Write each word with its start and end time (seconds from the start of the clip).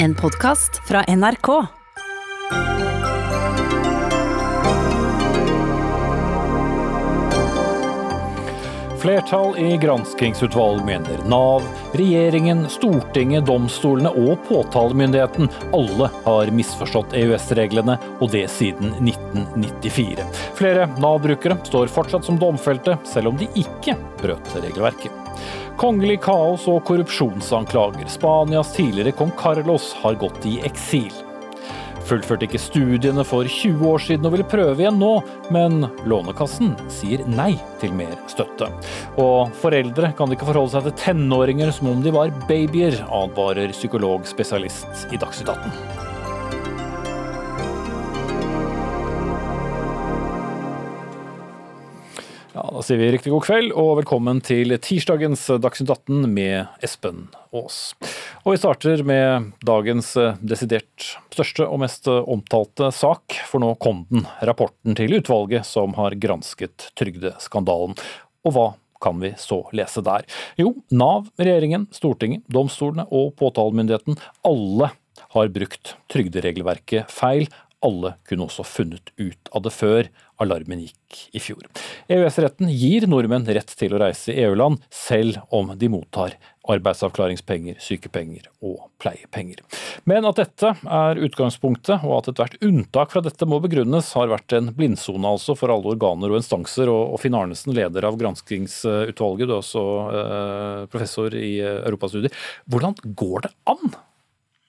En 0.00 0.14
podkast 0.14 0.88
fra 0.88 1.04
NRK. 1.16 1.66
Flertall 8.98 9.58
i 9.58 9.76
granskingsutvalg 9.76 10.84
mener 10.84 11.18
Nav, 11.26 11.62
regjeringen, 11.92 12.68
Stortinget, 12.70 13.46
domstolene 13.46 14.10
og 14.10 14.38
påtalemyndigheten 14.46 15.50
alle 15.74 16.10
har 16.24 16.52
misforstått 16.54 17.16
EØS-reglene, 17.18 17.98
og 18.20 18.30
det 18.34 18.46
siden 18.54 18.94
1994. 19.02 20.26
Flere 20.58 20.86
Nav-brukere 21.02 21.58
står 21.66 21.90
fortsatt 21.90 22.26
som 22.26 22.38
domfelte, 22.38 23.00
selv 23.06 23.32
om 23.32 23.40
de 23.40 23.50
ikke 23.58 23.98
brøt 24.22 24.54
regelverket. 24.62 25.27
Kongelig 25.78 26.16
kaos 26.24 26.64
og 26.66 26.80
korrupsjonsanklager. 26.88 28.08
Spanias 28.10 28.72
tidligere 28.74 29.12
kong 29.14 29.30
Carlos 29.38 29.92
har 30.02 30.16
gått 30.18 30.42
i 30.50 30.56
eksil. 30.66 31.12
Fullførte 32.08 32.48
ikke 32.48 32.58
studiene 32.58 33.22
for 33.22 33.46
20 33.46 33.84
år 33.86 34.02
siden 34.02 34.26
og 34.26 34.34
vil 34.34 34.44
prøve 34.50 34.82
igjen 34.82 34.98
nå, 34.98 35.12
men 35.54 35.86
Lånekassen 36.08 36.74
sier 36.90 37.22
nei 37.30 37.52
til 37.78 37.94
mer 37.94 38.16
støtte. 38.32 38.72
Og 39.22 39.54
foreldre 39.62 40.10
kan 40.18 40.34
ikke 40.34 40.50
forholde 40.50 40.74
seg 40.74 40.88
til 40.88 40.98
tenåringer 41.04 41.70
som 41.78 41.92
om 41.94 42.02
de 42.02 42.16
var 42.16 42.34
babyer, 42.50 42.98
advarer 43.06 43.70
psykologspesialist 43.76 45.12
i 45.12 45.22
Dagsnytt 45.22 45.54
18. 45.54 46.07
da 52.78 52.82
sier 52.86 53.00
vi 53.00 53.08
riktig 53.10 53.32
god 53.32 53.42
kveld 53.42 53.72
og 53.74 53.96
velkommen 53.98 54.38
til 54.44 54.70
tirsdagens 54.78 55.40
Dagsnytt 55.58 55.88
18 55.90 56.28
med 56.30 56.84
Espen 56.86 57.24
Aas. 57.50 57.96
Og 58.44 58.52
vi 58.52 58.60
starter 58.60 59.00
med 59.02 59.48
dagens 59.66 60.12
desidert 60.38 61.08
største 61.34 61.66
og 61.66 61.80
mest 61.82 62.06
omtalte 62.06 62.92
sak, 62.94 63.34
for 63.50 63.58
nå 63.64 63.72
kom 63.82 64.04
den, 64.12 64.28
rapporten 64.46 64.94
til 64.94 65.16
utvalget 65.18 65.66
som 65.66 65.96
har 65.98 66.14
gransket 66.22 66.92
trygdeskandalen. 67.00 67.98
Og 68.46 68.54
hva 68.54 68.68
kan 69.02 69.18
vi 69.24 69.32
så 69.42 69.64
lese 69.74 70.04
der? 70.06 70.28
Jo, 70.60 70.76
Nav, 70.94 71.32
regjeringen, 71.34 71.88
Stortinget, 71.90 72.46
domstolene 72.46 73.08
og 73.10 73.34
påtalemyndigheten, 73.42 74.20
alle 74.46 74.92
har 75.34 75.50
brukt 75.50 75.96
trygderegelverket 76.14 77.10
feil. 77.10 77.50
Alle 77.82 78.14
kunne 78.26 78.46
også 78.46 78.62
funnet 78.66 79.10
ut 79.18 79.50
av 79.54 79.66
det 79.66 79.74
før 79.74 80.06
alarmen 80.42 80.84
gikk 80.86 81.22
i 81.36 81.42
fjor. 81.42 81.64
EØS-retten 82.10 82.70
gir 82.72 83.08
nordmenn 83.10 83.48
rett 83.48 83.72
til 83.78 83.94
å 83.94 84.02
reise 84.02 84.32
i 84.32 84.44
EU-land, 84.44 84.82
selv 84.92 85.40
om 85.54 85.72
de 85.78 85.90
mottar 85.92 86.36
arbeidsavklaringspenger, 86.68 87.78
sykepenger 87.80 88.48
og 88.64 88.90
pleiepenger. 89.00 89.62
Men 90.08 90.26
at 90.28 90.40
dette 90.40 90.74
er 90.84 91.20
utgangspunktet, 91.24 92.04
og 92.04 92.18
at 92.18 92.30
ethvert 92.32 92.58
unntak 92.64 93.14
fra 93.14 93.22
dette 93.24 93.48
må 93.48 93.60
begrunnes, 93.64 94.10
har 94.18 94.30
vært 94.32 94.54
en 94.58 94.72
blindsone 94.76 95.32
altså 95.32 95.56
for 95.58 95.72
alle 95.72 95.94
organer 95.94 96.32
og 96.32 96.42
instanser. 96.42 96.92
Og 96.92 97.16
Finn 97.22 97.36
Arnesen, 97.38 97.74
leder 97.76 98.08
av 98.08 98.18
granskingsutvalget, 98.20 99.48
du 99.48 99.54
er 99.54 99.62
også 99.62 99.86
eh, 100.20 100.84
professor 100.92 101.34
i 101.38 101.56
europastudier. 101.64 102.36
Hvordan 102.68 102.98
går 103.16 103.48
det 103.48 103.54
an? 103.72 103.98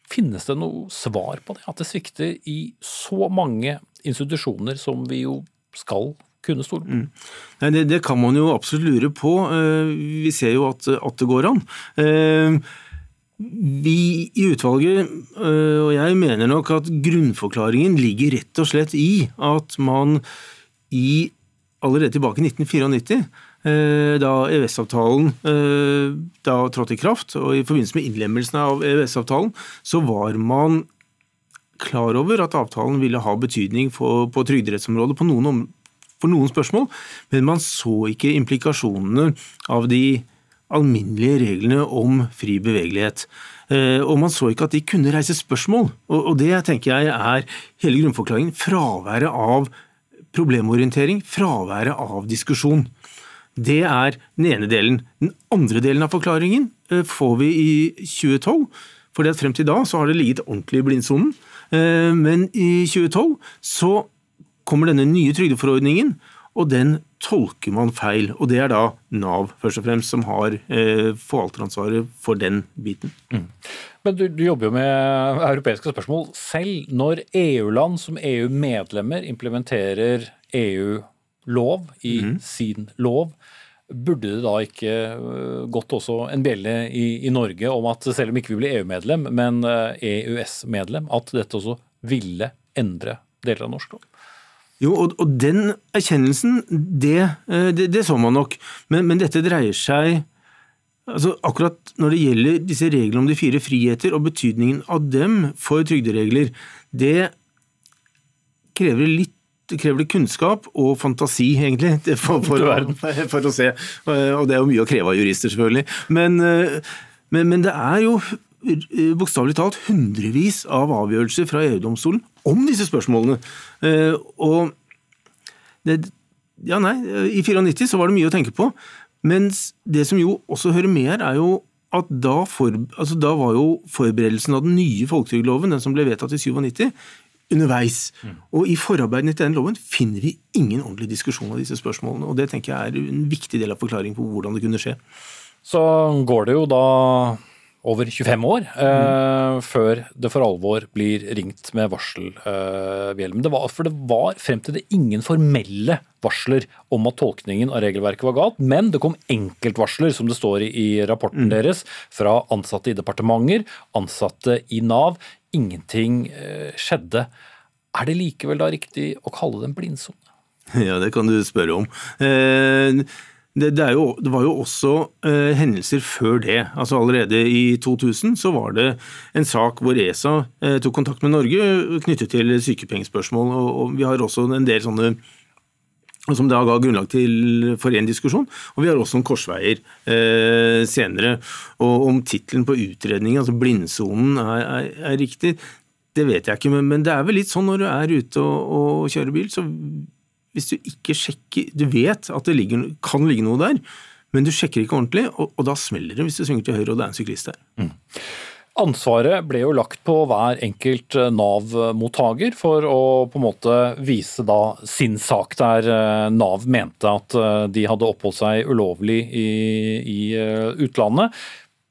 Finnes 0.09 0.47
det 0.47 0.57
noe 0.57 0.87
svar 0.93 1.43
på 1.45 1.57
det? 1.57 1.67
At 1.69 1.81
det 1.81 1.89
svikter 1.89 2.33
i 2.49 2.59
så 2.81 3.27
mange 3.29 3.77
institusjoner 4.07 4.79
som 4.79 5.03
vi 5.09 5.25
jo 5.25 5.41
skal 5.77 6.13
kunne 6.45 6.65
stole 6.65 6.85
på? 6.85 6.99
Mm. 6.99 7.73
Det, 7.75 7.87
det, 7.89 8.03
kan 8.05 8.19
man 8.21 8.37
jo 8.39 8.51
absolutt 8.53 8.87
lure 8.87 9.09
på. 9.13 9.33
Vi 10.25 10.31
ser 10.35 10.55
jo 10.55 10.69
at, 10.69 10.87
at 10.95 11.19
det 11.19 11.27
går 11.29 11.49
an. 11.49 11.59
Vi 13.39 13.97
i 14.35 14.45
utvalget, 14.51 15.11
og 15.39 15.91
jeg 15.95 16.15
mener 16.19 16.49
nok 16.51 16.71
at 16.75 16.89
grunnforklaringen 17.03 17.99
ligger 17.99 18.35
rett 18.35 18.63
og 18.63 18.67
slett 18.71 18.95
i 18.97 19.29
at 19.35 19.77
man 19.79 20.19
i 20.95 21.29
allerede 21.85 22.17
tilbake 22.17 22.41
i 22.41 22.49
1994 22.49 23.21
da 24.19 24.33
EØS-avtalen 24.51 25.33
trådte 26.43 26.95
i 26.95 26.99
kraft, 26.99 27.35
og 27.39 27.55
i 27.55 27.63
forbindelse 27.63 27.97
med 27.97 28.07
innlemmelsen 28.07 28.59
av 28.59 28.83
EØS-avtalen, 28.87 29.51
så 29.83 29.99
var 30.03 30.39
man 30.39 30.83
klar 31.81 32.17
over 32.19 32.43
at 32.43 32.57
avtalen 32.57 32.99
ville 33.01 33.21
ha 33.23 33.35
betydning 33.39 33.91
for, 33.93 34.27
på 34.33 34.45
trygderettsområdet 34.47 35.17
på 35.19 35.27
noen, 35.27 35.67
for 36.19 36.31
noen 36.31 36.51
spørsmål, 36.51 36.89
men 37.33 37.47
man 37.47 37.63
så 37.63 38.09
ikke 38.11 38.35
implikasjonene 38.35 39.31
av 39.71 39.87
de 39.91 40.21
alminnelige 40.69 41.39
reglene 41.41 41.81
om 41.81 42.25
fri 42.35 42.59
bevegelighet. 42.61 43.23
Og 44.05 44.15
man 44.21 44.29
så 44.29 44.51
ikke 44.51 44.67
at 44.67 44.75
de 44.75 44.83
kunne 44.85 45.09
reise 45.13 45.33
spørsmål. 45.33 45.87
Og 46.13 46.35
det 46.37 46.51
tenker 46.67 46.91
jeg 46.91 47.09
er 47.09 47.47
hele 47.81 48.03
grunnforklaringen. 48.03 48.53
Fraværet 48.53 49.33
av 49.33 49.69
problemorientering, 50.35 51.23
fraværet 51.25 51.95
av 51.97 52.27
diskusjon. 52.29 52.85
Det 53.59 53.81
er 53.87 54.17
den 54.37 54.47
ene 54.53 54.69
delen. 54.71 55.01
Den 55.19 55.33
andre 55.53 55.81
delen 55.83 56.05
av 56.05 56.13
forklaringen 56.13 56.69
eh, 56.91 57.03
får 57.07 57.35
vi 57.41 57.49
i 57.49 57.71
2012. 58.05 58.67
fordi 59.15 59.33
Frem 59.35 59.55
til 59.55 59.67
da 59.67 59.81
så 59.85 60.01
har 60.01 60.07
det 60.07 60.19
ligget 60.19 60.45
ordentlig 60.45 60.79
i 60.79 60.87
blindsonen. 60.89 61.33
Eh, 61.75 62.13
men 62.15 62.47
i 62.53 62.85
2012 62.89 63.35
så 63.61 63.93
kommer 64.69 64.91
denne 64.91 65.07
nye 65.09 65.33
trygdeforordningen, 65.35 66.15
og 66.59 66.69
den 66.71 66.97
tolker 67.23 67.73
man 67.75 67.91
feil. 67.95 68.31
Og 68.37 68.49
det 68.51 68.59
er 68.63 68.71
da 68.71 68.81
Nav 69.15 69.51
først 69.61 69.81
og 69.81 69.85
fremst 69.87 70.13
som 70.13 70.25
har 70.27 70.57
eh, 70.57 71.11
forvalteransvaret 71.19 72.09
for 72.19 72.39
den 72.39 72.63
biten. 72.79 73.13
Mm. 73.33 73.47
Men 74.07 74.17
du, 74.17 74.25
du, 74.31 74.43
jobber 74.47 74.69
jo 74.69 74.75
med 74.77 75.43
europeiske 75.49 75.93
spørsmål 75.93 76.29
selv. 76.37 76.89
Når 76.89 77.23
EU-land 77.35 77.99
som 78.01 78.19
EU-medlemmer 78.21 79.27
implementerer 79.27 80.29
EU-lov 80.55 81.89
i 82.07 82.19
mm. 82.25 82.35
sin 82.43 82.89
lov, 82.97 83.33
Burde 83.89 84.35
det 84.35 84.43
da 84.45 84.53
ikke 84.61 84.93
øh, 85.17 85.63
gått 85.73 85.95
også 85.97 86.27
en 86.29 86.43
bjelle 86.45 86.73
i, 86.93 87.25
i 87.25 87.33
Norge 87.33 87.71
om 87.73 87.87
at 87.89 88.05
selv 88.13 88.33
om 88.33 88.37
ikke 88.37 88.53
vi 88.53 88.59
blir 88.61 88.79
EU-medlem, 88.79 89.27
men 89.33 89.63
EØS-medlem, 89.65 91.07
øh, 91.07 91.13
e 91.13 91.17
at 91.17 91.33
dette 91.39 91.57
også 91.57 91.79
ville 92.05 92.51
endre 92.77 93.17
deler 93.45 93.65
av 93.65 93.73
norsk 93.73 93.95
lov? 93.95 94.03
Jo, 94.79 94.93
og, 94.95 95.15
og 95.19 95.31
den 95.41 95.73
erkjennelsen, 95.95 96.61
det, 96.69 97.31
øh, 97.49 97.71
det, 97.75 97.89
det, 97.91 98.05
så 98.07 98.17
man 98.17 98.37
nok. 98.37 98.55
Men, 98.93 99.07
men 99.09 99.19
dette 99.21 99.43
dreier 99.45 99.75
seg 99.75 100.21
altså 101.09 101.31
Akkurat 101.41 101.93
når 101.97 102.13
det 102.13 102.19
gjelder 102.21 102.57
disse 102.69 102.85
reglene 102.93 103.23
om 103.23 103.25
de 103.25 103.37
fire 103.37 103.57
friheter 103.65 104.13
og 104.13 104.27
betydningen 104.27 104.83
av 104.93 105.07
dem 105.09 105.39
for 105.57 105.81
trygderegler, 105.81 106.51
det 106.93 107.31
krever 108.77 109.09
litt 109.09 109.33
krever 109.77 110.01
det 110.01 110.09
kunnskap 110.11 110.67
og 110.73 110.97
fantasi, 111.01 111.51
egentlig, 111.59 112.17
for, 112.17 112.43
for, 112.45 112.63
for, 113.01 113.21
for, 113.33 113.49
å 113.49 113.53
se. 113.53 113.71
Og 114.07 114.45
det 114.49 114.57
er 114.57 114.61
jo 114.61 114.69
mye 114.69 114.83
å 114.85 114.89
kreve 114.89 115.13
av 115.13 115.19
jurister, 115.19 115.53
selvfølgelig. 115.53 115.85
Men, 116.15 116.39
eh, 116.43 116.93
men, 117.35 117.49
men 117.51 117.65
det 117.65 117.73
er 117.75 118.03
jo 118.05 118.15
eh, 118.19 119.13
bokstavelig 119.19 119.57
talt 119.59 119.79
hundrevis 119.87 120.63
av 120.65 120.93
avgjørelser 120.95 121.49
fra 121.49 121.63
EU-domstolen 121.67 122.23
om 122.49 122.65
disse 122.67 122.89
spørsmålene. 122.89 123.39
Eh, 123.85 124.15
og 124.41 124.73
det, 125.87 126.01
ja, 126.67 126.81
nei, 126.83 126.97
I 127.37 127.43
94 127.45 127.91
så 127.93 128.01
var 128.01 128.09
det 128.09 128.17
mye 128.19 128.29
å 128.29 128.33
tenke 128.33 128.55
på. 128.55 128.71
Mens 129.27 129.73
det 129.83 130.05
som 130.07 130.19
jo 130.19 130.39
også 130.47 130.71
hører 130.75 130.91
med 130.91 131.11
her, 131.11 131.23
er 131.25 131.39
jo 131.39 131.59
at 131.95 132.09
da, 132.09 132.43
for, 132.45 132.75
altså 133.01 133.17
da 133.17 133.31
var 133.37 133.55
jo 133.57 133.79
forberedelsen 133.89 134.53
av 134.53 134.65
den 134.65 134.75
nye 134.77 135.07
folketrygdloven, 135.09 135.73
den 135.73 135.81
som 135.81 135.95
ble 135.95 136.05
vedtatt 136.05 136.35
i 136.35 136.41
97, 136.41 136.91
underveis. 137.53 138.11
Mm. 138.23 138.37
Og 138.55 138.69
i 138.69 138.77
forarbeidene 138.79 139.33
til 139.33 139.47
den 139.47 139.57
loven 139.57 139.77
finner 139.79 140.23
vi 140.23 140.37
ingen 140.57 140.83
ordentlig 140.83 141.09
diskusjon 141.15 141.51
av 141.53 141.61
disse 141.61 141.77
spørsmålene. 141.79 142.29
og 142.29 142.37
Det 142.37 142.49
tenker 142.51 142.73
jeg 142.73 142.93
er 142.93 143.11
en 143.11 143.27
viktig 143.31 143.61
del 143.61 143.73
av 143.73 143.81
forklaringen 143.81 144.17
på 144.17 144.25
hvordan 144.25 144.55
det 144.55 144.63
kunne 144.65 144.81
skje. 144.81 144.97
Så 145.65 145.81
går 146.25 146.49
det 146.49 146.57
jo 146.57 146.65
da 146.69 146.83
over 147.87 148.09
25 148.11 148.43
år 148.43 148.65
eh, 148.67 148.83
mm. 148.83 149.61
før 149.63 150.01
det 150.11 150.31
for 150.33 150.43
alvor 150.43 150.83
blir 150.95 151.23
ringt 151.37 151.71
med 151.77 151.91
varselhjelm. 151.93 153.39
Eh, 153.39 153.67
for 153.71 153.87
det 153.87 153.93
var 154.09 154.39
frem 154.41 154.59
til 154.63 154.75
det 154.75 154.85
ingen 154.95 155.23
formelle 155.23 156.01
varsler 156.19 156.67
om 156.91 157.07
at 157.07 157.15
tolkningen 157.21 157.71
av 157.71 157.79
regelverket 157.85 158.27
var 158.27 158.35
galt, 158.35 158.59
men 158.59 158.91
det 158.91 158.99
kom 158.99 159.15
enkeltvarsler, 159.31 160.11
som 160.11 160.27
det 160.27 160.35
står 160.35 160.65
i, 160.67 160.69
i 160.75 160.87
rapporten 161.07 161.47
mm. 161.47 161.53
deres, 161.53 161.85
fra 162.11 162.41
ansatte 162.51 162.91
i 162.91 162.97
departementer, 162.97 163.63
ansatte 163.95 164.59
i 164.75 164.83
Nav 164.83 165.15
ingenting 165.55 166.27
eh, 166.29 166.75
skjedde. 166.79 167.25
Er 167.97 168.05
det 168.07 168.17
likevel 168.19 168.61
da 168.61 168.69
riktig 168.71 169.13
å 169.23 169.33
kalle 169.33 169.63
det 169.63 169.71
en 169.71 169.77
blindsone? 169.77 170.17
Ja, 170.85 170.99
det 171.01 171.09
kan 171.15 171.25
du 171.25 171.39
spørre 171.41 171.79
om. 171.79 171.87
Eh, 172.21 173.01
det, 173.59 173.71
det, 173.73 173.87
jo, 173.95 174.11
det, 174.21 174.29
var 174.29 174.43
jo 174.45 174.51
også 174.61 174.91
eh, 175.25 175.55
hendelser 175.57 176.03
før 176.05 176.37
det. 176.43 176.59
Altså 176.77 176.99
Allerede 176.99 177.41
i 177.49 177.63
2000 177.81 178.37
så 178.37 178.51
var 178.53 178.75
det 178.77 178.87
en 179.33 179.47
sak 179.47 179.81
hvor 179.83 179.97
ESA 179.97 180.35
tok 180.85 180.93
kontakt 180.95 181.25
med 181.25 181.33
Norge 181.33 181.99
knyttet 182.05 182.35
til 182.35 182.53
sykepengespørsmål. 182.61 183.51
Og, 183.57 183.97
vi 183.97 184.05
har 184.05 184.21
også 184.21 184.45
en 184.53 184.69
del 184.69 184.85
sånne 184.85 185.15
som 186.37 186.49
da 186.51 186.61
ga 186.67 186.77
grunnlag 186.81 187.09
til, 187.11 187.73
for 187.81 187.95
en 187.95 188.09
diskusjon. 188.09 188.47
Og 188.75 188.83
vi 188.83 188.89
har 188.91 188.99
også 188.99 189.19
om 189.19 189.25
korsveier 189.25 189.79
eh, 190.09 190.83
senere. 190.89 191.37
Og 191.85 192.07
om 192.09 192.21
tittelen 192.27 192.67
på 192.67 192.77
utredningen, 192.77 193.41
altså 193.41 193.55
blindsonen, 193.57 194.37
er, 194.41 194.63
er, 194.65 194.91
er, 195.13 195.17
riktig, 195.21 195.55
det 196.17 196.27
vet 196.29 196.49
jeg 196.49 196.61
ikke. 196.61 196.73
Men, 196.75 196.87
men, 196.91 197.07
det 197.07 197.15
er 197.15 197.25
vel 197.27 197.39
litt 197.39 197.51
sånn 197.51 197.69
når 197.69 197.81
du 197.81 197.87
er 197.89 198.15
ute 198.19 198.43
og, 198.43 198.77
og 198.79 199.13
kjører 199.13 199.35
bil, 199.35 199.49
så 199.53 199.65
hvis 200.57 200.71
du 200.71 200.77
ikke 200.89 201.13
sjekker 201.13 201.67
Du 201.77 201.83
vet 201.93 202.31
at 202.33 202.47
det 202.49 202.55
ligger, 202.57 202.87
kan 203.05 203.27
ligge 203.29 203.45
noe 203.45 203.59
der, 203.61 203.77
men 204.33 204.45
du 204.45 204.51
sjekker 204.53 204.83
ikke 204.83 204.97
ordentlig, 204.97 205.25
og, 205.29 205.53
og 205.57 205.65
da 205.65 205.75
smeller 205.77 206.17
det 206.17 206.25
hvis 206.25 206.39
du 206.41 206.45
svinger 206.45 206.65
til 206.65 206.79
høyre 206.79 206.93
og 206.93 206.99
det 206.99 207.05
er 207.05 207.13
en 207.13 207.17
syklist 207.17 207.49
der. 207.49 207.59
Mm. 207.81 207.91
Ansvaret 208.79 209.43
ble 209.43 209.63
jo 209.65 209.73
lagt 209.75 209.99
på 210.07 210.21
hver 210.29 210.61
enkelt 210.63 211.15
eh, 211.19 211.31
Nav-mottaker 211.35 212.55
for 212.55 212.85
å 212.87 212.99
på 213.31 213.39
en 213.39 213.43
måte 213.43 213.77
vise 214.05 214.45
da 214.47 214.77
sin 214.87 215.17
sak 215.19 215.57
der 215.59 215.89
eh, 215.91 216.27
Nav 216.31 216.63
mente 216.69 217.11
at 217.11 217.35
eh, 217.35 217.65
de 217.75 217.83
hadde 217.89 218.07
oppholdt 218.07 218.39
seg 218.39 218.69
ulovlig 218.69 219.19
i, 219.35 219.49
i 219.99 220.21
utlandet. 220.85 221.35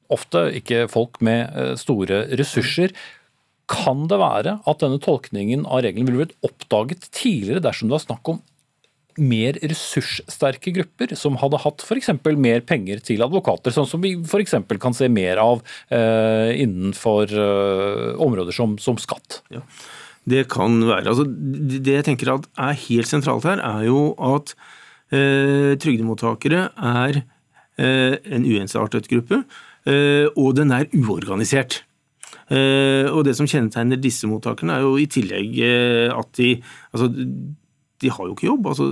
Ofte 0.09 0.47
ikke 0.57 0.87
folk 0.89 1.19
med 1.21 1.77
store 1.77 2.23
ressurser. 2.39 2.95
Kan 3.69 4.07
det 4.09 4.17
være 4.17 4.57
at 4.65 4.81
denne 4.81 4.97
tolkningen 5.03 5.67
av 5.69 5.83
regelen 5.85 6.09
ville 6.09 6.23
blitt 6.23 6.37
oppdaget 6.47 7.11
tidligere 7.13 7.61
dersom 7.67 7.91
det 7.91 7.99
var 7.99 8.07
snakk 8.07 8.33
om 8.33 8.41
mer 9.21 9.57
ressurssterke 9.61 10.73
grupper 10.75 11.13
som 11.19 11.37
hadde 11.41 11.61
hatt 11.63 11.83
f.eks. 11.85 12.11
mer 12.39 12.63
penger 12.67 13.01
til 13.05 13.23
advokater, 13.25 13.73
sånn 13.75 13.87
som 13.89 14.03
vi 14.03 14.15
f.eks. 14.17 14.55
kan 14.81 14.95
se 14.97 15.09
mer 15.11 15.41
av 15.43 15.63
eh, 15.93 16.55
innenfor 16.63 17.33
eh, 17.33 18.11
områder 18.19 18.55
som, 18.55 18.77
som 18.81 18.99
skatt. 19.01 19.41
Ja, 19.53 19.63
det 20.29 20.45
kan 20.51 20.79
være. 20.83 21.09
Altså, 21.11 21.25
det 21.25 21.99
jeg 21.99 22.07
tenker 22.07 22.35
er 22.37 22.79
helt 22.85 23.09
sentralt 23.09 23.47
her, 23.49 23.63
er 23.63 23.87
jo 23.89 24.13
at 24.35 24.55
eh, 25.15 25.75
trygdemottakere 25.81 26.69
er 26.75 27.21
eh, 27.21 28.15
en 28.29 28.47
uensartet 28.47 29.09
gruppe, 29.11 29.43
eh, 29.89 30.25
og 30.35 30.55
den 30.59 30.75
er 30.75 30.89
uorganisert. 30.93 31.83
Uh, 32.49 33.05
og 33.13 33.27
Det 33.27 33.35
som 33.37 33.45
kjennetegner 33.45 33.99
disse 34.01 34.25
mottakerne, 34.25 34.73
er 34.73 34.85
jo 34.85 34.95
i 34.97 35.05
tillegg 35.05 35.59
uh, 35.61 36.17
at 36.17 36.31
de 36.39 36.55
altså, 36.89 37.09
de 38.01 38.11
har 38.13 38.27
jo 38.27 38.35
ikke 38.35 38.49
jobb. 38.49 38.67
Altså, 38.71 38.89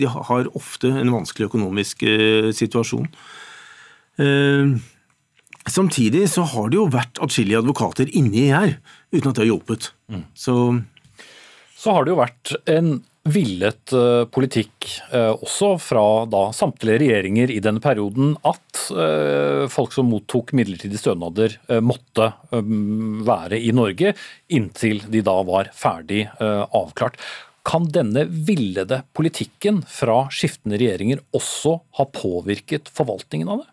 de 0.00 0.08
har 0.10 0.50
ofte 0.58 0.92
en 0.92 1.12
vanskelig 1.14 1.48
økonomisk 1.50 2.04
eh, 2.08 2.50
situasjon. 2.56 3.08
Eh, 4.20 4.74
samtidig 5.70 6.26
så 6.32 6.46
har 6.54 6.70
det 6.70 6.80
jo 6.80 6.88
vært 6.92 7.20
atskillige 7.24 7.62
advokater 7.62 8.10
inni 8.16 8.48
her, 8.52 8.78
uten 9.14 9.30
at 9.30 9.36
det 9.36 9.44
har 9.44 9.52
hjulpet. 9.52 9.92
Mm. 10.12 10.24
Så, 10.34 10.56
så 11.76 11.96
har 11.96 12.06
det 12.06 12.14
jo 12.14 12.22
vært 12.22 12.54
en 12.70 12.98
villet 13.28 13.92
eh, 13.92 14.22
politikk 14.32 14.86
uh, 15.12 15.34
også 15.36 15.74
fra 15.82 16.04
da 16.30 16.46
samtlige 16.56 17.02
regjeringer 17.02 17.52
i 17.52 17.58
denne 17.60 17.82
perioden 17.84 18.32
at 18.48 18.84
uh, 18.96 19.66
folk 19.70 19.92
som 19.92 20.08
mottok 20.08 20.54
midlertidige 20.56 21.02
stønader 21.02 21.58
måtte 21.84 22.30
um, 22.54 23.20
være 23.26 23.60
i 23.60 23.74
Norge 23.76 24.14
inntil 24.48 25.04
de 25.12 25.20
da 25.26 25.36
var 25.46 25.68
ferdig 25.76 26.24
avklart. 26.40 27.20
Kan 27.70 27.84
denne 27.94 28.24
villede 28.26 29.04
politikken 29.14 29.84
fra 29.86 30.24
skiftende 30.34 30.74
regjeringer 30.80 31.20
også 31.36 31.76
ha 31.98 32.04
påvirket 32.10 32.88
forvaltningen 32.90 33.50
av 33.52 33.58
det? 33.62 33.68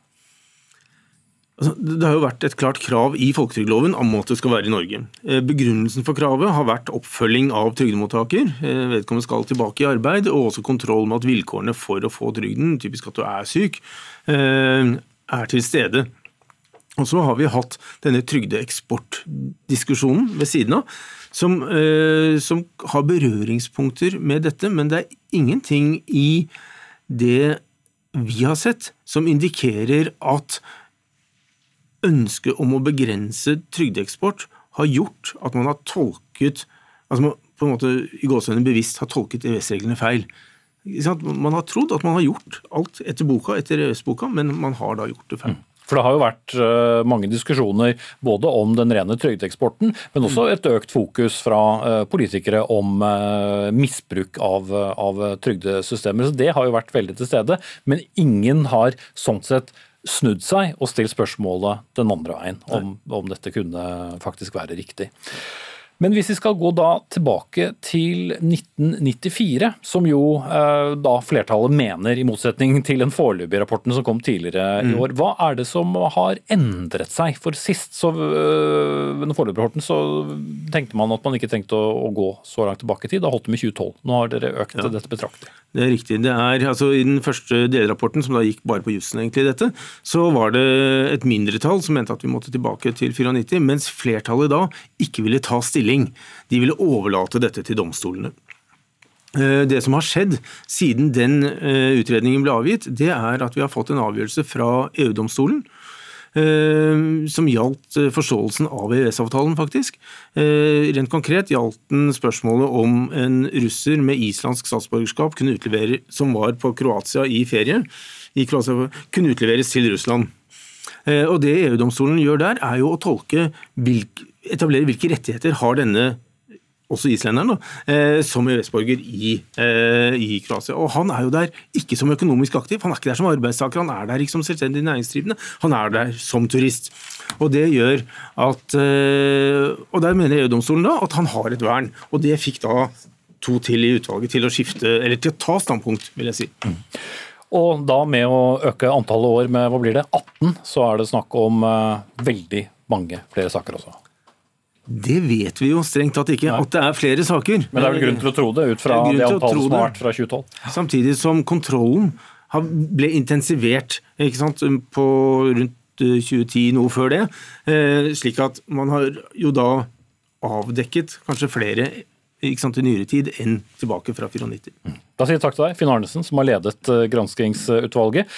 Altså, 1.57 1.71
det 1.81 2.05
har 2.05 2.13
jo 2.13 2.21
vært 2.21 2.43
et 2.45 2.53
klart 2.59 2.77
krav 2.83 3.15
i 3.17 3.33
folketrygdloven 3.33 3.95
om 3.97 4.11
at 4.19 4.29
det 4.29 4.37
skal 4.37 4.53
være 4.53 4.69
i 4.69 4.75
Norge. 4.75 4.99
Eh, 5.25 5.41
begrunnelsen 5.41 6.05
for 6.05 6.13
kravet 6.17 6.49
har 6.53 6.65
vært 6.69 6.93
oppfølging 6.93 7.49
av 7.49 7.73
trygdemottaker. 7.79 8.45
Eh, 8.61 8.85
vedkommende 8.91 9.25
skal 9.25 9.41
tilbake 9.49 9.81
i 9.81 9.89
arbeid, 9.89 10.29
og 10.29 10.51
også 10.51 10.61
kontroll 10.67 11.09
med 11.09 11.17
at 11.17 11.29
vilkårene 11.31 11.73
for 11.73 11.97
å 11.97 12.13
få 12.13 12.29
trygden, 12.37 12.77
typisk 12.83 13.09
at 13.09 13.17
du 13.17 13.23
er 13.25 13.41
syk, 13.49 13.81
eh, 14.29 15.01
er 15.41 15.45
til 15.49 15.61
stede. 15.65 16.05
Og 16.97 17.05
så 17.09 17.21
har 17.25 17.35
vi 17.41 17.45
hatt 17.49 17.77
denne 18.05 18.21
trygdeeksportdiskusjonen 18.21 20.37
ved 20.37 20.47
siden 20.49 20.73
av, 20.77 20.85
som, 21.37 21.59
eh, 21.63 22.39
som, 22.41 22.65
har 22.93 23.05
berøringspunkter 23.05 24.17
med 24.19 24.47
dette, 24.47 24.69
men 24.73 24.89
det 24.89 25.03
er 25.03 25.17
ingenting 25.37 25.99
i 26.07 26.47
det 27.07 27.59
vi 28.17 28.43
har 28.43 28.57
sett 28.57 28.91
som 29.05 29.27
indikerer 29.29 30.13
at 30.25 30.59
ønsket 32.07 32.57
om 32.61 32.73
å 32.77 32.83
begrense 32.83 33.57
trygdeeksport 33.73 34.47
har 34.79 34.89
gjort 34.89 35.33
at 35.41 35.57
man 35.57 35.69
har 35.69 35.77
tolket 35.85 36.65
altså 37.09 37.23
man 37.23 37.37
på 37.57 37.65
en 37.65 37.73
måte 37.73 37.91
i 38.21 38.29
gåsehudene 38.29 38.65
bevisst 38.65 38.99
har 39.01 39.09
tolket 39.09 39.45
EØS-reglene 39.47 39.97
feil. 39.97 40.27
Man 40.85 41.55
har 41.55 41.65
trodd 41.67 41.93
at 41.95 42.03
man 42.05 42.19
har 42.19 42.25
gjort 42.27 42.59
alt 42.69 43.01
etter 43.01 43.25
boka, 43.25 43.55
etter 43.57 43.81
EØS-boka, 43.81 44.29
men 44.29 44.53
man 44.61 44.77
har 44.77 44.99
da 44.99 45.07
gjort 45.09 45.33
det 45.33 45.39
feil. 45.41 45.55
Mm. 45.57 45.76
For 45.87 45.97
det 45.97 46.05
har 46.05 46.15
jo 46.15 46.21
vært 46.21 46.55
eh, 46.59 47.01
mange 47.07 47.29
diskusjoner 47.31 47.95
både 48.25 48.51
om 48.51 48.75
den 48.77 48.91
rene 48.95 49.17
trygdeeksporten, 49.19 49.93
men 50.13 50.27
også 50.27 50.47
et 50.51 50.67
økt 50.69 50.93
fokus 50.93 51.39
fra 51.43 51.61
eh, 51.87 52.03
politikere 52.11 52.65
om 52.73 53.01
eh, 53.05 53.69
misbruk 53.75 54.39
av, 54.43 54.73
av 54.73 55.23
trygdesystemer. 55.43 56.29
Så 56.29 56.37
det 56.37 56.51
har 56.57 56.67
jo 56.67 56.75
vært 56.75 56.93
veldig 56.95 57.17
til 57.19 57.29
stede. 57.29 57.59
Men 57.87 58.03
ingen 58.19 58.65
har 58.73 58.97
sånn 59.17 59.43
sett 59.45 59.71
snudd 60.07 60.43
seg 60.45 60.75
og 60.77 60.91
stilt 60.91 61.11
spørsmålet 61.11 61.83
den 61.99 62.11
andre 62.13 62.37
veien 62.37 62.59
om, 62.71 62.93
om 63.11 63.31
dette 63.31 63.51
kunne 63.55 63.87
faktisk 64.23 64.55
være 64.55 64.77
riktig. 64.77 65.09
Men 66.03 66.13
hvis 66.13 66.29
vi 66.29 66.37
skal 66.37 66.57
gå 66.57 66.71
da 66.77 66.99
tilbake 67.13 67.71
til 67.81 68.35
1994, 68.37 69.71
som 69.85 70.05
jo 70.05 70.21
eh, 70.45 70.93
da 71.01 71.15
flertallet 71.25 71.73
mener, 71.73 72.17
i 72.17 72.25
motsetning 72.27 72.77
til 72.85 73.01
den 73.01 73.13
foreløpige 73.13 73.63
rapporten 73.63 73.95
som 73.95 74.05
kom 74.05 74.21
tidligere 74.23 74.83
mm. 74.85 74.91
i 74.91 74.99
år, 75.01 75.15
hva 75.17 75.31
er 75.47 75.57
det 75.57 75.65
som 75.69 75.95
har 76.17 76.41
endret 76.53 77.09
seg? 77.13 77.39
For 77.41 77.57
sist, 77.57 77.97
så, 77.97 78.11
øh, 78.13 79.17
den 79.23 79.33
foreløpige 79.37 79.63
rapporten, 79.63 79.85
så 79.85 79.97
tenkte 80.73 80.99
man 80.99 81.15
at 81.15 81.25
man 81.25 81.37
ikke 81.39 81.49
trengte 81.49 81.77
å, 81.77 81.89
å, 82.05 82.13
gå 82.17 82.29
så 82.45 82.69
langt 82.69 82.83
tilbake 82.83 83.09
i 83.09 83.15
tid. 83.15 83.25
Da 83.25 83.33
holdt 83.33 83.49
det 83.49 83.55
med 83.55 83.63
2012. 83.65 83.93
Nå 84.05 84.21
har 84.21 84.33
dere 84.35 84.53
økt 84.65 84.77
ja. 84.77 84.89
dette 84.93 85.11
betraktelig. 85.11 85.53
Det 85.77 85.83
er 85.85 85.91
riktig. 85.93 86.17
Det 86.25 86.31
er, 86.33 86.63
altså, 86.71 86.89
I 86.89 87.03
den 87.05 87.19
første 87.21 87.67
delrapporten, 87.69 88.23
som 88.25 88.33
da 88.33 88.41
gikk 88.41 88.63
bare 88.65 88.81
på 88.81 88.95
jussen, 88.95 89.21
egentlig, 89.21 89.45
dette, 89.45 89.69
så 90.01 90.23
var 90.33 90.55
det 90.55 90.63
et 91.11 91.27
mindretall 91.27 91.83
som 91.85 91.93
mente 91.99 92.15
at 92.15 92.25
vi 92.25 92.31
måtte 92.33 92.49
tilbake 92.53 92.95
til 92.97 93.13
94, 93.13 93.61
mens 93.61 93.85
flertallet 93.93 94.49
da 94.49 94.63
ikke 95.03 95.27
ville 95.27 95.43
ta 95.45 95.61
stilling. 95.61 96.09
De 96.49 96.63
ville 96.63 96.77
overlate 96.81 97.43
dette 97.43 97.61
til 97.67 97.77
domstolene. 97.77 98.33
Eh, 99.37 99.67
det 99.69 99.83
som 99.85 99.93
har 99.93 100.05
skjedd 100.07 100.39
siden 100.65 101.11
den 101.13 101.43
eh, 101.45 101.99
utredningen 101.99 102.41
ble 102.45 102.57
avgitt, 102.57 102.89
det 102.89 103.11
er 103.13 103.45
at 103.45 103.57
vi 103.57 103.61
har 103.61 103.69
fått 103.69 103.93
en 103.93 104.01
avgjørelse 104.01 104.47
fra 104.47 104.87
EU-domstolen 104.97 105.61
som 107.31 107.47
gjaldt 107.49 107.97
eh, 107.99 108.09
forståelsen 108.13 108.69
av 108.69 108.93
EØS-avtalen, 108.95 109.55
faktisk. 109.59 109.97
Eh, 110.37 110.89
rent 110.95 111.11
konkret 111.11 111.51
gjaldt 111.53 111.79
den 111.93 112.11
spørsmålet 112.15 112.77
om 112.81 112.97
en 113.15 113.39
russer 113.65 114.01
med 114.03 114.21
islandsk 114.27 114.69
statsborgerskap 114.69 115.37
kunne 115.37 115.55
utlevere, 115.57 116.01
som 116.09 116.35
var 116.37 116.57
på 116.61 116.73
Kroatia 116.77 117.25
i 117.25 117.43
ferie, 117.49 117.81
i 118.37 118.45
Kroatia, 118.49 118.89
kunne 119.11 119.33
utleveres 119.33 119.71
til 119.73 119.89
Russland. 119.91 120.29
Og 121.07 121.37
Det 121.39 121.53
EU-domstolen 121.63 122.17
gjør 122.19 122.39
der, 122.41 122.57
er 122.59 122.81
jo 122.81 122.89
å 122.91 122.99
tolke, 122.99 123.45
etablere 123.79 124.87
hvilke 124.89 125.07
rettigheter 125.13 125.55
har 125.61 125.77
denne 125.79 126.17
også 126.93 127.11
islenderen, 127.11 127.51
da, 127.51 127.57
eh, 127.91 128.21
som 128.23 128.47
EØS-borger 128.47 129.01
i, 129.01 129.33
eh, 129.59 130.15
i, 130.15 130.39
Kroatia. 130.45 130.75
Og 130.75 130.91
Han 130.91 131.11
er 131.11 131.23
jo 131.23 131.29
der 131.33 131.51
ikke 131.75 131.97
som 131.97 132.11
økonomisk 132.11 132.55
aktiv, 132.55 132.81
han 132.81 132.91
er 132.91 132.95
ikke 132.95 133.11
der 133.11 133.19
som 133.19 133.27
arbeidstaker, 133.27 133.83
han 133.83 133.89
er 133.89 134.07
der 134.07 134.23
ikke 134.23 134.31
som 134.31 134.43
selvstendig 134.43 134.83
næringsdrivende, 134.83 135.37
han 135.61 135.73
er 135.73 135.89
der 135.89 136.11
som 136.13 136.47
turist. 136.47 136.91
Og 137.39 137.51
det 137.51 137.67
gjør 137.73 138.01
at, 138.37 138.75
eh, 138.75 139.75
og 139.91 140.01
Der 140.01 140.13
mener 140.13 140.37
EU-domstolen 140.37 140.83
da 140.83 140.99
at 141.03 141.11
han 141.13 141.25
har 141.25 141.51
et 141.51 141.61
vern. 141.61 141.91
Og 142.11 142.21
det 142.21 142.39
fikk 142.39 142.61
da 142.61 142.89
to 143.41 143.59
til 143.59 143.83
i 143.83 143.99
utvalget 143.99 144.31
til 144.31 144.45
å 144.45 144.49
skifte, 144.49 145.03
eller 145.03 145.17
til 145.17 145.31
å 145.31 145.37
ta 145.37 145.59
standpunkt, 145.59 146.11
vil 146.15 146.27
jeg 146.27 146.35
si. 146.35 146.49
Mm. 146.63 146.75
Og 147.51 147.85
da 147.85 148.05
med 148.05 148.25
å 148.25 148.59
øke 148.63 148.87
antallet 148.87 149.27
år 149.27 149.47
med 149.49 149.69
hva 149.69 149.79
blir 149.79 149.93
det, 149.93 150.05
18, 150.11 150.57
så 150.63 150.93
er 150.93 150.97
det 150.97 151.09
snakk 151.09 151.27
om 151.35 151.61
veldig 152.17 152.67
mange 152.89 153.21
flere 153.31 153.49
saker 153.49 153.75
også. 153.75 154.06
Det 154.87 155.17
vet 155.27 155.59
vi 155.61 155.73
jo 155.73 155.83
strengt 155.83 156.15
tatt 156.15 156.29
ikke, 156.31 156.47
Nei. 156.47 156.61
at 156.63 156.71
det 156.71 156.81
er 156.81 156.95
flere 156.95 157.25
saker. 157.27 157.67
Men 157.71 157.81
det 157.83 157.87
er 157.87 157.95
vel 157.95 158.03
grunn 158.05 158.19
til 158.21 158.31
å 158.31 158.35
tro 158.37 158.47
det, 158.55 158.67
ut 158.71 158.83
fra 158.83 159.01
det, 159.03 159.17
det 159.19 159.27
antallet 159.27 159.65
som 159.65 159.75
har 159.75 159.85
vært 159.89 159.99
fra 159.99 160.13
2012? 160.15 160.61
Samtidig 160.77 161.15
som 161.19 161.43
kontrollen 161.47 162.13
ble 162.95 163.09
intensivert 163.17 163.99
ikke 164.23 164.39
sant, 164.39 164.63
på 164.95 165.07
rundt 165.51 165.75
2010, 165.97 166.69
eh, 166.69 166.75
noe 166.77 166.93
før 166.93 167.11
det. 167.11 167.23
Eh, 167.67 168.11
slik 168.15 168.39
at 168.43 168.61
man 168.69 168.93
har 168.93 169.09
jo 169.35 169.51
da 169.51 169.87
avdekket 170.45 171.17
kanskje 171.27 171.49
flere 171.51 171.89
ikke 172.45 172.61
sant, 172.61 172.77
i 172.77 172.85
nyere 172.85 173.07
tid 173.09 173.31
enn 173.41 173.61
tilbake 173.81 174.13
fra 174.15 174.29
94. 174.29 174.75
Da 175.17 175.25
sier 175.25 175.39
jeg 175.39 175.43
takk 175.43 175.57
til 175.57 175.65
deg, 175.65 175.77
Finn 175.79 175.89
Arnesen, 175.89 176.25
som 176.25 176.37
har 176.37 176.47
ledet 176.51 176.91
eh, 176.93 177.07
granskingsutvalget. 177.11 178.29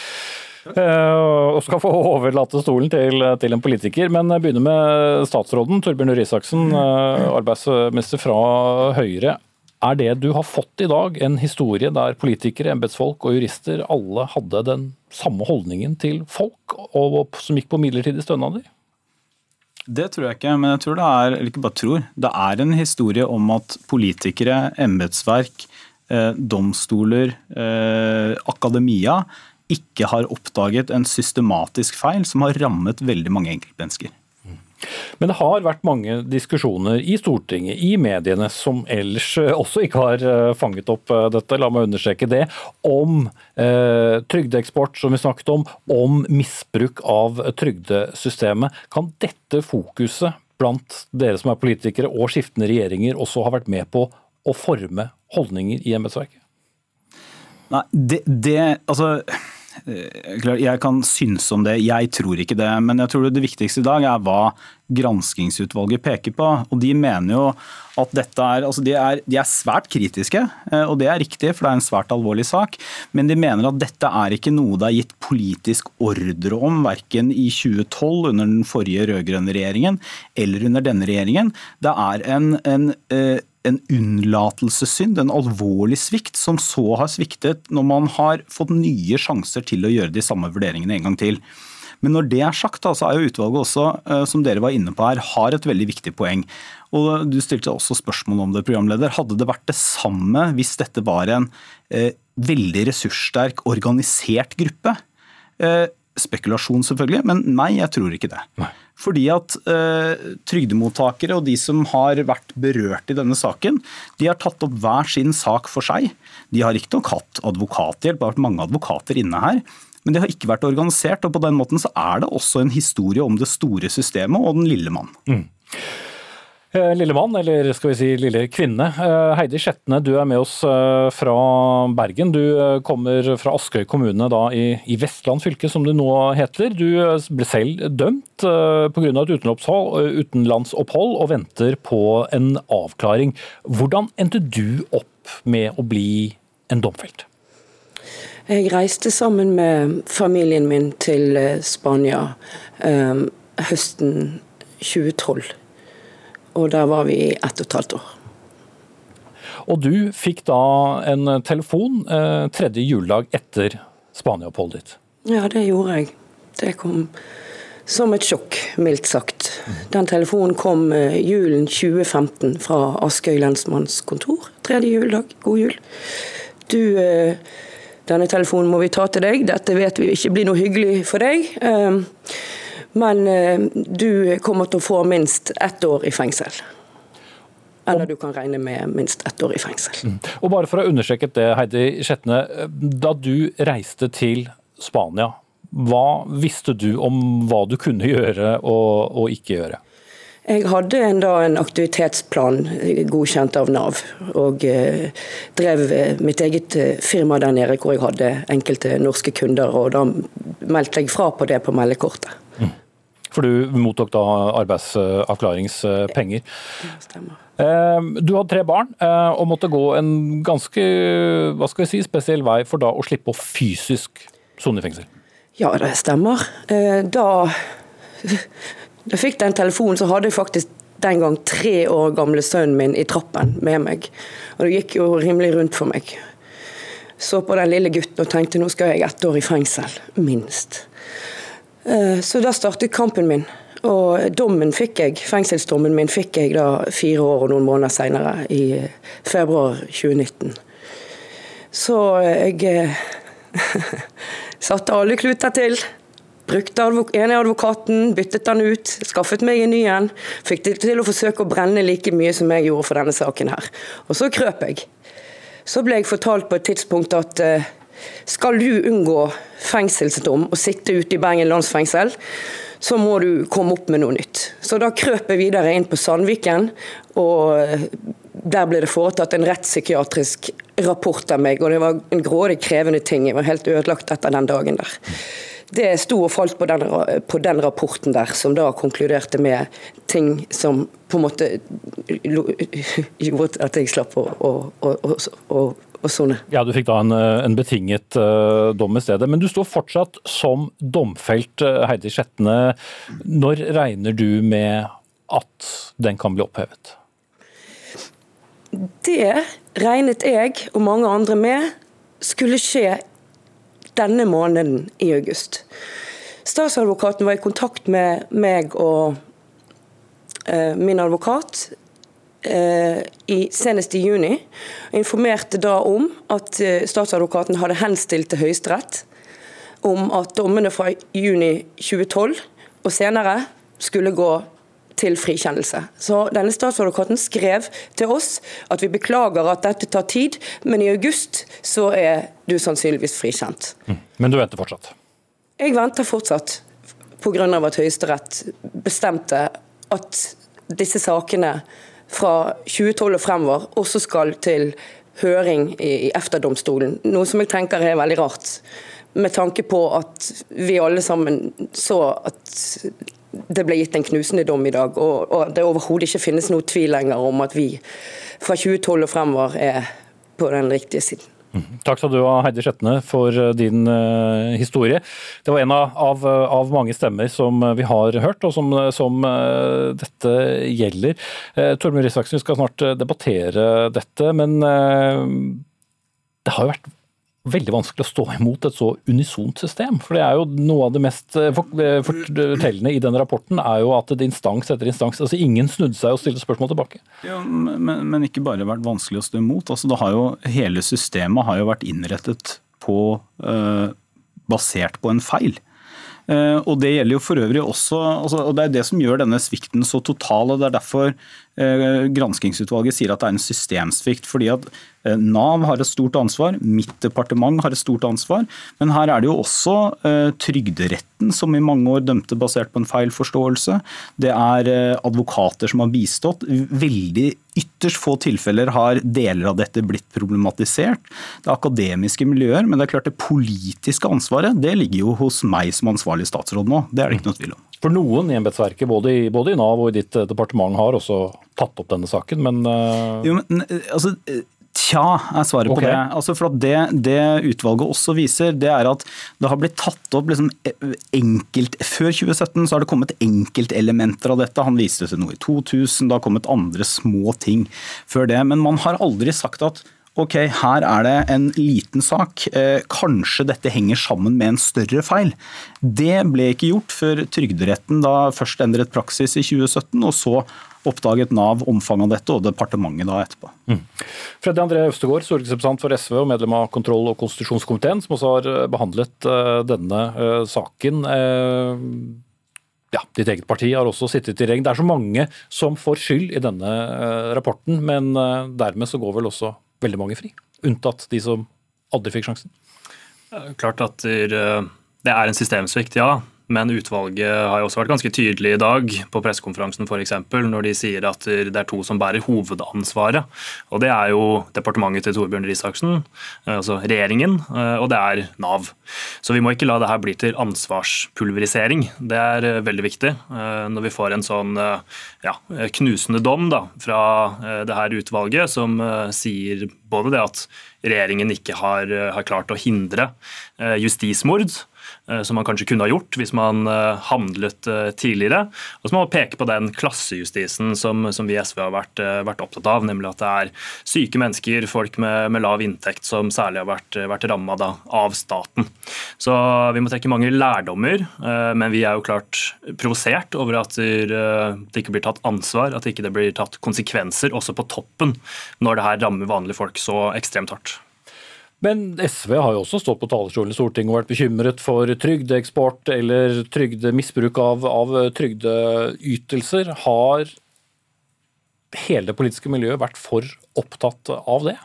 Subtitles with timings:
[0.68, 1.18] Eh,
[1.56, 4.12] og skal få overlate stolen til, til en politiker.
[4.14, 8.40] Men jeg begynner med statsråden, Torbjørn Røe Isaksen, eh, arbeidsminister fra
[8.98, 9.38] Høyre.
[9.80, 14.26] Er det du har fått i dag, en historie der politikere, embetsfolk og jurister alle
[14.34, 18.66] hadde den samme holdningen til folk, og som gikk på midlertidige stønader?
[19.90, 22.62] Det tror jeg ikke, men jeg tror det er eller ikke bare tror, det er
[22.62, 25.64] en historie om at politikere, embetsverk,
[26.12, 29.24] eh, domstoler, eh, akademia
[29.70, 34.14] ikke har oppdaget en systematisk feil som har rammet veldig mange enkeltmennesker.
[35.20, 40.04] Men det har vært mange diskusjoner i Stortinget, i mediene, som ellers eh, også ikke
[40.06, 42.46] har eh, fanget opp eh, dette, la meg understreke det,
[42.88, 43.26] om
[43.60, 48.86] eh, trygdeeksport, som vi snakket om, om misbruk av trygdesystemet.
[48.94, 53.92] Kan dette fokuset blant dere som er politikere og skiftende regjeringer også ha vært med
[53.92, 56.40] på å forme holdninger i embetsverket?
[57.70, 59.20] Nei, det, det altså
[59.86, 62.72] jeg kan synes om det, jeg tror ikke det.
[62.86, 64.42] Men jeg tror det viktigste i dag er hva
[64.90, 66.48] granskingsutvalget peker på.
[66.70, 67.46] Og De mener jo
[68.00, 70.40] at dette er, altså de er, de er svært kritiske,
[70.72, 72.78] eh, og det er riktig, for det er en svært alvorlig sak.
[73.12, 77.34] Men de mener at dette er ikke noe det er gitt politisk ordre om, verken
[77.34, 80.00] i 2012 under den forrige rød-grønne regjeringen
[80.40, 81.52] eller under denne regjeringen.
[81.84, 87.88] Det er en, en eh, en unnlatelsessynd, en alvorlig svikt, som så har sviktet når
[87.90, 91.42] man har fått nye sjanser til å gjøre de samme vurderingene en gang til.
[92.00, 94.94] Men når det er sagt, så er jo utvalget også, eh, som dere var inne
[94.96, 96.46] på her, har et veldig viktig poeng.
[96.96, 99.12] Og Du stilte også spørsmål om det, programleder.
[99.12, 101.50] Hadde det vært det samme hvis dette var en
[101.92, 104.96] eh, veldig ressurssterk, organisert gruppe?
[105.60, 108.44] Eh, spekulasjon, selvfølgelig, men nei, jeg tror ikke det.
[108.62, 108.70] Nei.
[109.00, 113.80] Fordi at eh, trygdemottakere og de som har vært berørt i denne saken,
[114.20, 116.10] de har tatt opp hver sin sak for seg.
[116.52, 119.64] De har riktignok hatt advokathjelp, det har vært mange advokater inne her.
[120.04, 122.74] Men det har ikke vært organisert, og på den måten så er det også en
[122.74, 125.12] historie om det store systemet og den lille mann.
[125.30, 125.46] Mm.
[126.72, 128.92] Eh, lille mann, eller skal vi si lille kvinne.
[129.02, 131.34] Eh, Heidi Skjetne, du er med oss eh, fra
[131.98, 132.30] Bergen.
[132.30, 132.44] Du
[132.86, 136.06] kommer fra Askøy kommune da i, i Vestland fylke, som det nå
[136.38, 136.76] heter.
[136.78, 136.86] Du
[137.34, 139.10] ble selv dømt pga.
[139.10, 142.02] et utenlandsopphold og venter på
[142.38, 143.34] en avklaring.
[143.66, 146.36] Hvordan endte du opp med å bli
[146.70, 147.26] en domfelt?
[148.46, 151.34] Jeg reiste sammen med familien min til
[151.66, 152.36] Spania
[153.58, 154.38] høsten
[154.86, 155.59] 2012
[156.54, 158.08] og der var vi i ett og et halvt år.
[159.70, 160.62] Og du fikk da
[161.12, 163.78] en telefon eh, tredje juledag etter
[164.18, 164.96] Spania-oppholdet ditt?
[165.30, 166.10] Ja, det gjorde jeg.
[166.60, 167.06] Det kom
[167.90, 169.52] som et sjokk, mildt sagt.
[169.94, 174.52] Den telefonen kom eh, julen 2015 fra Askøy lensmannskontor.
[174.66, 175.34] Tredje juledag.
[175.46, 175.76] God jul.
[176.70, 177.38] Du, eh,
[178.10, 179.48] denne telefonen må vi ta til deg.
[179.50, 181.50] Dette vet vi ikke blir noe hyggelig for deg.
[182.98, 186.62] Men eh, du kommer til å få minst ett år i fengsel.
[187.90, 190.10] Eller du kan regne med minst ett år i fengsel.
[190.10, 190.18] Mm.
[190.42, 192.44] Og bare for å understreke det, Heidi Skjetne.
[192.70, 194.48] Da du reiste til
[194.80, 195.32] Spania,
[195.70, 199.80] hva visste du om hva du kunne gjøre og, og ikke gjøre?
[200.50, 202.64] Jeg hadde en, da, en aktivitetsplan
[203.12, 204.00] godkjent av Nav,
[204.34, 205.12] og eh,
[205.60, 209.70] drev eh, mitt eget eh, firma der nede hvor jeg hadde enkelte norske kunder.
[209.70, 210.02] og Da
[210.66, 212.34] meldte jeg fra på det på meldekortet.
[213.30, 214.24] For du mottok da
[214.62, 216.42] arbeidsavklaringspenger.
[216.88, 217.38] Ja, stemmer.
[217.60, 220.12] Ehm, du hadde tre barn eh, og måtte gå en
[220.48, 220.86] ganske
[221.60, 224.24] hva skal jeg si, spesiell vei for da å slippe å fysisk
[224.60, 225.06] sone i fengsel.
[225.60, 226.42] Ja, det stemmer.
[227.12, 227.28] Da
[229.10, 232.76] da jeg fikk den telefonen, så hadde jeg faktisk den gang tre år gamle sønnen
[232.78, 234.10] min i trappen med meg.
[234.58, 236.12] Og det gikk jo rimelig rundt for meg.
[237.20, 240.86] Så på den lille gutten og tenkte nå skal jeg ett år i fengsel, minst.
[241.90, 243.46] Eh, så da startet kampen min.
[243.88, 248.34] Og dommen fikk jeg, fengselsdommen min fikk jeg da fire år og noen måneder senere,
[248.52, 248.82] i
[249.26, 250.52] februar 2019.
[251.72, 253.00] Så jeg eh,
[254.70, 255.80] satte alle kluter til.
[256.50, 260.12] Brukte ene advokaten, byttet han ut, skaffet meg en ny en.
[260.46, 263.54] Fikk det til å forsøke å brenne like mye som jeg gjorde for denne saken
[263.54, 263.74] her.
[264.10, 264.86] Og så krøp jeg.
[265.66, 267.42] Så ble jeg fortalt på et tidspunkt at
[268.30, 269.28] skal du unngå
[269.70, 272.14] fengselsdom og sitte ute i Bergen landsfengsel,
[272.80, 274.46] så må du komme opp med noe nytt.
[274.64, 276.70] Så da krøp jeg videre inn på Sandviken,
[277.20, 277.60] og
[278.40, 280.52] der ble det foretatt en rettspsykiatrisk
[280.86, 281.62] rapport av meg.
[281.62, 283.28] Og det var en grådig krevende ting.
[283.28, 285.00] Jeg var helt ødelagt etter den dagen der.
[285.76, 286.82] Det sto og falt på den,
[287.30, 289.68] på den, rapporten der, som da konkluderte med
[290.10, 291.50] ting som på en måte
[293.28, 295.14] gjorde at jeg slapp å, å, å,
[295.54, 295.62] å
[296.02, 296.40] og sone.
[296.54, 299.28] Ja, Du fikk da en, eh, en betinget uh, dom i stedet.
[299.30, 302.76] Men du står fortsatt som domfelt, uh, Heidi Skjetne.
[303.26, 304.88] Når regner du med
[305.30, 306.96] at den kan bli opphevet?
[309.06, 309.46] det
[309.80, 311.70] regnet jeg og mange andre med
[312.24, 313.00] skulle skje
[313.98, 315.64] denne måneden i august.
[316.48, 319.18] Statsadvokaten var i kontakt med meg og
[320.50, 321.78] uh, min advokat eh,
[322.46, 324.38] i, senest i juni.
[324.96, 329.04] Informerte da om at eh, statsadvokaten hadde henstilt til Høyesterett
[329.88, 332.40] om at dommene fra juni 2012
[332.84, 333.36] og senere
[333.80, 334.32] skulle gå
[335.00, 335.82] til frikjennelse.
[336.00, 337.68] Så denne statsadvokaten skrev
[338.00, 338.40] til oss
[338.72, 340.36] at vi beklager at dette tar tid,
[340.68, 343.74] men i august så er du sannsynligvis frikjent.
[344.20, 344.92] Men du venter fortsatt?
[345.60, 346.60] Jeg venter fortsatt
[347.24, 347.48] pga.
[347.68, 348.44] at Høyesterett
[348.84, 349.48] bestemte
[349.92, 350.20] at
[350.68, 351.62] disse sakene
[352.10, 354.74] fra 2012 og fremover også skal til
[355.22, 357.00] høring i EFTA-domstolen.
[357.10, 358.60] Noe som jeg tenker er veldig rart,
[359.20, 362.54] med tanke på at vi alle sammen så at
[363.50, 366.66] det ble gitt en knusende dom i dag, og, og det overhodet ikke finnes noe
[366.66, 367.72] tvil lenger om at vi
[368.40, 369.92] fra 2012 og fremover er
[370.40, 371.39] på den riktige siden.
[371.86, 375.00] Takk skal du ha, Heidi Skjetne, for eh, din uh, historie.
[375.46, 379.24] Det var en av, av, av, mange stemmer som vi har hørt, og som, som
[379.26, 380.36] uh, dette
[380.70, 381.18] gjelder.
[381.58, 386.90] Uh, Tormund Risaksen, vi skal snart debattere dette, men det har jo vært
[387.54, 390.00] veldig vanskelig å stå imot et så unisont system.
[390.04, 393.84] For det er jo noe av det mest eh, eh, fortellende i den rapporten er
[393.84, 397.02] jo at et instans etter instans altså Ingen snudde seg og stilte spørsmål tilbake.
[397.28, 399.72] Ja, men, men, ikke bare vært vanskelig å stå imot.
[399.74, 400.26] altså det har jo,
[400.58, 403.00] Hele systemet har jo vært innrettet på
[403.46, 403.90] eh,
[404.50, 405.60] basert på en feil.
[406.30, 409.24] Uh, og Det gjelder jo for øvrig også, altså, og det er det som gjør
[409.24, 410.54] denne svikten så total.
[410.54, 411.16] og Det er derfor
[412.16, 414.28] granskingsutvalget sier at det er en systemsvikt.
[414.30, 414.68] fordi at
[415.08, 418.46] Eh, Nav har et stort ansvar, mitt departement har et stort ansvar.
[418.82, 419.76] Men her er det jo også
[420.08, 423.80] eh, Trygderetten som i mange år dømte basert på en feil forståelse.
[424.20, 426.44] Det er eh, advokater som har bistått.
[426.48, 427.30] Veldig
[427.60, 431.08] ytterst få tilfeller har deler av dette blitt problematisert.
[431.44, 435.42] Det er akademiske miljøer, men det er klart det politiske ansvaret det ligger jo hos
[435.48, 436.86] meg som ansvarlig statsråd nå.
[436.92, 437.69] Det er det ikke noe tvil om.
[437.80, 441.22] For noen i embetsverket, både, både, i Nav og i ditt departement, har også
[441.60, 443.22] tatt opp denne saken, men, uh...
[443.24, 444.16] jo, men altså,
[444.80, 445.04] Tja,
[445.36, 445.82] er svaret okay.
[445.82, 445.98] på det.
[446.16, 447.20] Altså for det, det,
[447.52, 449.04] utvalget også viser, det er at
[449.42, 450.48] det har blitt tatt opp liksom
[451.16, 454.66] enkelt Før 2017 så har det kommet enkeltelementer av dette.
[454.66, 457.66] Han viste til noe i 2000, det har kommet andre små ting
[458.10, 458.40] før det.
[458.52, 459.84] Men man har aldri sagt at
[460.20, 465.04] ok, her er det en liten sak, eh, kanskje dette henger sammen med en større
[465.06, 465.34] feil.
[465.82, 470.44] Det ble ikke gjort før Trygderetten da først endret praksis i 2017, og så
[470.88, 473.52] oppdaget Nav omfanget av dette, og departementet da etterpå.
[473.68, 473.82] Mm.
[474.44, 478.50] Freddy André Øvstegård, stortingsrepresentant for SV og medlem av kontroll- og konstitusjonskomiteen, som også har
[478.50, 480.02] eh, behandlet uh, denne
[480.48, 481.04] saken.
[482.90, 484.64] Ja, Ditt eget parti har også sittet i regjering.
[484.66, 486.72] Det er så mange som får skyld i denne
[487.38, 488.16] rapporten, men
[488.58, 489.52] dermed så går vel også
[489.84, 490.34] veldig mange fri.
[490.68, 491.46] Unntatt de som
[491.96, 492.52] aldri fikk sjansen.
[493.62, 496.20] Klart at det er en systemsvikt, ja.
[496.50, 500.16] Men utvalget har jo også vært ganske tydelig i dag på pressekonferansen f.eks.
[500.34, 503.28] når de sier at det er to som bærer hovedansvaret.
[503.70, 504.24] Og Det er jo
[504.56, 506.00] departementet til Torbjørn Risaksen,
[506.48, 508.72] eh, altså regjeringen, eh, og det er Nav.
[509.22, 511.86] Så vi må ikke la det her bli til ansvarspulverisering.
[512.00, 513.14] Det er eh, veldig viktig.
[513.30, 515.34] Når vi får en sånn ja,
[515.76, 517.00] knusende dom da, fra
[517.68, 518.78] det her utvalget som
[519.16, 520.42] sier både det at
[520.86, 523.10] regjeringen ikke har, har klart å hindre
[523.82, 524.54] justismord,
[525.24, 528.46] som man kanskje kunne ha gjort hvis man eh, handlet eh, tidligere.
[528.82, 532.02] Og så må man peke på den klassejustisen som, som vi i SV har vært,
[532.28, 533.52] vært, opptatt av, nemlig at det er
[533.88, 538.68] syke mennesker, folk med, med lav inntekt, som særlig har vært, vært ramma av staten.
[539.22, 539.34] Så
[539.76, 542.40] vi må trekke mange lærdommer, men vi er jo klart
[542.80, 547.56] provosert over at det ikke blir tatt ansvar, at det ikke blir tatt konsekvenser, også
[547.58, 548.16] på toppen,
[548.64, 550.80] når det her rammer vanlige folk så ekstremt hardt.
[551.66, 555.92] Men SV har jo også stått på talerstolen i Stortinget og vært bekymret for trygdeeksport
[555.92, 559.74] eller trygdemisbruk av, av trygdeytelser.
[559.84, 560.24] Har
[561.86, 563.28] hele det politiske miljøet vært for
[563.60, 564.56] opptatt av det?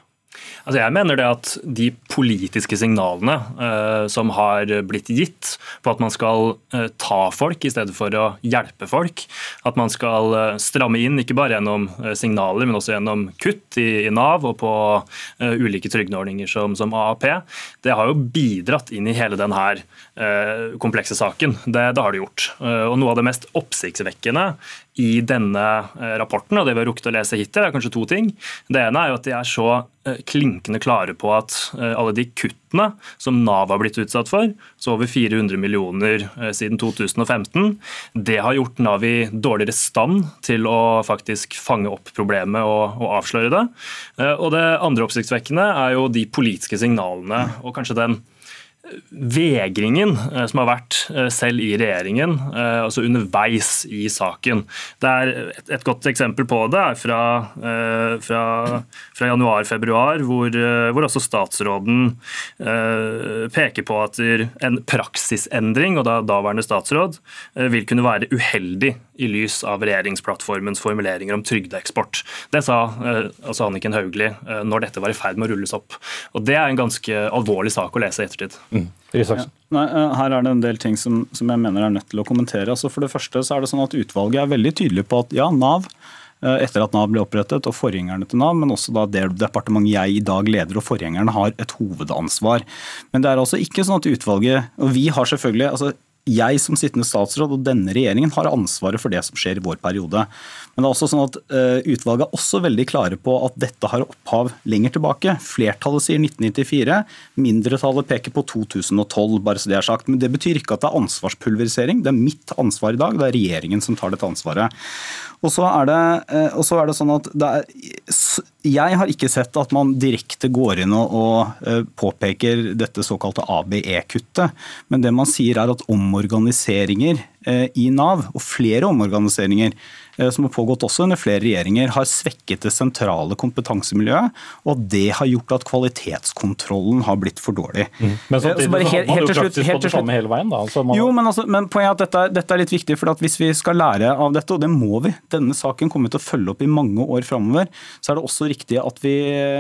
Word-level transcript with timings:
Altså 0.64 0.80
jeg 0.80 0.94
mener 0.96 1.18
det 1.18 1.26
at 1.28 1.50
de 1.64 1.90
politiske 2.10 2.76
signalene 2.80 3.36
uh, 3.58 4.04
som 4.10 4.32
har 4.34 4.70
blitt 4.88 5.10
gitt 5.12 5.54
på 5.84 5.92
at 5.92 6.00
man 6.02 6.12
skal 6.12 6.56
uh, 6.74 6.86
ta 7.00 7.28
folk 7.34 7.64
i 7.64 7.72
stedet 7.72 7.94
for 7.96 8.14
å 8.16 8.26
hjelpe 8.44 8.88
folk, 8.90 9.26
at 9.68 9.78
man 9.80 9.92
skal 9.92 10.34
uh, 10.34 10.42
stramme 10.62 11.02
inn 11.04 11.20
ikke 11.20 11.36
bare 11.36 11.58
gjennom 11.58 11.86
signaler, 12.16 12.66
men 12.66 12.78
også 12.78 12.94
gjennom 12.94 13.26
kutt 13.42 13.78
i, 13.80 14.06
i 14.08 14.12
Nav 14.14 14.44
og 14.46 14.56
på 14.60 14.72
ulike 15.40 15.90
trygdeordninger 15.92 16.48
som, 16.50 16.74
som, 16.78 16.94
AAP, 16.94 17.26
det 17.84 17.94
har 17.96 18.08
jo 18.08 18.16
bidratt 18.16 18.92
inn 18.94 19.08
i 19.10 19.14
hele 19.16 19.38
denne 19.38 19.62
komplekse 20.80 21.16
saken. 21.18 21.56
Det, 21.64 21.84
det 21.96 22.02
har 22.02 22.14
det 22.14 22.20
gjort. 22.20 22.46
og 22.60 22.96
Noe 23.00 23.12
av 23.12 23.18
det 23.18 23.26
mest 23.26 23.46
oppsiktsvekkende 23.58 24.46
i 24.94 25.18
denne 25.26 25.64
eh, 26.00 26.14
rapporten, 26.20 26.58
og 26.60 26.68
det 26.68 26.76
vi 26.76 26.82
har 26.84 26.86
rukket 26.86 27.08
å 27.10 27.14
lese 27.16 27.38
hittil, 27.38 27.66
er 27.66 27.74
kanskje 27.74 27.92
to 27.96 28.04
ting. 28.10 28.30
Det 28.70 28.78
ene 28.78 29.00
er 29.00 29.10
jo 29.10 29.16
at 29.18 29.24
de 29.26 29.32
er 29.34 29.48
så 29.48 29.66
eh, 29.74 30.20
klinkende 30.30 30.78
klare 30.82 31.16
på 31.18 31.32
at 31.34 31.56
eh, 31.74 31.96
alle 31.98 32.14
de 32.14 32.28
kuttene 32.30 32.92
som 33.18 33.40
Nav 33.46 33.72
har 33.74 33.80
blitt 33.82 33.98
utsatt 33.98 34.30
for, 34.30 34.52
så 34.78 34.94
over 34.94 35.10
400 35.10 35.58
millioner 35.58 36.26
siden 36.54 36.78
2015, 36.78 37.74
det 38.14 38.38
har 38.46 38.54
gjort 38.54 38.82
Nav 38.86 39.06
i 39.06 39.16
dårligere 39.32 39.74
stand 39.74 40.28
til 40.46 40.68
å 40.70 41.02
faktisk 41.06 41.58
fange 41.58 41.90
opp 41.90 42.14
problemet 42.14 42.62
og, 42.62 42.98
og 43.02 43.16
avsløre 43.20 43.50
det. 43.54 43.64
Og 44.38 44.50
det 44.54 44.64
andre 44.82 45.06
oppsiktsvekkende 45.06 45.66
er 45.84 45.94
jo 45.94 46.08
de 46.10 46.26
politiske 46.26 46.78
signalene 46.82 47.46
og 47.62 47.74
kanskje 47.78 47.98
den 47.98 48.18
vegringen 49.10 50.12
eh, 50.12 50.44
som 50.50 50.60
har 50.62 50.68
vært 50.68 50.98
eh, 51.14 51.28
selv 51.32 51.62
i 51.62 51.72
regjeringen, 51.80 52.36
eh, 52.52 52.80
altså 52.84 53.04
underveis 53.06 53.70
i 53.88 54.04
saken. 54.12 54.64
Et, 55.04 55.62
et 55.72 55.86
godt 55.86 56.08
eksempel 56.10 56.46
på 56.48 56.60
det 56.72 56.80
er 56.80 56.98
fra, 56.98 57.20
fra, 58.24 58.42
fra 59.16 59.30
januar-februar, 59.30 60.22
hvor, 60.26 60.52
hvor, 60.94 61.06
også 61.06 61.22
statsråden 61.22 62.14
peker 63.54 63.86
på 63.86 63.98
at 64.02 64.20
en 64.20 64.80
praksisendring, 64.88 65.98
og 66.00 66.06
da 66.08 66.18
daværende 66.24 66.64
statsråd, 66.64 67.18
vil 67.72 67.86
kunne 67.88 68.06
være 68.06 68.30
uheldig 68.32 68.94
i 69.16 69.28
lys 69.30 69.60
av 69.68 69.84
regjeringsplattformens 69.86 70.82
formuleringer 70.82 71.36
om 71.36 71.44
trygdeeksport. 71.46 72.24
Det 72.54 72.64
sa 72.66 72.78
altså 72.98 73.68
Anniken 73.68 73.94
Hauglie 73.94 74.32
når 74.66 74.88
dette 74.88 75.02
var 75.02 75.12
i 75.12 75.16
ferd 75.16 75.38
med 75.38 75.48
å 75.48 75.54
rulles 75.54 75.74
opp. 75.76 75.98
Og 76.34 76.44
Det 76.44 76.56
er 76.58 76.66
en 76.66 76.82
ganske 76.82 77.24
alvorlig 77.30 77.72
sak 77.74 77.94
å 77.94 78.02
lese 78.02 78.24
i 78.24 78.28
ettertid. 78.28 78.58
Mm. 78.74 78.88
Ja. 79.14 79.44
Nei, 79.74 79.84
eh, 79.86 80.16
her 80.18 80.34
er 80.34 80.44
det 80.44 80.52
en 80.52 80.64
del 80.64 80.80
ting 80.80 80.98
som, 80.98 81.22
som, 81.34 81.50
jeg 81.50 81.62
mener 81.62 81.86
er 81.86 81.94
nødt 81.94 82.10
til 82.10 82.22
å 82.22 82.26
kommentere. 82.26 82.70
Altså 82.72 82.90
for 82.92 83.04
det 83.04 83.12
første 83.12 83.42
så 83.46 83.56
er 83.56 83.64
det 83.64 83.70
sånn 83.70 83.84
at 83.84 83.96
Utvalget 83.96 84.42
er 84.42 84.52
veldig 84.52 84.74
tydelig 84.80 85.06
på 85.10 85.22
at 85.24 85.34
ja, 85.36 85.48
Nav 85.54 85.86
eh, 85.86 86.64
etter 86.64 86.84
at 86.84 86.94
Nav 86.96 87.10
ble 87.12 87.22
opprettet, 87.22 87.68
og 87.70 87.76
forgjengerne 87.76 88.26
til 88.30 88.42
Nav, 88.42 88.56
men 88.58 88.74
også 88.74 88.94
da 88.96 89.06
det 89.10 89.26
departementet 89.40 89.94
jeg 89.94 90.18
i 90.18 90.24
dag 90.24 90.50
leder 90.50 90.80
og 90.80 90.86
forgjengerne 90.86 91.34
har 91.34 91.54
et 91.54 91.76
hovedansvar. 91.78 92.66
Men 93.14 93.24
det 93.24 93.30
er 93.30 93.42
altså 93.42 93.60
ikke 93.62 93.86
sånn 93.86 94.02
at 94.02 94.10
utvalget 94.10 94.74
Og 94.82 94.94
vi 94.96 95.08
har 95.14 95.30
selvfølgelig 95.30 95.70
altså 95.70 95.94
jeg 96.24 96.60
som 96.62 96.76
sittende 96.78 97.04
statsråd 97.04 97.52
og 97.52 97.64
denne 97.66 97.92
regjeringen 97.92 98.32
har 98.32 98.48
ansvaret 98.48 99.00
for 99.00 99.12
det 99.12 99.20
som 99.26 99.36
skjer 99.36 99.58
i 99.60 99.64
vår 99.64 99.76
periode. 99.84 100.24
Men 100.72 100.84
det 100.84 100.88
er 100.88 100.94
også 100.94 101.08
sånn 101.12 101.24
at 101.26 101.36
uh, 101.52 101.80
utvalget 101.84 102.24
er 102.24 102.38
også 102.38 102.62
veldig 102.64 102.86
klare 102.88 103.18
på 103.20 103.34
at 103.44 103.58
dette 103.60 103.90
har 103.92 104.06
opphav 104.06 104.54
lenger 104.68 104.96
tilbake. 104.96 105.36
Flertallet 105.44 106.06
sier 106.06 106.22
1994, 106.22 107.02
mindretallet 107.44 108.08
peker 108.08 108.34
på 108.34 108.46
2012, 108.54 109.36
bare 109.44 109.60
så 109.60 109.72
det 109.72 109.78
er 109.80 109.88
sagt. 109.90 110.08
Men 110.08 110.22
det 110.22 110.32
betyr 110.32 110.62
ikke 110.62 110.78
at 110.78 110.86
det 110.86 110.90
er 110.90 110.98
ansvarspulverisering. 111.02 112.00
Det 112.06 112.12
er 112.14 112.18
mitt 112.22 112.56
ansvar 112.56 112.96
i 112.96 113.02
dag, 113.04 113.20
det 113.20 113.28
er 113.28 113.36
regjeringen 113.36 113.84
som 113.84 113.98
tar 114.00 114.14
dette 114.14 114.28
ansvaret. 114.28 114.80
Og 115.44 115.52
så 115.52 115.68
er 115.68 115.92
det, 115.92 116.02
uh, 116.32 116.60
så 116.64 116.80
er 116.80 116.88
det 116.88 116.96
sånn 116.96 117.12
at 117.18 117.28
det 117.36 117.52
er, 117.60 117.68
Jeg 118.64 118.96
har 118.96 119.10
ikke 119.12 119.28
sett 119.28 119.56
at 119.60 119.74
man 119.76 119.92
direkte 120.00 120.48
går 120.48 120.84
inn 120.86 120.94
og, 120.96 121.52
uh, 121.66 121.82
påpeker 122.00 122.70
dette 122.80 123.04
såkalte 123.04 123.44
ABE-kuttet, 123.44 124.54
men 124.88 125.04
det 125.04 125.12
man 125.12 125.28
sier 125.28 125.60
er 125.60 125.74
at 125.74 125.84
omorganiseringer 125.90 127.20
i 127.76 127.90
Nav, 127.92 128.22
og 128.32 128.40
flere 128.40 128.88
omorganiseringer, 128.88 129.74
Eh, 129.76 130.03
som 130.16 130.46
har 130.46 130.52
pågått 130.54 130.84
også 130.86 131.06
under 131.06 131.18
flere 131.18 131.42
regjeringer, 131.42 131.90
har 131.94 132.06
svekket 132.08 132.66
det 132.66 132.72
sentrale 132.74 133.36
kompetansemiljøet. 133.38 134.34
Og 134.68 134.84
det 134.90 135.08
har 135.18 135.28
gjort 135.28 135.54
at 135.58 135.66
kvalitetskontrollen 135.68 137.02
har 137.08 137.18
blitt 137.20 137.42
for 137.42 137.56
dårlig. 137.56 137.86
Mm. 137.98 138.14
Men 138.28 138.38
eh, 138.38 138.44
samtidig 138.44 138.68
så 138.68 138.92
har 138.92 139.08
man 139.08 139.20
jo 139.20 139.28
slutt, 139.28 139.58
helt 139.68 139.84
til 139.84 139.94
slutt. 139.94 140.12
hele 140.14 140.30
veien. 140.32 140.52
Da. 140.52 140.62
Altså 140.66 140.84
man... 140.86 140.98
Jo, 140.98 141.08
men, 141.14 141.30
altså, 141.30 141.46
men 141.50 141.68
poenget 141.72 141.90
er 141.90 141.94
at 141.94 142.04
dette, 142.04 142.24
dette, 142.38 142.56
er 142.56 142.62
litt 142.62 142.74
viktig. 142.74 142.98
for 143.00 143.22
Hvis 143.22 143.38
vi 143.40 143.50
skal 143.56 143.78
lære 143.80 144.12
av 144.14 144.34
dette, 144.36 144.56
og 144.56 144.62
det 144.62 144.70
må 144.72 145.02
vi, 145.04 145.14
denne 145.34 145.56
saken 145.56 145.92
kommer 145.92 146.10
vi 146.10 146.16
til 146.16 146.22
å 146.22 146.26
følge 146.26 146.54
opp 146.54 146.64
i 146.64 146.70
mange 146.70 147.06
år 147.16 147.26
framover, 147.26 147.70
så 148.00 148.12
er 148.12 148.20
det 148.20 148.26
også 148.28 148.50
riktig 148.50 148.80
at 148.82 149.02
vi, 149.04 149.14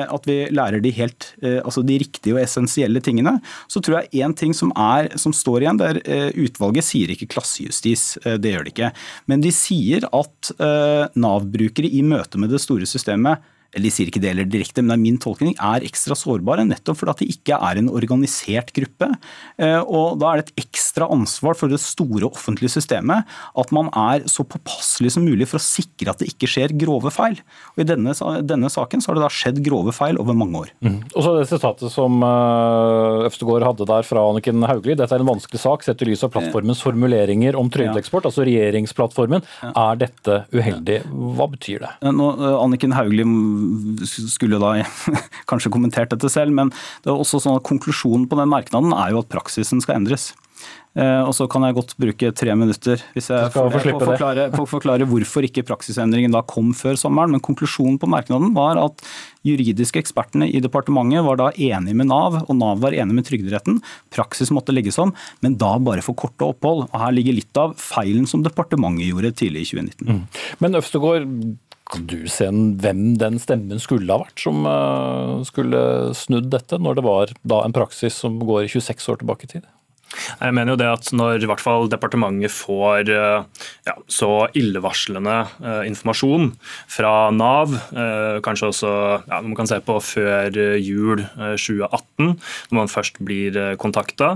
at 0.04 0.28
vi 0.30 0.38
lærer 0.54 0.84
de, 0.84 0.94
helt, 0.96 1.30
eh, 1.42 1.60
altså 1.64 1.84
de 1.86 1.98
riktige 2.02 2.36
og 2.36 2.42
essensielle 2.44 3.02
tingene. 3.04 3.36
Så 3.70 3.82
tror 3.84 4.00
jeg 4.00 4.24
én 4.24 4.36
ting 4.38 4.54
som, 4.56 4.72
er, 4.78 5.10
som 5.20 5.34
står 5.34 5.64
igjen, 5.64 5.80
der 5.80 6.00
utvalget 6.38 6.86
sier 6.86 7.10
ikke 7.12 7.28
klassejustis, 7.32 8.04
det 8.40 8.52
gjør 8.52 8.66
de 8.66 8.72
ikke. 8.72 8.90
Men 9.30 9.42
de 9.44 9.50
sier 9.54 10.04
at 10.14 10.43
Eh, 10.52 11.04
Nav-brukere 11.14 11.88
i 11.88 12.02
møte 12.04 12.40
med 12.40 12.52
det 12.52 12.60
store 12.62 12.88
systemet 12.88 13.44
eller 13.74 13.88
de 13.88 13.92
sier 13.92 14.10
ikke 14.10 14.22
det 14.22 14.30
eller 14.30 14.48
direkte, 14.48 14.82
men 14.82 14.92
det 14.92 14.96
er 14.96 15.02
min 15.02 15.20
tolkning, 15.22 15.54
er 15.58 15.84
ekstra 15.86 16.16
sårbare. 16.18 16.66
Nettopp 16.68 17.00
fordi 17.00 17.14
at 17.14 17.22
de 17.22 17.30
ikke 17.34 17.58
er 17.58 17.80
en 17.80 17.90
organisert 17.90 18.70
gruppe. 18.76 19.10
Eh, 19.58 19.80
og 19.82 20.18
Da 20.22 20.30
er 20.30 20.40
det 20.40 20.46
et 20.46 20.64
ekstra 20.64 21.08
ansvar 21.10 21.58
for 21.58 21.72
det 21.72 21.80
store 21.82 22.28
offentlige 22.30 22.76
systemet 22.76 23.26
at 23.58 23.72
man 23.74 23.90
er 23.98 24.28
så 24.30 24.44
påpasselig 24.46 25.14
som 25.16 25.26
mulig 25.26 25.48
for 25.50 25.58
å 25.58 25.64
sikre 25.64 26.12
at 26.12 26.22
det 26.22 26.30
ikke 26.32 26.48
skjer 26.50 26.74
grove 26.78 27.10
feil. 27.14 27.40
Og 27.74 27.82
I 27.82 27.88
denne, 27.88 28.14
denne 28.46 28.70
saken 28.72 29.02
så 29.02 29.10
har 29.10 29.18
det 29.18 29.24
da 29.26 29.32
skjedd 29.32 29.60
grove 29.66 29.94
feil 29.96 30.18
over 30.22 30.38
mange 30.38 30.64
år. 30.64 30.72
Mm. 30.84 31.00
Og 31.12 31.26
så 31.26 31.34
det 31.36 31.48
sitatet 31.50 31.92
som 31.92 32.22
uh, 32.22 33.26
Øvstegård 33.26 33.66
hadde 33.66 33.88
der 33.90 34.06
fra 34.06 34.22
Anniken 34.30 34.62
Hauglie. 34.68 34.96
Dette 34.98 35.16
er 35.16 35.24
en 35.24 35.32
vanskelig 35.32 35.62
sak 35.62 35.86
sett 35.86 36.02
i 36.04 36.10
lys 36.10 36.24
av 36.26 36.32
plattformens 36.34 36.82
formuleringer 36.84 37.58
om 37.58 37.70
trygdeeksport, 37.72 38.24
ja. 38.24 38.32
altså 38.32 38.46
regjeringsplattformen. 38.46 39.44
Ja. 39.64 39.72
Er 39.88 40.02
dette 40.06 40.40
uheldig? 40.54 41.00
Hva 41.10 41.48
betyr 41.52 41.84
det? 41.84 41.92
Nå, 42.14 42.30
Anniken 42.54 42.94
Hauglie 42.96 43.26
skulle 44.06 44.60
da 44.62 44.76
kanskje 45.50 45.72
kommentert 45.74 46.14
dette 46.14 46.30
selv, 46.32 46.54
men 46.56 46.72
det 47.04 47.12
er 47.12 47.18
også 47.18 47.42
sånn 47.42 47.58
at 47.58 47.66
konklusjonen 47.66 48.28
på 48.30 48.38
den 48.40 48.52
merknaden 48.52 48.94
er 48.96 49.14
jo 49.14 49.24
at 49.24 49.32
praksisen 49.32 49.82
skal 49.84 50.00
endres. 50.00 50.32
Eh, 50.94 51.20
og 51.26 51.32
så 51.34 51.48
kan 51.50 51.64
jeg 51.66 51.74
godt 51.74 51.96
bruke 51.98 52.28
tre 52.38 52.52
minutter 52.54 53.00
hvis 53.16 53.26
jeg 53.32 53.50
får, 53.50 53.72
forklare, 53.98 54.44
for 54.54 54.70
forklare 54.70 55.08
hvorfor 55.10 55.42
ikke 55.42 55.64
praksisendringen 55.66 56.30
da 56.34 56.44
kom 56.46 56.70
før 56.76 56.94
sommeren. 56.98 57.34
Men 57.34 57.42
konklusjonen 57.42 57.98
på 57.98 58.10
merknaden 58.10 58.52
var 58.54 58.78
at 58.78 59.02
juridiske 59.44 59.98
ekspertene 60.00 60.46
i 60.48 60.62
departementet 60.62 61.26
var 61.26 61.40
da 61.40 61.48
enige 61.50 61.98
med 61.98 62.08
Nav, 62.12 62.38
og 62.46 62.54
Nav 62.56 62.78
var 62.84 62.94
enig 62.96 63.18
med 63.18 63.26
Trygderetten. 63.26 63.80
Praksis 64.14 64.54
måtte 64.54 64.74
legges 64.74 65.00
om, 65.02 65.12
men 65.44 65.58
da 65.60 65.74
bare 65.82 66.04
for 66.04 66.16
korte 66.18 66.46
opphold. 66.46 66.86
Og 66.86 66.96
Her 67.02 67.16
ligger 67.16 67.36
litt 67.40 67.60
av 67.60 67.74
feilen 67.80 68.30
som 68.30 68.46
departementet 68.46 69.10
gjorde 69.10 69.34
tidlig 69.42 69.66
i 69.66 69.70
2019. 69.74 70.06
Mm. 70.06 70.22
Men 70.62 70.78
Øvstegård, 70.78 71.26
kan 71.92 72.06
du 72.08 72.24
se 72.32 72.48
hvem 72.48 73.02
den 73.20 73.38
stemmen 73.42 73.80
skulle 73.82 74.08
ha 74.08 74.22
vært 74.24 74.40
som 74.40 74.64
eh, 74.68 75.44
skulle 75.48 75.80
snudd 76.16 76.50
dette, 76.54 76.80
når 76.80 76.98
det 76.98 77.06
var 77.06 77.34
en 77.60 77.76
praksis 77.76 78.16
som 78.24 78.40
går 78.40 78.66
26 78.72 79.10
år 79.12 79.20
tilbake 79.20 79.48
i 79.48 79.56
tid? 79.56 79.66
Jeg 80.14 80.54
mener 80.54 80.74
jo 80.74 80.78
det 80.78 80.88
at 80.88 81.08
Når 81.16 81.42
i 81.42 81.48
hvert 81.48 81.62
fall 81.62 81.88
departementet 81.90 82.52
får 82.54 83.10
eh, 83.12 83.66
ja, 83.88 83.94
så 84.10 84.46
illevarslende 84.56 85.36
eh, 85.64 85.82
informasjon 85.90 86.52
fra 86.90 87.14
Nav, 87.34 87.74
eh, 87.92 88.38
kanskje 88.44 88.70
også 88.70 88.92
ja, 89.26 89.40
man 89.40 89.56
kan 89.58 89.70
se 89.70 89.80
på 89.84 89.98
før 90.04 90.60
jul 90.80 91.24
eh, 91.24 91.56
2018, 91.58 92.34
når 92.70 92.78
man 92.78 92.92
først 92.92 93.20
blir 93.24 93.58
kontakta 93.80 93.84
kontakta 93.94 94.28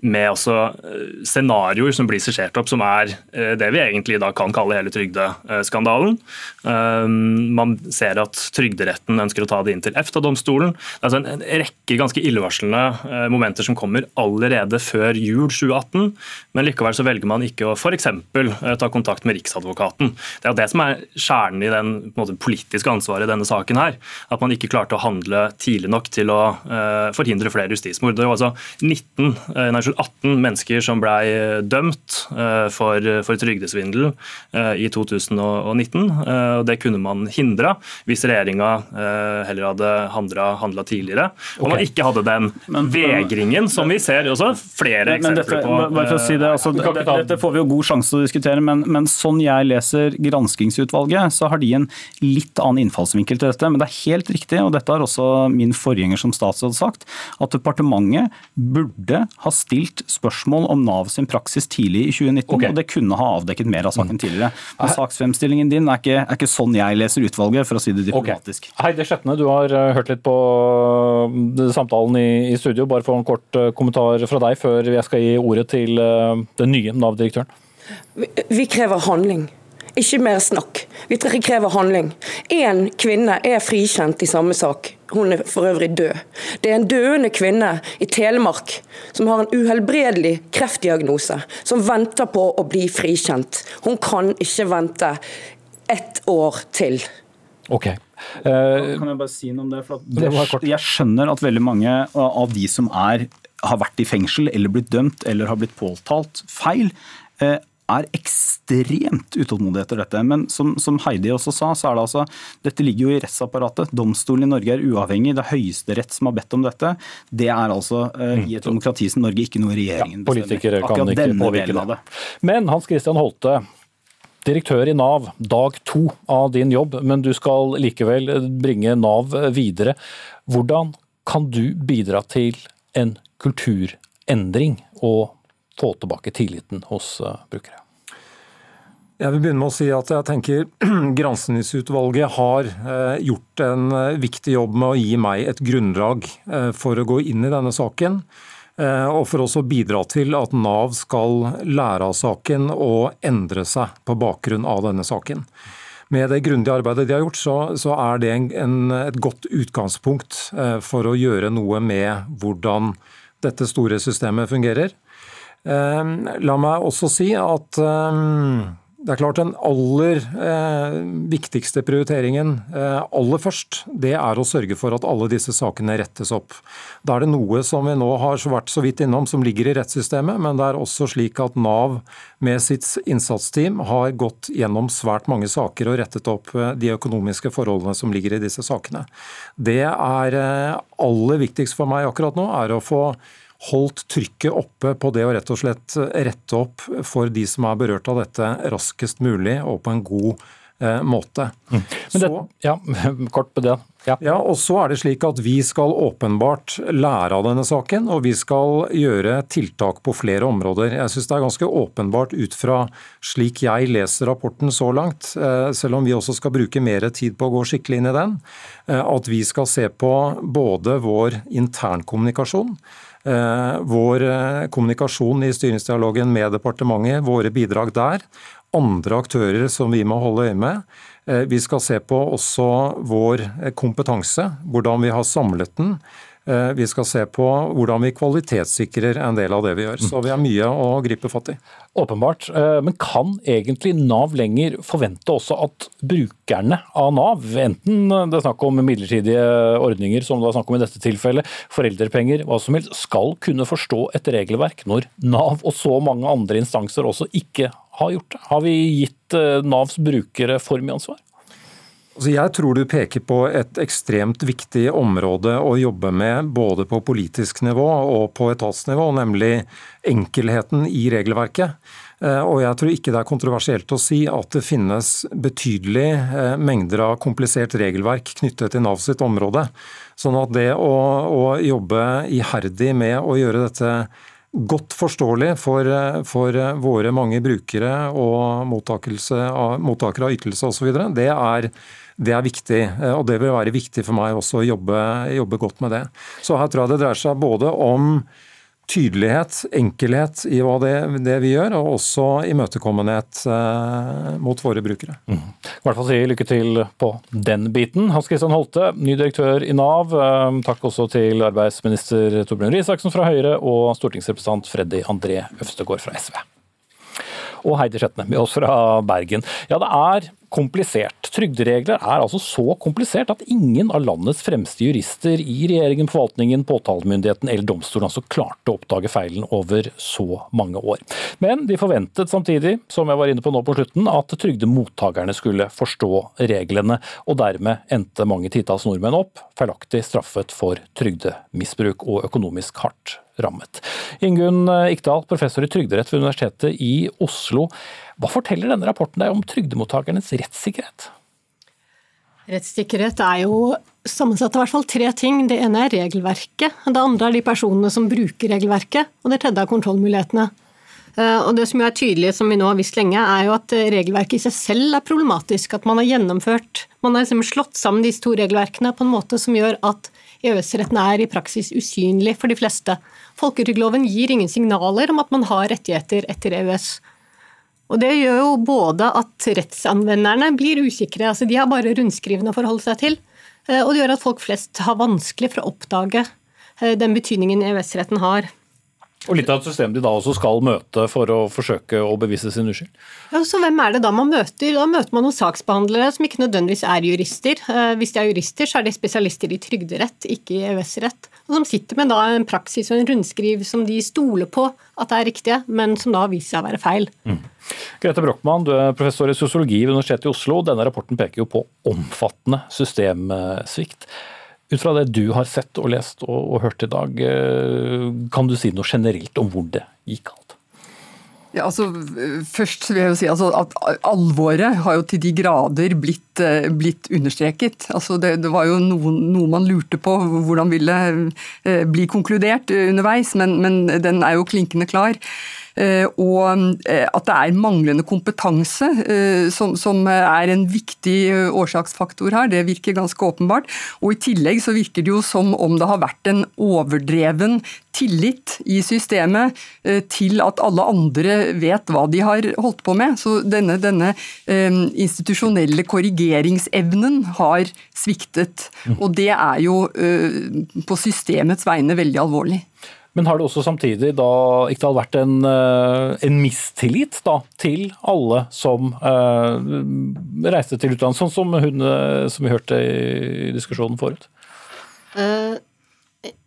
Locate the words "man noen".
395.12-395.36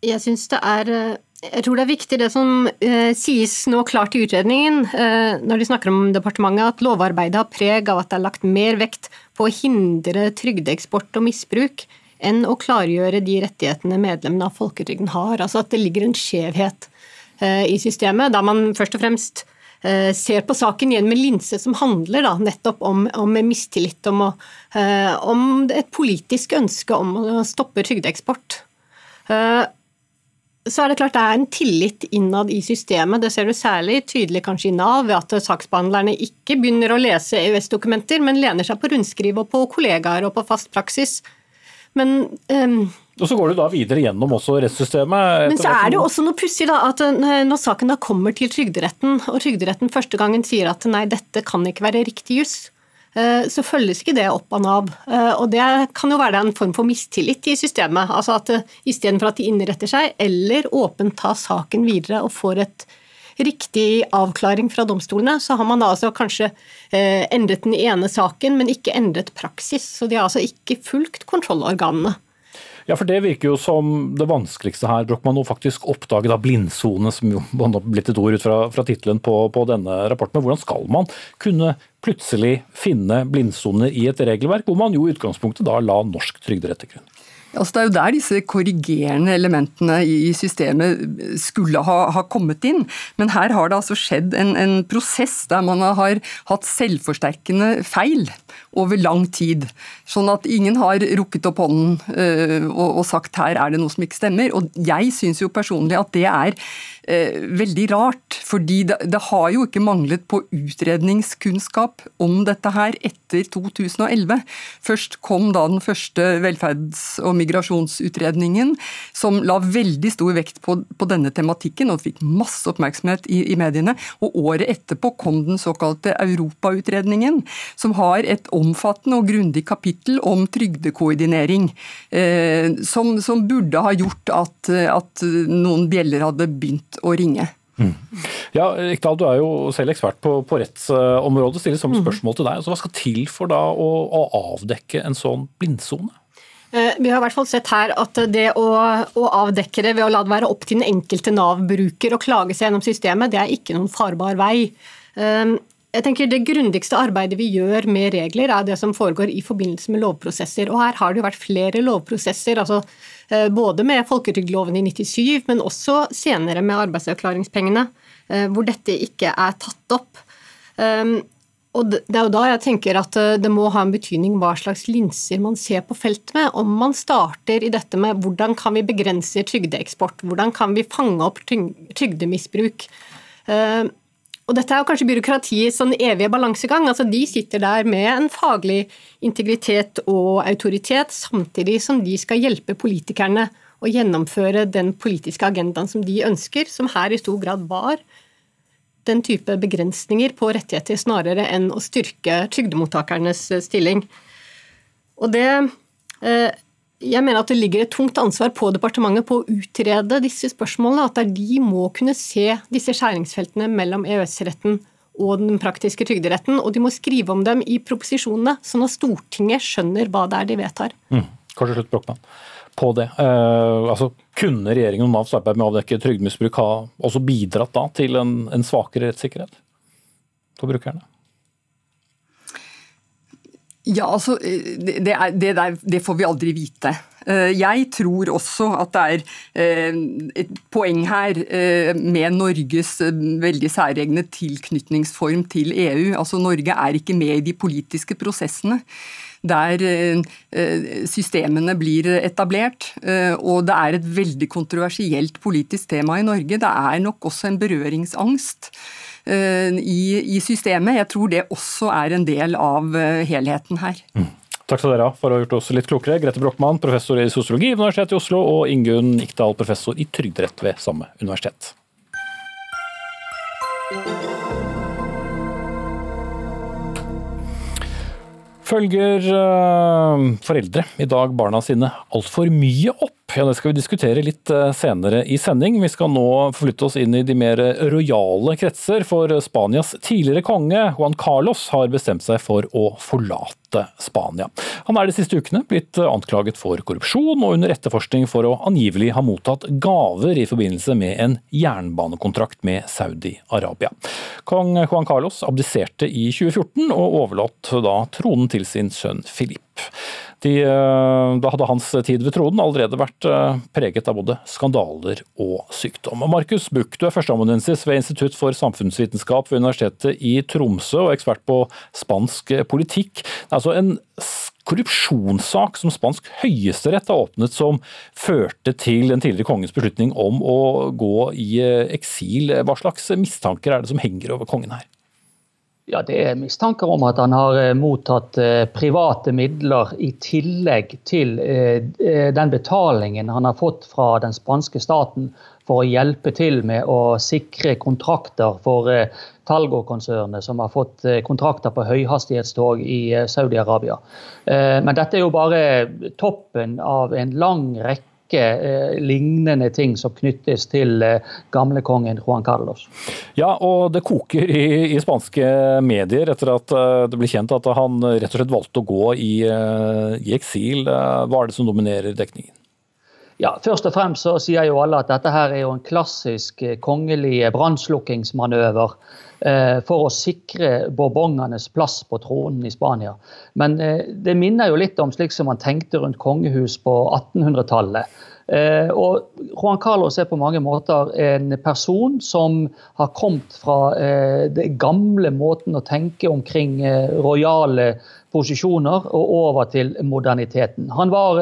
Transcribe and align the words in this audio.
jeg 0.06 0.23
syns 0.23 0.47
det 0.54 0.62
er 0.63 1.19
jeg 1.43 1.63
tror 1.65 1.76
det 1.76 1.84
er 1.84 1.91
viktig 1.91 2.19
det 2.21 2.30
som 2.32 2.67
eh, 2.71 3.12
sies 3.17 3.65
nå 3.71 3.82
klart 3.88 4.15
i 4.15 4.21
utredningen, 4.23 4.84
eh, 4.95 5.41
når 5.43 5.60
de 5.60 5.67
snakker 5.67 5.91
om 5.91 6.13
departementet, 6.15 6.78
at 6.78 6.84
lovarbeidet 6.86 7.39
har 7.39 7.49
preg 7.52 7.91
av 7.91 7.99
at 7.99 8.12
det 8.12 8.19
er 8.19 8.23
lagt 8.23 8.47
mer 8.47 8.80
vekt 8.80 9.10
på 9.36 9.47
å 9.47 9.52
hindre 9.52 10.30
trygdeeksport 10.39 11.19
og 11.19 11.28
misbruk 11.28 11.86
enn 12.25 12.43
å 12.47 12.57
klargjøre 12.59 13.21
de 13.25 13.39
rettighetene 13.43 13.99
medlemmene 14.01 14.49
av 14.49 14.57
folketrygden 14.57 15.12
har. 15.13 15.41
Altså 15.41 15.63
at 15.63 15.71
det 15.73 15.81
ligger 15.81 16.07
en 16.07 16.15
skjevhet 16.17 16.88
eh, 17.43 17.65
i 17.69 17.79
systemet, 17.81 18.33
der 18.33 18.45
man 18.45 18.71
først 18.77 18.97
og 18.97 19.03
fremst 19.03 19.43
eh, 19.83 20.12
ser 20.17 20.45
på 20.47 20.57
saken 20.57 20.93
igjen 20.93 21.09
med 21.09 21.19
linse 21.19 21.59
som 21.62 21.77
handler 21.79 22.25
da, 22.25 22.33
nettopp 22.41 22.83
om, 22.86 23.05
om 23.19 23.38
mistillit, 23.47 24.01
om, 24.12 24.27
å, 24.29 24.33
eh, 24.79 25.13
om, 25.29 25.63
et 25.71 25.91
politisk 25.95 26.57
ønske 26.59 26.97
om 26.97 27.15
å 27.23 27.47
stoppe 27.47 27.86
trygdeeksport. 27.86 28.62
Så 30.63 30.79
er 30.79 30.91
det 30.91 30.95
klart 30.99 31.15
det 31.15 31.21
er 31.21 31.38
en 31.38 31.45
tillit 31.51 32.05
innad 32.15 32.49
i 32.51 32.57
systemet. 32.63 33.19
Det 33.23 33.29
ser 33.31 33.47
du 33.47 33.53
særlig 33.55 34.01
tydelig 34.07 34.41
kanskje 34.45 34.69
i 34.69 34.75
Nav, 34.75 35.05
ved 35.09 35.15
at 35.17 35.43
saksbehandlerne 35.43 36.13
ikke 36.23 36.55
begynner 36.59 36.91
å 36.91 36.99
lese 36.99 37.39
EØS-dokumenter, 37.39 38.23
men 38.23 38.39
lener 38.39 38.67
seg 38.67 38.79
på 38.79 38.91
rundskriv 38.91 39.41
og 39.41 39.49
på 39.51 39.65
kollegaer 39.75 40.27
og 40.27 40.36
på 40.38 40.45
fast 40.47 40.71
praksis. 40.75 41.17
Men 41.97 42.13
um, 42.49 42.77
og 43.21 43.29
Så 43.29 43.38
går 43.38 43.51
du 43.51 43.60
da 43.60 43.67
videre 43.69 44.01
gjennom 44.01 44.32
også 44.39 44.58
rettssystemet. 44.63 45.49
Men 45.51 45.60
så 45.62 45.69
er 45.69 45.91
det 45.91 45.99
jo 45.99 46.06
også 46.08 46.23
noe 46.25 46.38
pussig 46.38 46.65
at 46.73 47.01
eh, 47.06 47.43
når 47.45 47.60
saken 47.62 47.93
da 47.93 47.97
kommer 48.01 48.34
til 48.34 48.49
Trygderetten, 48.49 49.19
og 49.29 49.38
Trygderetten 49.43 49.91
første 49.93 50.17
gangen 50.17 50.45
sier 50.47 50.71
at 50.71 50.88
nei, 50.89 51.06
dette 51.12 51.43
kan 51.45 51.65
ikke 51.69 51.86
være 51.86 52.01
riktig 52.08 52.39
juss, 52.39 52.56
eh, 53.13 53.45
så 53.53 53.62
følges 53.65 54.01
ikke 54.01 54.15
det 54.17 54.25
opp 54.34 54.58
av 54.58 54.65
Nav. 54.65 54.89
Eh, 55.06 55.29
og 55.36 55.45
det 55.53 55.62
kan 55.93 56.10
jo 56.10 56.17
være 56.17 56.41
en 56.41 56.56
form 56.58 56.73
for 56.73 56.89
mistillit 56.89 57.53
i 57.53 57.56
systemet. 57.60 58.10
Altså 58.10 58.39
at 58.39 58.49
istedenfor 58.89 59.29
at 59.29 59.38
de 59.38 59.47
innretter 59.51 59.93
seg, 59.93 60.17
eller 60.17 60.71
åpent 60.73 61.13
tar 61.21 61.38
saken 61.38 61.86
videre 61.86 62.25
og 62.25 62.34
får 62.34 62.65
et 62.65 62.89
riktig 63.45 64.03
avklaring 64.15 64.69
fra 64.73 64.86
domstolene, 64.89 65.38
så 65.43 65.58
har 65.60 65.67
man 65.69 65.84
da 65.84 65.91
altså 65.93 66.12
kanskje 66.15 66.49
eh, 66.91 67.25
endret 67.34 67.67
den 67.67 67.75
ene 67.77 68.10
saken, 68.12 68.58
men 68.60 68.71
ikke 68.71 68.95
endret 68.95 69.34
praksis. 69.38 69.86
Så 69.99 70.10
de 70.10 70.19
har 70.19 70.27
altså 70.27 70.43
ikke 70.43 70.79
fulgt 70.84 71.27
kontrollorganene. 71.29 72.15
Ja, 72.86 72.97
for 72.99 73.08
Det 73.08 73.21
virker 73.23 73.53
jo 73.53 73.58
som 73.60 74.15
det 74.19 74.27
vanskeligste 74.27 74.89
her, 74.89 75.06
Brochmann, 75.08 75.39
faktisk 75.47 75.86
oppdage 75.88 76.27
da 76.27 76.38
blindsone, 76.41 77.13
som 77.15 77.32
jo 77.32 77.43
blitt 77.86 78.12
et 78.12 78.19
ord 78.19 78.36
ut 78.36 78.43
fra, 78.43 78.58
fra 78.73 78.84
tittelen 78.88 79.21
på, 79.23 79.38
på, 79.56 79.63
denne 79.69 80.03
rapporten. 80.12 80.39
Men 80.39 80.47
hvordan 80.47 80.63
skal 80.63 80.88
man 80.91 81.08
kunne 81.43 81.75
plutselig 82.03 82.58
finne 82.75 83.23
blindsoner 83.29 83.93
i 83.93 84.10
et 84.12 84.19
regelverk, 84.19 84.67
hvor 84.67 84.79
man 84.79 84.95
jo 84.95 85.08
i 85.08 85.15
utgangspunktet 85.15 85.67
da 85.67 85.79
la 85.79 86.01
norsk 86.08 86.43
trygderett 86.43 86.84
til 86.84 86.95
grunn? 86.95 87.08
Altså 87.53 87.75
det 87.75 87.81
er 87.81 87.87
jo 87.87 87.93
der 87.95 88.15
disse 88.15 88.39
korrigerende 88.49 89.33
elementene 89.35 89.99
i 90.07 90.31
systemet 90.33 91.03
skulle 91.41 91.83
ha, 91.85 91.97
ha 92.15 92.23
kommet 92.25 92.65
inn. 92.65 92.83
Men 93.21 93.33
her 93.33 93.53
har 93.53 93.69
det 93.69 93.77
altså 93.77 93.97
skjedd 93.97 94.33
en, 94.37 94.55
en, 94.57 94.75
prosess 94.89 95.43
der 95.51 95.61
man 95.65 95.83
har 95.83 96.19
hatt 96.49 96.65
selvforsterkende 96.67 97.83
feil 97.87 98.25
over 98.77 98.97
lang 98.97 99.27
tid. 99.33 99.67
Sånn 100.09 100.31
at 100.33 100.47
ingen 100.49 100.79
har 100.81 101.05
rukket 101.19 101.45
opp 101.49 101.61
hånden 101.61 101.99
øh, 102.15 102.67
og, 102.71 102.99
og, 102.99 103.05
sagt 103.07 103.37
her 103.37 103.59
er 103.59 103.73
det 103.73 103.81
noe 103.81 103.93
som 103.93 104.05
ikke 104.05 104.19
stemmer. 104.19 104.53
Og 104.57 104.73
jeg 104.89 105.13
syns 105.15 105.43
jo 105.43 105.51
personlig 105.53 105.99
at 105.99 106.13
det 106.17 106.25
er 106.29 106.57
veldig 107.07 107.87
rart. 107.91 108.37
Fordi 108.43 108.83
det, 108.89 108.97
det, 109.09 109.21
har 109.29 109.47
jo 109.53 109.65
ikke 109.65 109.81
manglet 109.83 110.25
på 110.29 110.43
utredningskunnskap 110.53 112.03
om 112.21 112.43
dette 112.47 112.71
her 112.75 112.95
etter 113.05 113.45
2011. 113.53 114.43
Først 114.83 115.17
kom 115.25 115.51
da 115.55 115.65
den 115.71 115.81
første 115.83 116.25
velferds- 116.43 117.17
og 117.23 117.35
migrasjonsutredningen, 117.39 118.75
som 119.15 119.39
la 119.45 119.59
veldig 119.63 120.11
stor 120.13 120.35
vekt 120.37 120.61
på, 120.65 120.79
på 120.83 121.09
denne 121.09 121.31
tematikken 121.33 121.93
og 121.93 122.03
fikk 122.03 122.21
masse 122.23 122.67
oppmerksomhet 122.69 123.27
i, 123.31 123.43
i, 123.53 123.57
mediene. 123.59 123.95
Og 124.23 124.37
året 124.43 124.69
etterpå 124.75 125.15
kom 125.21 125.43
den 125.47 125.61
såkalte 125.61 126.15
Europautredningen, 126.21 127.41
som 127.79 127.95
har 127.97 128.27
et 128.27 128.49
omfattende 128.53 129.21
og 129.21 129.29
grundig 129.31 129.65
kapittel 129.69 130.19
om 130.23 130.45
trygdekoordinering. 130.47 131.71
Eh, 132.13 132.69
som, 132.85 133.15
som, 133.23 133.43
burde 133.43 133.81
ha 133.83 133.91
gjort 133.91 134.29
at, 134.31 134.69
at 134.71 135.23
noen 135.49 135.89
bjeller 135.91 136.23
hadde 136.23 136.47
begynt 136.47 136.92
å 137.01 137.13
ringe. 137.17 137.47
Mm. 137.82 137.93
Ja, 138.53 138.67
Ikdal, 138.93 139.17
Du 139.17 139.23
er 139.25 139.39
jo 139.39 139.71
selv 139.73 139.93
ekspert 139.95 140.19
på, 140.21 140.36
på 140.45 140.60
rettsområdet. 140.62 141.62
Stiller 141.62 141.82
samme 141.82 141.99
mm. 141.99 142.03
spørsmål 142.06 142.38
til 142.38 142.47
deg. 142.47 142.60
Altså, 142.60 142.73
hva 142.73 142.82
skal 142.82 142.93
til 142.97 143.23
for 143.32 143.49
da 143.49 143.62
å, 143.73 143.89
å 144.13 144.27
avdekke 144.53 145.01
en 145.01 145.17
sånn 145.17 145.47
blindsone? 145.62 146.13
Eh, 146.73 146.95
vi 146.99 147.12
har 147.12 147.19
i 147.19 147.25
hvert 147.25 147.36
fall 147.36 147.49
sett 147.49 147.69
her 147.69 147.93
at 148.01 148.17
det 148.34 148.47
å, 148.58 148.67
å, 148.73 149.25
avdekke 149.45 149.84
det 149.86 149.91
ved 149.97 150.08
å 150.08 150.13
la 150.13 150.23
det 150.25 150.34
være 150.34 150.49
opp 150.49 150.65
til 150.65 150.79
den 150.79 150.88
enkelte 150.89 151.34
Nav-bruker 151.34 152.15
å 152.15 152.21
klage 152.21 152.58
seg 152.58 152.69
gjennom 152.69 152.86
systemet, 152.86 153.34
det 153.34 153.41
er 153.41 153.53
ikke 153.53 153.75
noen 153.77 153.91
farbar 153.93 154.39
vei. 154.39 154.71
Eh, 155.13 155.53
jeg 155.93 156.06
tenker 156.08 156.29
Det 156.29 156.41
grundigste 156.41 156.97
arbeidet 156.97 157.38
vi 157.38 157.51
gjør 157.53 157.86
med 157.86 158.15
regler, 158.15 158.49
er 158.49 158.65
det 158.65 158.79
som 158.82 158.95
foregår 158.97 159.29
i 159.29 159.43
forbindelse 159.45 159.93
med 159.93 160.01
lovprosesser. 160.01 160.71
Og 160.73 160.82
Her 160.82 160.97
har 160.97 161.13
det 161.13 161.21
jo 161.21 161.27
vært 161.27 161.41
flere 161.41 161.84
lovprosesser. 161.86 162.58
altså 162.58 162.82
både 163.50 163.86
med 163.88 164.08
folketrygdloven 164.10 164.78
i 164.80 164.84
97, 164.88 165.48
men 165.50 165.62
også 165.63 166.08
senere 166.13 166.63
med 166.65 166.88
arbeidsavklaringspengene, 166.88 167.88
eh, 168.30 168.48
hvor 168.54 168.67
dette 168.67 168.96
ikke 169.06 169.32
er 169.34 169.56
tatt 169.62 169.96
opp. 169.96 170.22
Ehm, 170.82 171.22
og 171.74 171.89
Det 171.89 172.13
er 172.13 172.28
jo 172.28 172.34
da 172.34 172.43
jeg 172.52 172.62
tenker 172.67 173.00
at 173.00 173.17
eh, 173.17 173.38
det 173.41 173.50
må 173.50 173.65
ha 173.74 173.82
en 173.82 173.93
betydning 173.93 174.38
hva 174.41 174.54
slags 174.60 174.86
linser 174.91 175.41
man 175.41 175.58
ser 175.58 175.82
på 175.88 175.98
feltet 175.98 176.36
med. 176.38 176.52
Om 176.54 176.76
man 176.84 176.93
starter 176.93 177.65
i 177.65 177.72
dette 177.74 177.98
med 177.98 178.22
hvordan 178.22 178.54
kan 178.60 178.78
vi 178.78 178.86
begrense 178.86 179.41
trygdeeksport, 179.50 180.22
hvordan 180.22 180.54
kan 180.54 180.78
vi 180.78 180.86
fange 180.86 181.26
opp 181.26 181.41
trygdemisbruk. 181.50 182.88
Og 184.44 184.58
dette 184.58 184.75
er 184.75 184.81
jo 184.81 184.87
kanskje 184.89 185.08
byråkratiets 185.08 185.77
sånn 185.79 185.94
evige 185.96 186.31
balansegang. 186.31 186.87
altså 186.89 187.06
De 187.08 187.21
sitter 187.29 187.62
der 187.63 187.87
med 187.87 188.10
en 188.12 188.29
faglig 188.31 188.89
integritet 189.23 190.02
og 190.04 190.44
autoritet, 190.44 191.15
samtidig 191.15 191.79
som 191.83 192.02
de 192.04 192.17
skal 192.19 192.41
hjelpe 192.44 192.75
politikerne 192.75 193.48
å 193.83 193.91
gjennomføre 193.91 194.65
den 194.71 194.91
politiske 195.00 195.48
agendaen 195.48 195.87
som 195.91 196.04
de 196.04 196.21
ønsker, 196.27 196.67
som 196.71 196.91
her 196.91 197.15
i 197.15 197.19
stor 197.21 197.39
grad 197.39 197.63
var 197.71 198.04
den 199.08 199.23
type 199.23 199.56
begrensninger 199.60 200.35
på 200.39 200.52
rettigheter 200.56 201.00
snarere 201.00 201.48
enn 201.52 201.69
å 201.75 201.81
styrke 201.83 202.46
trygdemottakernes 202.52 203.50
stilling. 203.65 204.06
Og 205.19 205.33
det 205.35 205.48
eh, 206.23 206.52
jeg 207.04 207.23
mener 207.25 207.41
at 207.41 207.51
det 207.51 207.58
ligger 207.60 207.83
et 207.83 207.91
tungt 207.93 208.17
ansvar 208.21 208.54
på 208.56 208.71
departementet 208.75 209.27
på 209.27 209.41
å 209.41 209.45
utrede 209.49 210.21
disse 210.23 210.49
spørsmålene. 210.54 211.10
At 211.10 211.35
de 211.35 211.60
må 211.63 211.89
kunne 211.95 212.15
se 212.17 212.56
disse 212.73 212.95
skjæringsfeltene 212.97 213.69
mellom 213.71 214.08
EØS-retten 214.08 214.79
og 215.21 215.43
den 215.43 215.60
praktiske 215.62 216.08
trygderetten. 216.10 216.60
Og 216.62 216.73
de 216.73 216.81
må 216.83 216.91
skrive 216.93 217.35
om 217.35 217.43
dem 217.45 217.62
i 217.65 217.79
proposisjonene, 217.83 218.58
sånn 218.65 218.85
at 218.87 218.95
Stortinget 218.95 219.65
skjønner 219.65 220.12
hva 220.13 220.25
det 220.31 220.41
er 220.41 220.49
de 220.49 220.60
vedtar. 220.63 220.97
Mm. 221.13 221.27
Kanskje 221.54 221.77
slutt, 221.79 221.91
Brochmann. 221.91 222.21
På 222.79 222.89
det. 222.97 223.06
Eh, 223.21 223.89
altså, 223.93 224.10
kunne 224.39 224.73
regjeringen 224.73 225.06
og 225.06 225.13
Navs 225.13 225.35
arbeid 225.37 225.60
med 225.60 225.67
å 225.67 225.73
avdekke 225.75 226.01
trygdemisbruk 226.01 226.58
ha 226.58 226.69
også 227.06 227.21
bidratt 227.21 227.75
da 227.75 227.85
til 228.01 228.17
en, 228.17 228.37
en 228.54 228.65
svakere 228.65 229.12
rettssikkerhet 229.12 229.60
for 230.58 230.71
brukerne? 230.71 231.06
Ja, 233.84 234.06
altså, 234.08 234.38
det, 234.40 235.12
er, 235.12 235.34
det, 235.36 235.56
der, 235.58 235.75
det, 235.75 236.00
får 236.06 236.15
vi 236.15 236.23
aldri 236.23 236.54
vite. 236.56 236.94
Eh, 237.27 237.52
jeg 237.52 237.90
tror 237.92 238.31
også 238.31 238.69
at 238.79 238.94
det 238.96 239.04
er 239.04 239.25
eh, 239.60 239.98
et 240.40 240.54
poeng 240.71 241.02
her 241.10 241.42
eh, 241.44 241.92
med 241.92 242.38
Norges 242.38 242.96
veldig 243.44 243.71
særegne 243.71 244.23
tilknytningsform 244.31 245.44
til 245.52 245.75
EU. 245.75 246.13
Altså, 246.15 246.40
Norge 246.40 246.71
er 246.71 247.00
ikke 247.00 247.17
med 247.17 247.42
i 247.42 247.46
de 247.52 247.58
politiske 247.60 248.15
prosessene 248.15 248.79
der 249.44 249.81
systemene 251.04 251.73
blir 251.75 252.08
etablert. 252.21 252.94
Og 253.44 253.65
det 253.67 253.75
er 253.75 253.98
et 253.98 254.06
veldig 254.15 254.48
kontroversielt 254.48 255.42
politisk 255.44 255.90
tema 255.92 256.15
i 256.15 256.23
Norge. 256.23 256.62
Det 256.62 256.69
er 256.69 257.02
nok 257.04 257.27
også 257.27 257.50
en 257.50 257.60
berøringsangst 257.60 258.71
Eh, 258.71 258.81
i, 259.28 260.04
i, 260.36 260.40
systemet. 260.44 260.98
Jeg 261.00 261.10
tror 261.13 261.32
det 261.32 261.44
også 261.54 261.92
er 261.96 262.17
en 262.17 262.26
del 262.28 262.58
av 262.60 262.96
eh, 262.98 263.21
helheten 263.30 263.80
her. 263.84 264.02
Mm. 264.17 264.32
Takk 264.63 264.80
skal 264.80 264.94
dere 264.96 265.10
ha 265.10 265.15
for 265.19 265.32
å 265.32 265.38
ha 265.38 265.44
gjort 265.44 265.58
oss 265.60 265.71
litt 265.76 265.88
klokere. 265.90 266.21
Grete 266.24 266.42
Brochmann, 266.44 266.80
professor 266.84 267.19
i 267.19 267.30
sosiologi 267.32 267.74
ved 267.74 267.82
Universitetet 267.82 268.15
i 268.15 268.19
Oslo, 268.19 268.40
og 268.40 268.67
Ingunn 268.71 269.17
Ikdal, 269.24 269.56
professor 269.60 270.00
i 270.00 270.08
trygderett 270.08 270.63
ved 270.63 270.80
samme 270.82 271.12
universitet. 271.21 271.74
Følger 278.63 279.28
uh, 279.30 280.24
foreldre 280.42 280.88
i 281.04 281.06
dag 281.06 281.36
barna 281.38 281.60
sine 281.62 281.92
altfor 282.15 282.50
mye 282.50 282.96
opp? 282.96 283.23
Ja, 283.36 283.46
Det 283.46 283.56
skal 283.56 283.69
vi 283.69 283.79
diskutere 283.79 284.21
litt 284.21 284.50
eh, 284.54 284.71
senere 284.77 285.23
i 285.25 285.40
sending. 285.42 285.79
Vi 285.81 285.90
skal 285.90 286.12
nå 286.13 286.52
forflytte 286.54 286.86
oss 286.86 286.98
inn 287.02 287.15
i 287.17 287.23
de 287.25 287.34
mer 287.34 287.58
rojale 287.90 288.54
kretser, 288.62 289.02
for 289.10 289.31
Spanias 289.42 289.96
tidligere 290.06 290.44
konge 290.46 290.84
Juan 291.00 291.17
Carlos 291.17 291.65
har 291.73 291.90
bestemt 291.90 292.21
seg 292.21 292.38
for 292.44 292.67
å 292.77 292.92
forlate 293.02 293.88
Spania. 293.98 294.52
Han 294.86 295.00
er 295.02 295.10
de 295.10 295.15
siste 295.17 295.40
ukene 295.42 295.63
blitt 295.65 295.98
anklaget 295.98 296.60
for 296.62 296.77
korrupsjon 296.86 297.42
og 297.42 297.56
under 297.56 297.73
etterforskning 297.73 298.27
for 298.29 298.46
å 298.46 298.54
angivelig 298.69 299.15
ha 299.17 299.25
mottatt 299.25 299.65
gaver 299.81 300.38
i 300.38 300.46
forbindelse 300.46 300.94
med 301.00 301.17
en 301.17 301.40
jernbanekontrakt 301.50 302.62
med 302.69 302.86
Saudi-Arabia. 302.92 303.90
Kong 304.46 304.77
Juan 304.84 305.10
Carlos 305.10 305.42
abdiserte 305.48 306.06
i 306.06 306.29
2014 306.29 306.94
og 306.94 307.21
overlot 307.23 307.73
da 307.81 307.98
tronen 308.13 308.52
til 308.54 308.69
sin 308.69 308.94
sønn 308.94 309.25
De, 310.44 310.58
eh, 310.60 311.34
da 311.40 311.52
hadde 311.54 311.67
hans 311.69 311.88
tid 312.04 312.24
ved 312.26 312.36
tronen 312.36 312.60
allerede 312.60 313.00
vært 313.00 313.28
eh, 313.30 313.60
preget 313.76 314.10
av 314.12 314.17
både 314.19 314.38
skandaler 314.50 315.24
og 315.40 315.69
sykdom. 315.74 316.26
Markus 316.32 316.67
Buch, 316.74 316.98
du 317.00 317.08
er 317.08 317.15
førsteamanuensis 317.15 317.86
ved 317.88 318.02
Institutt 318.02 318.36
for 318.36 318.56
samfunnsvitenskap 318.58 319.52
ved 319.52 319.63
Universitetet 319.63 320.19
i 320.19 320.36
Tromsø 320.44 321.06
og 321.08 321.13
ekspert 321.15 321.46
på 321.48 321.63
spansk 321.96 322.52
politikk. 322.71 323.24
Det 323.24 323.54
er 323.54 323.62
altså 323.62 323.78
en 323.78 323.96
korrupsjonssak 324.67 325.78
som 325.80 325.92
spansk 325.92 326.28
høyesterett 326.42 327.10
har 327.12 327.26
åpnet, 327.28 327.56
som 327.56 327.82
førte 328.15 328.76
til 328.80 329.12
den 329.12 329.24
tidligere 329.24 329.48
kongens 329.50 329.76
beslutning 329.76 330.13
om 330.19 330.40
å 330.44 330.60
gå 330.96 331.30
i 331.36 331.50
eh, 331.63 331.86
eksil. 331.96 332.54
Hva 332.63 332.78
slags 332.80 333.12
mistanker 333.19 333.76
er 333.76 333.84
det 333.84 333.94
som 333.94 334.02
henger 334.04 334.38
over 334.38 334.50
kongen 334.50 334.76
her? 334.76 334.88
Ja, 335.86 336.02
Det 336.02 336.15
er 336.23 336.38
mistanker 336.40 336.88
om 336.88 337.04
at 337.04 337.17
han 337.19 337.34
har 337.36 337.58
eh, 337.60 337.73
mottatt 337.75 338.38
eh, 338.40 338.63
private 338.71 339.34
midler 339.36 339.90
i 340.00 340.13
tillegg 340.23 340.94
til 341.04 341.36
eh, 341.44 341.84
den 342.31 342.54
betalingen 342.54 343.27
han 343.29 343.44
har 343.44 343.58
fått 343.60 343.90
fra 343.92 344.13
den 344.23 344.31
spanske 344.31 344.79
staten 344.79 345.34
for 345.67 345.81
å 345.81 345.88
hjelpe 345.88 346.31
til 346.36 346.62
med 346.63 346.88
å 346.88 347.17
sikre 347.19 347.75
kontrakter 347.84 348.56
for 348.63 348.88
Talgo-konsernet, 349.48 350.44
som 350.44 350.60
har 350.60 350.71
fått 350.71 351.06
kontrakter 351.27 351.71
på 351.71 351.86
høyhastighetstog 351.88 352.81
i 352.84 353.15
Saudi-Arabia. 353.31 353.96
Men 354.44 354.92
dette 354.92 355.15
er 355.15 355.23
jo 355.23 355.31
bare 355.31 355.62
toppen 356.19 356.81
av 356.84 357.15
en 357.15 357.31
lang 357.40 357.69
rekke 357.79 358.12
rekke 358.34 358.96
eh, 358.96 359.02
lignende 359.02 359.69
ting 359.69 359.98
som 359.98 360.13
knyttes 360.13 360.67
til 360.71 361.02
eh, 361.02 361.21
gamlekongen 361.52 362.21
Juan 362.25 362.44
Carlos. 362.44 362.88
Ja, 363.36 363.58
og 363.62 363.94
det 363.94 364.04
koker 364.04 364.50
i, 364.50 364.96
i, 364.96 365.00
spanske 365.02 365.81
medier 365.81 366.29
etter 366.29 366.56
at 366.56 366.71
eh, 366.71 367.06
det 367.10 367.19
ble 367.19 367.27
kjent 367.27 367.52
at 367.52 367.65
han 367.77 368.02
rett 368.04 368.31
og 368.31 368.40
slett 368.40 368.54
valgte 368.54 368.81
å 368.81 368.88
gå 368.88 369.13
i, 369.15 369.34
i 369.44 370.36
eksil. 370.36 370.86
Hva 370.86 371.44
er 371.44 371.50
det 371.50 371.56
som 371.56 371.67
dominerer 371.67 372.13
dekningen? 372.17 372.62
Ja, 373.44 373.58
Først 373.63 373.87
og 373.89 373.91
fremst 373.96 374.23
så 374.23 374.37
sier 374.39 374.69
jo 374.69 374.79
alle 374.79 375.02
at 375.04 375.10
dette 375.12 375.31
her 375.33 375.52
er 375.52 375.65
jo 375.65 375.73
en 375.75 375.83
klassisk 375.83 376.63
kongelig 376.85 377.41
brannslukkingsmanøver 377.52 378.98
for 379.83 380.06
å 380.06 380.12
sikre 380.13 380.69
borbongenes 380.96 381.65
plass 381.75 381.98
på 382.08 382.21
tronen 382.23 382.63
i 382.63 382.71
Spania. 382.71 383.17
Men 383.60 383.75
det 383.75 384.37
minner 384.39 384.71
jo 384.71 384.77
litt 384.79 385.02
om 385.04 385.12
slik 385.12 385.35
som 385.35 385.50
man 385.52 385.60
tenkte 385.60 386.00
rundt 386.00 386.21
kongehus 386.23 386.77
på 386.85 386.94
1800-tallet. 387.17 388.08
Eh, 388.52 388.89
og 388.91 389.29
Juan 389.56 389.79
Carlos 389.79 390.17
er 390.19 390.27
på 390.27 390.39
mange 390.39 390.60
måter 390.63 391.13
en 391.15 391.54
person 391.63 392.17
som 392.23 392.65
har 393.00 393.13
kommet 393.15 393.56
fra 393.56 393.94
eh, 393.96 394.50
den 394.52 394.75
gamle 394.81 395.31
måten 395.31 395.77
å 395.79 395.83
tenke 395.87 396.27
omkring 396.27 396.81
eh, 396.83 397.13
rojale 397.23 397.94
posisjoner 398.35 399.08
og 399.15 399.31
over 399.37 399.71
til 399.71 399.94
moderniteten. 400.04 400.91
Han 400.91 401.13
var 401.13 401.39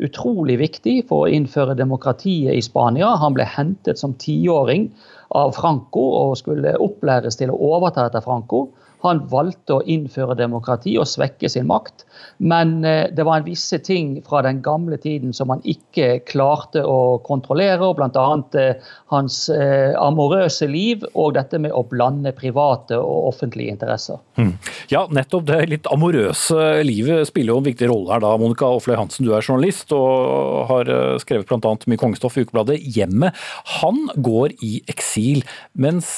utrolig 0.00 0.58
viktig 0.60 0.96
for 1.08 1.26
å 1.26 1.32
innføre 1.32 1.76
demokratiet 1.78 2.56
i 2.56 2.64
Spania. 2.64 3.14
Han 3.20 3.36
ble 3.36 3.46
hentet 3.48 4.00
som 4.00 4.14
tiåring 4.20 4.88
av 5.36 5.52
Franco 5.56 6.04
og 6.22 6.36
skulle 6.40 6.76
opplæres 6.80 7.38
til 7.40 7.52
å 7.52 7.58
overta 7.72 8.06
etter 8.08 8.24
Franco. 8.24 8.68
Han 9.02 9.24
valgte 9.30 9.78
å 9.78 9.84
innføre 9.86 10.38
demokrati 10.38 10.96
og 11.00 11.08
svekke 11.10 11.50
sin 11.50 11.68
makt. 11.70 12.06
Men 12.42 12.84
eh, 12.84 13.06
det 13.14 13.24
var 13.26 13.40
en 13.40 13.46
visse 13.46 13.78
ting 13.78 14.16
fra 14.26 14.42
den 14.46 14.60
gamle 14.62 14.96
tiden 15.00 15.32
som 15.34 15.50
han 15.52 15.62
ikke 15.68 16.22
klarte 16.28 16.84
å 16.86 17.18
kontrollere. 17.26 17.92
Bl.a. 17.96 18.26
Eh, 18.58 18.92
hans 19.12 19.38
eh, 19.52 19.92
amorøse 19.98 20.68
liv 20.70 21.04
og 21.12 21.34
dette 21.36 21.60
med 21.62 21.74
å 21.74 21.84
blande 21.88 22.32
private 22.36 22.98
og 22.98 23.32
offentlige 23.32 23.74
interesser. 23.74 24.20
Hmm. 24.38 24.54
Ja, 24.92 25.04
nettopp 25.10 25.46
det 25.50 25.60
litt 25.70 25.88
amorøse 25.92 26.82
livet 26.86 27.28
spiller 27.30 27.54
jo 27.54 27.62
en 27.62 27.68
viktig 27.68 27.90
rolle 27.90 28.14
her 28.14 28.24
da. 28.24 28.34
Monica 28.40 28.70
Offløy 28.70 28.96
Hansen, 28.98 29.26
du 29.26 29.34
er 29.36 29.44
journalist 29.44 29.92
og 29.96 30.66
har 30.70 30.90
skrevet 31.22 31.50
bl.a. 31.50 31.74
mye 31.90 32.00
kongestoff 32.00 32.38
i 32.38 32.46
ukebladet 32.46 32.78
Hjemmet. 32.82 33.36
Han 33.80 34.04
går 34.16 34.56
i 34.64 34.74
eksil, 34.90 35.42
mens 35.78 36.14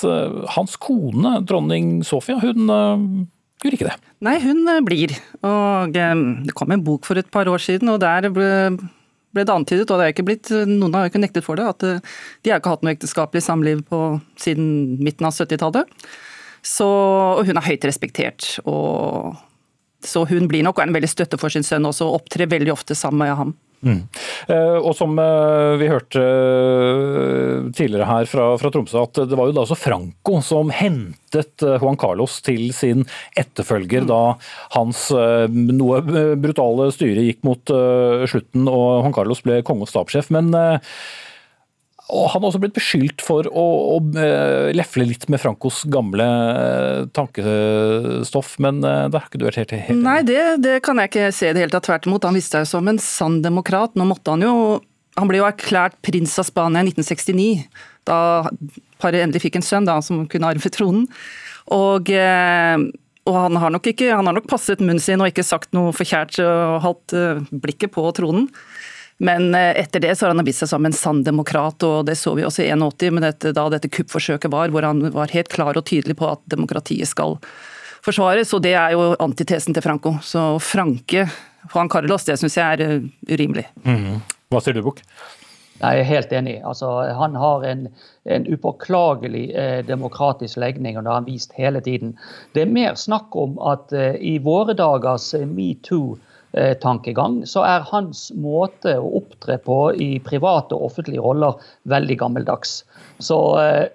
hans 0.54 0.76
kone, 0.80 1.36
dronning 1.46 2.02
Sofia, 2.06 2.38
hun 2.42 2.70
gjorde 3.64 3.78
ikke 3.78 3.88
det. 3.88 4.12
Nei, 4.24 4.36
hun 4.44 4.66
eh, 4.70 4.82
blir. 4.84 5.14
Og 5.44 5.96
eh, 5.96 6.12
det 6.46 6.56
kom 6.56 6.74
en 6.74 6.84
bok 6.84 7.08
for 7.08 7.20
et 7.20 7.30
par 7.32 7.48
år 7.50 7.62
siden, 7.62 7.90
og 7.92 8.02
der 8.04 8.28
ble, 8.34 8.50
ble 9.34 9.46
det 9.46 9.54
antydet, 9.54 9.88
og 9.88 9.98
det 9.98 10.06
er 10.06 10.14
ikke 10.14 10.26
blitt, 10.28 10.52
noen 10.68 10.94
har 10.96 11.10
ikke 11.10 11.22
nektet 11.22 11.46
for 11.46 11.60
det, 11.60 11.66
at 11.74 11.88
eh, 11.88 12.14
de 12.44 12.52
har 12.52 12.62
ikke 12.62 12.76
hatt 12.76 12.86
noe 12.86 12.94
ekteskapelig 12.96 13.44
samliv 13.46 13.82
på, 13.88 14.04
siden 14.40 15.00
midten 15.02 15.28
av 15.28 15.36
70-tallet. 15.36 16.06
Og 16.84 17.42
hun 17.44 17.60
er 17.60 17.66
høyt 17.66 17.84
respektert. 17.84 18.54
og 18.64 19.34
så 20.04 20.26
hun 20.28 20.48
blir 20.48 20.64
nok 20.64 20.82
en 20.82 20.92
veldig 20.92 21.08
støtte 21.08 21.38
for 21.40 21.52
sin 21.52 21.64
sønn 21.64 21.86
også, 21.88 22.06
og 22.08 22.22
opptrer 22.22 22.50
veldig 22.50 22.72
ofte 22.74 22.96
sammen 22.96 23.24
med 23.24 23.36
ham. 23.38 23.54
Mm. 23.84 24.00
Eh, 24.48 24.78
og 24.80 24.94
som 24.96 25.12
eh, 25.20 25.74
vi 25.80 25.90
hørte 25.90 26.22
eh, 26.24 27.70
tidligere 27.76 28.08
her 28.08 28.28
fra, 28.30 28.46
fra, 28.60 28.70
Tromsø, 28.72 29.02
at 29.04 29.20
det 29.28 29.38
var 29.38 29.50
jo 29.50 29.56
da 29.56 29.64
også 29.64 29.78
Franco 29.78 30.40
som 30.44 30.72
hentet 30.74 31.64
Juan 31.82 31.98
Carlos 32.00 32.38
til 32.46 32.68
sin 32.76 33.04
etterfølger 33.38 34.04
mm. 34.04 34.08
da 34.10 34.22
hans 34.76 35.06
noe 35.50 36.00
brutale 36.40 36.88
styre 36.94 37.24
gikk 37.26 37.42
mot 37.46 37.72
slutten 38.30 38.68
og 38.70 38.86
Juan 39.02 39.16
Carlos 39.16 39.42
ble 39.44 39.60
konge 39.66 39.86
og 39.86 39.90
stabssjef. 39.90 40.30
Men 40.34 40.52
og 42.12 42.26
han 42.34 42.42
har 42.42 42.50
også 42.50 42.60
blitt 42.60 42.76
beskyldt 42.76 43.22
for 43.24 43.46
å, 43.48 43.64
å 43.94 44.00
eh, 44.20 44.68
lefle 44.76 45.06
litt 45.08 45.24
med 45.32 45.40
Francos 45.40 45.82
gamle 45.88 46.24
eh, 46.26 47.06
tankestoff, 47.16 48.58
men 48.60 48.82
eh, 48.84 49.06
det 49.08 49.16
har 49.16 49.30
ikke 49.30 49.40
du 49.40 49.46
vært 49.48 49.62
helt 49.62 49.72
enig 49.78 49.96
Nei, 50.02 50.18
det, 50.28 50.42
det, 50.60 50.74
kan 50.84 51.00
jeg 51.00 51.08
ikke 51.08 51.30
se 51.32 51.48
i 51.48 51.54
det 51.56 51.64
hele 51.64 51.72
tatt. 51.72 51.86
Tvert 51.88 52.08
imot. 52.08 52.26
Han 52.28 52.36
viste 52.36 52.60
seg 52.60 52.68
som 52.68 52.90
en 52.90 53.00
sann 53.00 53.40
demokrat. 53.44 53.96
Nå 53.96 54.04
måtte 54.08 54.32
han 54.32 54.44
jo 54.44 54.52
Han 55.16 55.30
ble 55.30 55.40
jo 55.40 55.48
erklært 55.48 55.96
prins 56.04 56.32
av 56.40 56.48
Spania 56.48 56.82
i 56.82 56.92
1969. 56.92 57.48
da 58.08 58.18
paret 59.00 59.22
endelig 59.22 59.44
fikk 59.46 59.58
en 59.60 59.64
sønn 59.64 59.88
da, 59.88 60.00
som 60.04 60.24
kunne 60.28 60.48
arve 60.50 60.70
tronen. 60.74 61.06
Og, 61.72 62.10
og 62.10 63.36
han, 63.38 63.58
har 63.62 63.76
ikke, 63.78 64.10
han 64.10 64.26
har 64.26 64.36
nok 64.36 64.48
passet 64.50 64.82
munnen 64.82 65.00
sin 65.00 65.22
og 65.22 65.30
ikke 65.30 65.44
sagt 65.46 65.70
noe 65.76 65.94
forkjært 65.96 66.40
og 66.42 66.80
holdt 66.84 67.14
blikket 67.62 67.94
på 67.94 68.04
tronen. 68.16 68.48
Men 69.16 69.54
eh, 69.54 69.80
etter 69.80 70.00
det 70.00 70.16
så 70.16 70.26
har 70.26 70.34
han 70.34 70.44
vist 70.46 70.64
seg 70.64 70.72
som 70.72 70.86
en 70.86 70.96
sann 70.96 71.22
demokrat, 71.26 71.82
og 71.86 72.06
det 72.08 72.16
så 72.18 72.34
vi 72.34 72.46
også 72.46 72.64
i 72.64 72.72
81 72.74 73.14
med 73.14 73.26
dette, 73.28 73.54
da 73.54 73.68
dette 73.70 73.90
kuppforsøket 73.92 74.50
var, 74.52 74.74
hvor 74.74 74.86
han 74.86 75.04
var 75.14 75.34
helt 75.34 75.52
klar 75.52 75.78
og 75.78 75.86
tydelig 75.86 76.18
på 76.18 76.28
at 76.32 76.42
demokratiet 76.50 77.10
skal 77.10 77.38
forsvares. 78.04 78.52
Og 78.56 78.64
det 78.66 78.74
er 78.78 78.96
jo 78.96 79.12
antitesen 79.22 79.76
til 79.76 79.84
Franco. 79.84 80.16
Så 80.22 80.54
Franke 80.62 81.28
Juan 81.70 81.88
Carlos, 81.88 82.26
det 82.26 82.36
syns 82.40 82.58
jeg 82.58 82.80
er 82.80 82.84
eh, 82.84 83.08
urimelig. 83.30 83.68
Mm. 83.86 84.18
Hva 84.52 84.62
sier 84.62 84.76
du, 84.76 84.82
Bukk? 84.84 85.00
Jeg 85.74 86.00
er 86.00 86.06
helt 86.06 86.32
enig. 86.32 86.58
Altså, 86.66 86.90
han 87.18 87.34
har 87.38 87.64
en, 87.66 87.88
en 88.30 88.44
upåklagelig 88.50 89.46
eh, 89.58 89.80
demokratisk 89.86 90.58
legning, 90.62 90.98
og 90.98 91.04
det 91.04 91.12
har 91.12 91.22
han 91.22 91.30
vist 91.30 91.54
hele 91.58 91.82
tiden. 91.84 92.14
Det 92.54 92.62
er 92.62 92.76
mer 92.76 92.98
snakk 92.98 93.34
om 93.38 93.56
at 93.62 93.94
eh, 93.94 94.14
i 94.18 94.36
våre 94.42 94.74
dagers 94.78 95.32
eh, 95.38 95.46
metoo 95.46 96.16
Eh, 96.16 96.30
tankegang, 96.82 97.40
så 97.50 97.64
er 97.66 97.86
hans 97.88 98.28
måte 98.38 98.92
å 99.00 99.08
opptre 99.18 99.56
på 99.64 99.78
i 99.98 100.20
private 100.22 100.76
og 100.76 100.90
offentlige 100.90 101.24
roller 101.24 101.58
veldig 101.90 102.18
gammeldags. 102.20 102.82
Så 103.18 103.38
eh, 103.60 103.88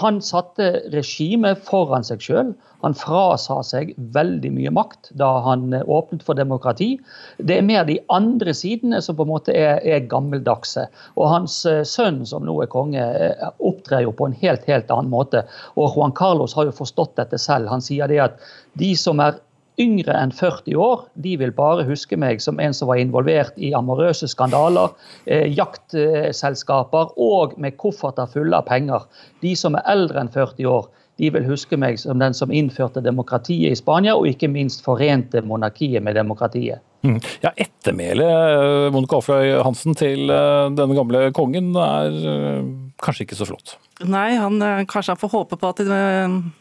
han 0.00 0.20
satte 0.22 0.68
regimet 0.92 1.62
foran 1.66 2.06
seg 2.06 2.22
sjøl. 2.22 2.52
Han 2.84 2.96
frasa 2.98 3.60
seg 3.64 3.94
veldig 4.14 4.50
mye 4.56 4.72
makt 4.74 5.12
da 5.20 5.30
han 5.46 5.72
eh, 5.72 5.86
åpnet 5.86 6.24
for 6.26 6.38
demokrati. 6.38 6.94
Det 7.38 7.58
er 7.58 7.66
mer 7.66 7.86
de 7.88 8.00
andre 8.12 8.54
sidene 8.56 9.00
som 9.04 9.16
på 9.16 9.26
en 9.26 9.32
måte 9.32 9.54
er, 9.54 9.78
er 9.86 10.08
gammeldagse. 10.10 10.88
Og 11.14 11.30
hans 11.30 11.60
eh, 11.70 11.84
sønn, 11.88 12.24
som 12.28 12.44
nå 12.46 12.58
er 12.64 12.72
konge, 12.72 13.00
eh, 13.00 13.48
opptrer 13.62 14.04
jo 14.08 14.14
på 14.16 14.28
en 14.28 14.38
helt, 14.42 14.66
helt 14.68 14.92
annen 14.92 15.12
måte. 15.12 15.46
Og 15.78 15.94
Juan 15.94 16.14
Carlos 16.16 16.56
har 16.58 16.68
jo 16.68 16.76
forstått 16.76 17.16
dette 17.22 17.40
selv. 17.40 17.70
Han 17.72 17.84
sier 17.84 18.10
det 18.10 18.22
at 18.26 18.46
de 18.80 18.92
som 18.98 19.22
er 19.22 19.38
yngre 19.80 20.14
enn 20.14 20.32
40 20.34 20.76
år, 20.78 21.04
de 21.14 21.36
vil 21.40 21.52
bare 21.54 21.86
huske 21.88 22.18
meg 22.20 22.42
som 22.42 22.60
en 22.62 22.74
som 22.76 22.90
var 22.90 23.00
involvert 23.02 23.56
i 23.58 23.72
amorøse 23.74 24.28
skandaler, 24.30 24.94
eh, 25.26 25.46
jaktselskaper 25.50 27.14
og 27.16 27.58
med 27.58 27.76
kofferter 27.76 28.30
fulle 28.30 28.56
av 28.56 28.68
penger. 28.68 29.06
De 29.42 29.54
som 29.58 29.74
er 29.74 29.86
eldre 29.90 30.20
enn 30.20 30.32
40 30.32 30.70
år, 30.70 30.88
de 31.18 31.30
vil 31.30 31.46
huske 31.46 31.78
meg 31.78 31.98
som 32.02 32.18
den 32.18 32.34
som 32.34 32.50
innførte 32.50 33.02
demokratiet 33.04 33.72
i 33.72 33.78
Spania, 33.78 34.16
og 34.18 34.26
ikke 34.30 34.50
minst 34.50 34.82
forente 34.86 35.42
monarkiet 35.46 36.02
med 36.02 36.18
demokratiet. 36.18 36.82
Mm. 37.04 37.18
Ja, 37.44 37.52
Ettermælet 37.60 38.24
eh, 38.24 38.90
Monica 38.94 39.18
Offrøy 39.20 39.58
Hansen 39.62 39.96
til 39.98 40.30
eh, 40.32 40.70
denne 40.72 40.96
gamle 40.96 41.26
kongen 41.36 41.74
er 41.76 42.14
eh, 42.16 42.62
kanskje 43.04 43.26
ikke 43.26 43.38
så 43.38 43.48
flott? 43.50 43.76
Nei, 44.08 44.32
han, 44.40 44.56
kanskje 44.90 45.12
han 45.12 45.20
får 45.20 45.34
håpe 45.34 45.58
på 45.60 45.70
at 45.74 45.82
de, 45.84 45.98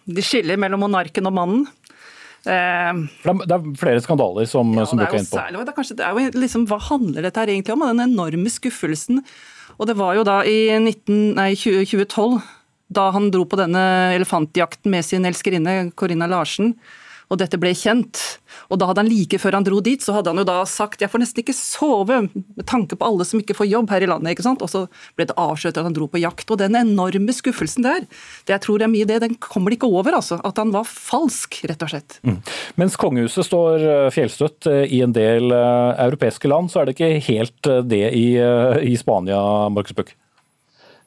de 0.06 0.26
skiller 0.26 0.60
mellom 0.60 0.84
monarken 0.84 1.32
og 1.32 1.38
mannen. 1.40 1.64
Eh, 2.44 3.04
det 3.24 3.56
er 3.56 3.68
flere 3.80 4.02
skandaler 4.04 4.48
som, 4.50 4.74
ja, 4.76 4.88
som 4.90 5.00
dukker 5.00 5.22
inn 5.22 5.30
på. 5.30 5.40
Særlig, 5.40 5.64
det 5.68 5.76
kanskje, 5.78 5.98
det 6.00 6.10
jo 6.12 6.42
liksom, 6.44 6.66
hva 6.72 6.80
handler 6.90 7.28
dette 7.28 7.40
her 7.40 7.54
egentlig 7.54 7.76
om? 7.76 7.86
Den 7.94 8.10
enorme 8.10 8.52
skuffelsen. 8.52 9.24
Og 9.80 9.88
det 9.90 9.96
var 10.00 10.18
jo 10.18 10.26
da 10.28 10.42
i 10.48 10.58
19, 10.76 11.38
nei, 11.40 11.54
2012, 11.58 12.42
da 12.94 13.08
han 13.16 13.32
dro 13.34 13.46
på 13.50 13.58
denne 13.58 13.84
elefantjakten 14.18 14.92
med 14.94 15.08
sin 15.08 15.26
elskerinne 15.26 15.94
Corinna 15.98 16.28
Larsen 16.30 16.76
og 17.34 17.40
dette 17.42 17.58
ble 17.60 17.74
kjent. 17.78 18.22
Og 18.70 18.80
da 18.80 18.88
hadde 18.90 19.04
han 19.04 19.10
like 19.10 19.40
før 19.42 19.58
han 19.58 19.66
dro 19.66 19.80
dit, 19.84 20.02
så 20.02 20.16
hadde 20.18 20.32
han 20.32 20.42
jo 20.42 20.46
da 20.48 20.60
sagt 20.70 21.02
jeg 21.02 21.12
får 21.12 21.24
nesten 21.24 21.42
ikke 21.44 21.56
sove 21.58 22.20
med 22.30 22.66
tanke 22.70 22.98
på 23.00 23.08
alle 23.08 23.26
som 23.28 23.42
ikke 23.42 23.58
får 23.58 23.70
jobb 23.72 23.94
her 23.94 24.06
i 24.06 24.10
landet. 24.10 24.36
ikke 24.36 24.46
sant? 24.46 24.64
Og 24.66 24.72
så 24.72 24.86
ble 25.18 25.28
det 25.30 25.38
avslørt 25.40 25.80
at 25.80 25.88
han 25.88 25.96
dro 25.98 26.08
på 26.12 26.22
jakt. 26.22 26.46
Og 26.54 26.62
den 26.62 26.78
enorme 26.78 27.36
skuffelsen 27.36 27.88
der, 27.88 28.06
det 28.48 28.56
jeg 28.56 28.66
tror 28.68 28.86
er 28.86 28.92
mye 28.94 29.10
det, 29.10 29.22
den 29.26 29.38
kommer 29.42 29.74
ikke 29.74 29.90
over, 29.90 30.20
altså. 30.20 30.40
At 30.46 30.62
han 30.62 30.74
var 30.76 30.88
falsk, 30.90 31.64
rett 31.70 31.86
og 31.86 31.94
slett. 31.94 32.20
Mm. 32.24 32.40
Mens 32.82 32.98
kongehuset 33.00 33.50
står 33.50 33.88
eh, 33.88 34.10
fjellstøtt 34.14 34.70
eh, 34.70 34.84
i 34.94 35.02
en 35.06 35.16
del 35.16 35.54
eh, 35.54 36.04
europeiske 36.06 36.52
land, 36.52 36.72
så 36.72 36.82
er 36.82 36.90
det 36.90 36.98
ikke 36.98 37.14
helt 37.32 37.72
det 37.90 38.06
i, 38.14 38.28
i 38.38 38.94
Spania, 39.00 39.40
Markus 39.74 39.98
Buch? 39.98 40.14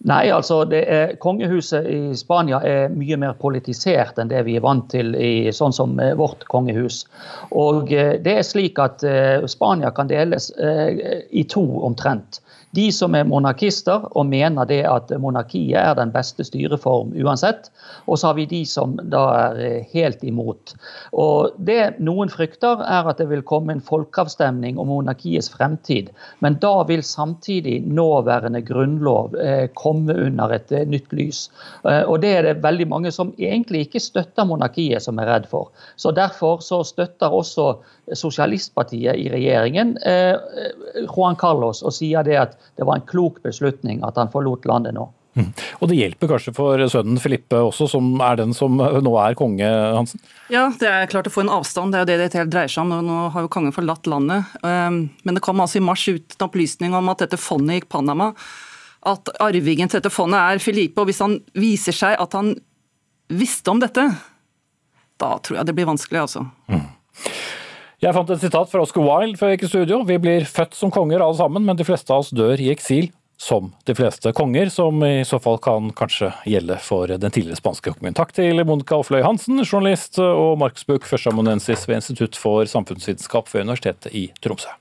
Nei, 0.04 0.28
altså 0.30 0.60
er, 0.76 1.14
Kongehuset 1.22 1.86
i 1.88 2.00
Spania 2.18 2.60
er 2.68 2.92
mye 2.92 3.16
mer 3.20 3.32
politisert 3.40 4.18
enn 4.20 4.28
det 4.28 4.42
vi 4.44 4.58
er 4.58 4.64
vant 4.64 4.90
til 4.92 5.14
i 5.16 5.48
sånn 5.56 5.72
som 5.72 5.96
eh, 6.02 6.12
vårt 6.18 6.44
kongehus. 6.52 7.04
Og 7.56 7.92
eh, 7.94 8.16
det 8.22 8.34
er 8.36 8.44
slik 8.46 8.78
at 8.82 9.04
eh, 9.06 9.46
Spania 9.48 9.90
kan 9.96 10.10
deles 10.12 10.50
i 10.56 11.46
to 11.48 11.64
omtrent. 11.86 12.40
De 12.76 12.86
som 12.92 13.14
er 13.16 13.24
monarkister 13.28 14.04
og 14.12 14.26
mener 14.28 14.68
det 14.68 14.82
at 14.88 15.12
monarkiet 15.22 15.78
er 15.80 15.94
den 15.96 16.12
beste 16.12 16.44
styreform 16.44 17.14
uansett. 17.16 17.70
Og 18.06 18.18
så 18.20 18.30
har 18.30 18.36
vi 18.38 18.46
de 18.50 18.62
som 18.68 18.96
da 19.12 19.22
er 19.36 19.60
eh, 19.64 19.86
helt 19.94 20.24
imot. 20.26 20.74
Og 21.16 21.56
Det 21.66 21.96
noen 22.04 22.30
frykter, 22.32 22.82
er 22.84 23.08
at 23.08 23.20
det 23.20 23.28
vil 23.30 23.44
komme 23.46 23.72
en 23.72 23.82
folkeavstemning 23.84 24.78
om 24.78 24.90
monarkiets 24.92 25.48
fremtid. 25.54 26.12
Men 26.44 26.58
da 26.62 26.74
vil 26.88 27.04
samtidig 27.06 27.80
nåværende 27.86 28.62
grunnlov 28.66 29.36
eh, 29.40 29.66
komme 29.74 30.14
under 30.26 30.52
et 30.58 30.72
eh, 30.72 30.86
nytt 30.86 31.12
lys. 31.16 31.46
Og 31.86 32.20
det 32.22 32.32
er 32.36 32.46
det 32.46 32.62
veldig 32.64 32.86
mange 32.90 33.10
som 33.14 33.32
egentlig 33.38 33.86
ikke 33.86 34.02
støtter 34.02 34.46
monarkiet, 34.48 35.02
som 35.02 35.18
er 35.22 35.30
redd 35.30 35.48
for. 35.50 35.72
Så 35.96 36.12
Derfor 36.16 36.62
så 36.64 36.82
støtter 36.84 37.32
også 37.32 37.76
sosialistpartiet 38.14 39.18
i 39.18 39.26
regjeringen 39.32 39.96
Juan 41.08 41.34
Carlos 41.40 41.80
og 41.82 41.94
sier 41.96 42.22
det 42.22 42.36
at 42.38 42.52
det 42.78 42.86
var 42.86 43.00
en 43.00 43.08
klok 43.08 43.40
beslutning 43.42 44.04
at 44.06 44.20
han 44.20 44.30
forlot 44.30 44.68
landet 44.70 44.94
nå. 44.94 45.08
Mm. 45.36 45.50
Og 45.84 45.90
det 45.90 45.98
hjelper 45.98 46.30
kanskje 46.30 46.52
for 46.56 46.80
sønnen 46.88 47.20
Filippe 47.20 47.58
også, 47.60 47.88
som 47.92 48.08
er 48.24 48.38
den 48.40 48.54
som 48.56 48.78
nå 48.78 49.12
er 49.20 49.36
konge, 49.36 49.66
Hansen? 49.68 50.22
Ja, 50.52 50.64
det 50.80 50.88
er 50.88 51.10
klart 51.12 51.28
å 51.28 51.32
få 51.32 51.44
en 51.44 51.52
avstand, 51.52 51.92
det 51.92 51.98
er 51.98 52.06
jo 52.06 52.08
det 52.08 52.16
det 52.22 52.40
helt 52.40 52.54
dreier 52.54 52.72
seg 52.72 52.86
om. 52.86 52.94
Nå 53.04 53.18
har 53.34 53.44
jo 53.44 53.50
kongen 53.52 53.74
forlatt 53.76 54.08
landet. 54.08 54.48
Um, 54.62 55.02
men 55.28 55.36
det 55.36 55.44
kom 55.44 55.60
altså 55.60 55.80
i 55.80 55.84
mars 55.84 56.06
ut 56.08 56.38
en 56.38 56.46
opplysning 56.48 56.96
om 56.96 57.12
at 57.12 57.26
dette 57.26 57.40
fondet 57.40 57.82
gikk 57.82 57.90
Panama. 57.92 58.30
At 59.06 59.28
arvingen 59.44 59.92
til 59.92 60.00
dette 60.00 60.14
fondet 60.14 60.40
er 60.40 60.62
Filippe. 60.62 61.02
Og 61.02 61.10
hvis 61.10 61.20
han 61.22 61.36
viser 61.58 61.94
seg 61.94 62.16
at 62.22 62.38
han 62.38 62.54
visste 63.28 63.74
om 63.74 63.82
dette, 63.82 64.08
da 65.20 65.36
tror 65.44 65.60
jeg 65.60 65.68
det 65.68 65.76
blir 65.76 65.88
vanskelig, 65.88 66.24
altså. 66.24 66.46
Mm. 66.72 66.86
Jeg 68.04 68.12
fant 68.12 68.28
et 68.28 68.42
sitat 68.42 68.68
fra 68.68 68.82
Oscar 68.84 69.04
Wilde 69.06 69.38
før 69.40 69.48
jeg 69.48 69.56
gikk 69.56 69.62
i 69.64 69.70
studio. 69.70 70.00
Vi 70.04 70.18
blir 70.20 70.44
født 70.44 70.76
som 70.76 70.92
konger 70.92 71.22
alle 71.24 71.38
sammen, 71.38 71.64
men 71.64 71.78
de 71.78 71.86
fleste 71.88 72.12
av 72.12 72.26
oss 72.26 72.34
dør 72.34 72.60
i 72.60 72.68
eksil 72.74 73.08
som 73.40 73.70
de 73.88 73.94
fleste 73.96 74.32
konger, 74.36 74.68
som 74.72 75.00
i 75.04 75.24
så 75.28 75.40
fall 75.40 75.56
kan 75.64 75.88
kanskje 75.96 76.30
gjelde 76.48 76.76
for 76.84 77.08
den 77.08 77.32
tidligere 77.32 77.60
spanske 77.60 77.94
kongen. 77.96 78.16
Takk 78.16 78.36
til 78.36 78.60
Monica 78.68 79.00
Offløy 79.00 79.22
Hansen, 79.24 79.60
journalist, 79.64 80.20
og 80.20 80.56
Markus 80.60 80.84
Buch, 80.88 81.08
førsteamanuensis 81.08 81.88
ved 81.88 82.02
Institutt 82.02 82.36
for 82.40 82.68
samfunnsvitenskap 82.68 83.52
ved 83.52 83.68
Universitetet 83.68 84.12
i 84.16 84.28
Tromsø. 84.44 84.72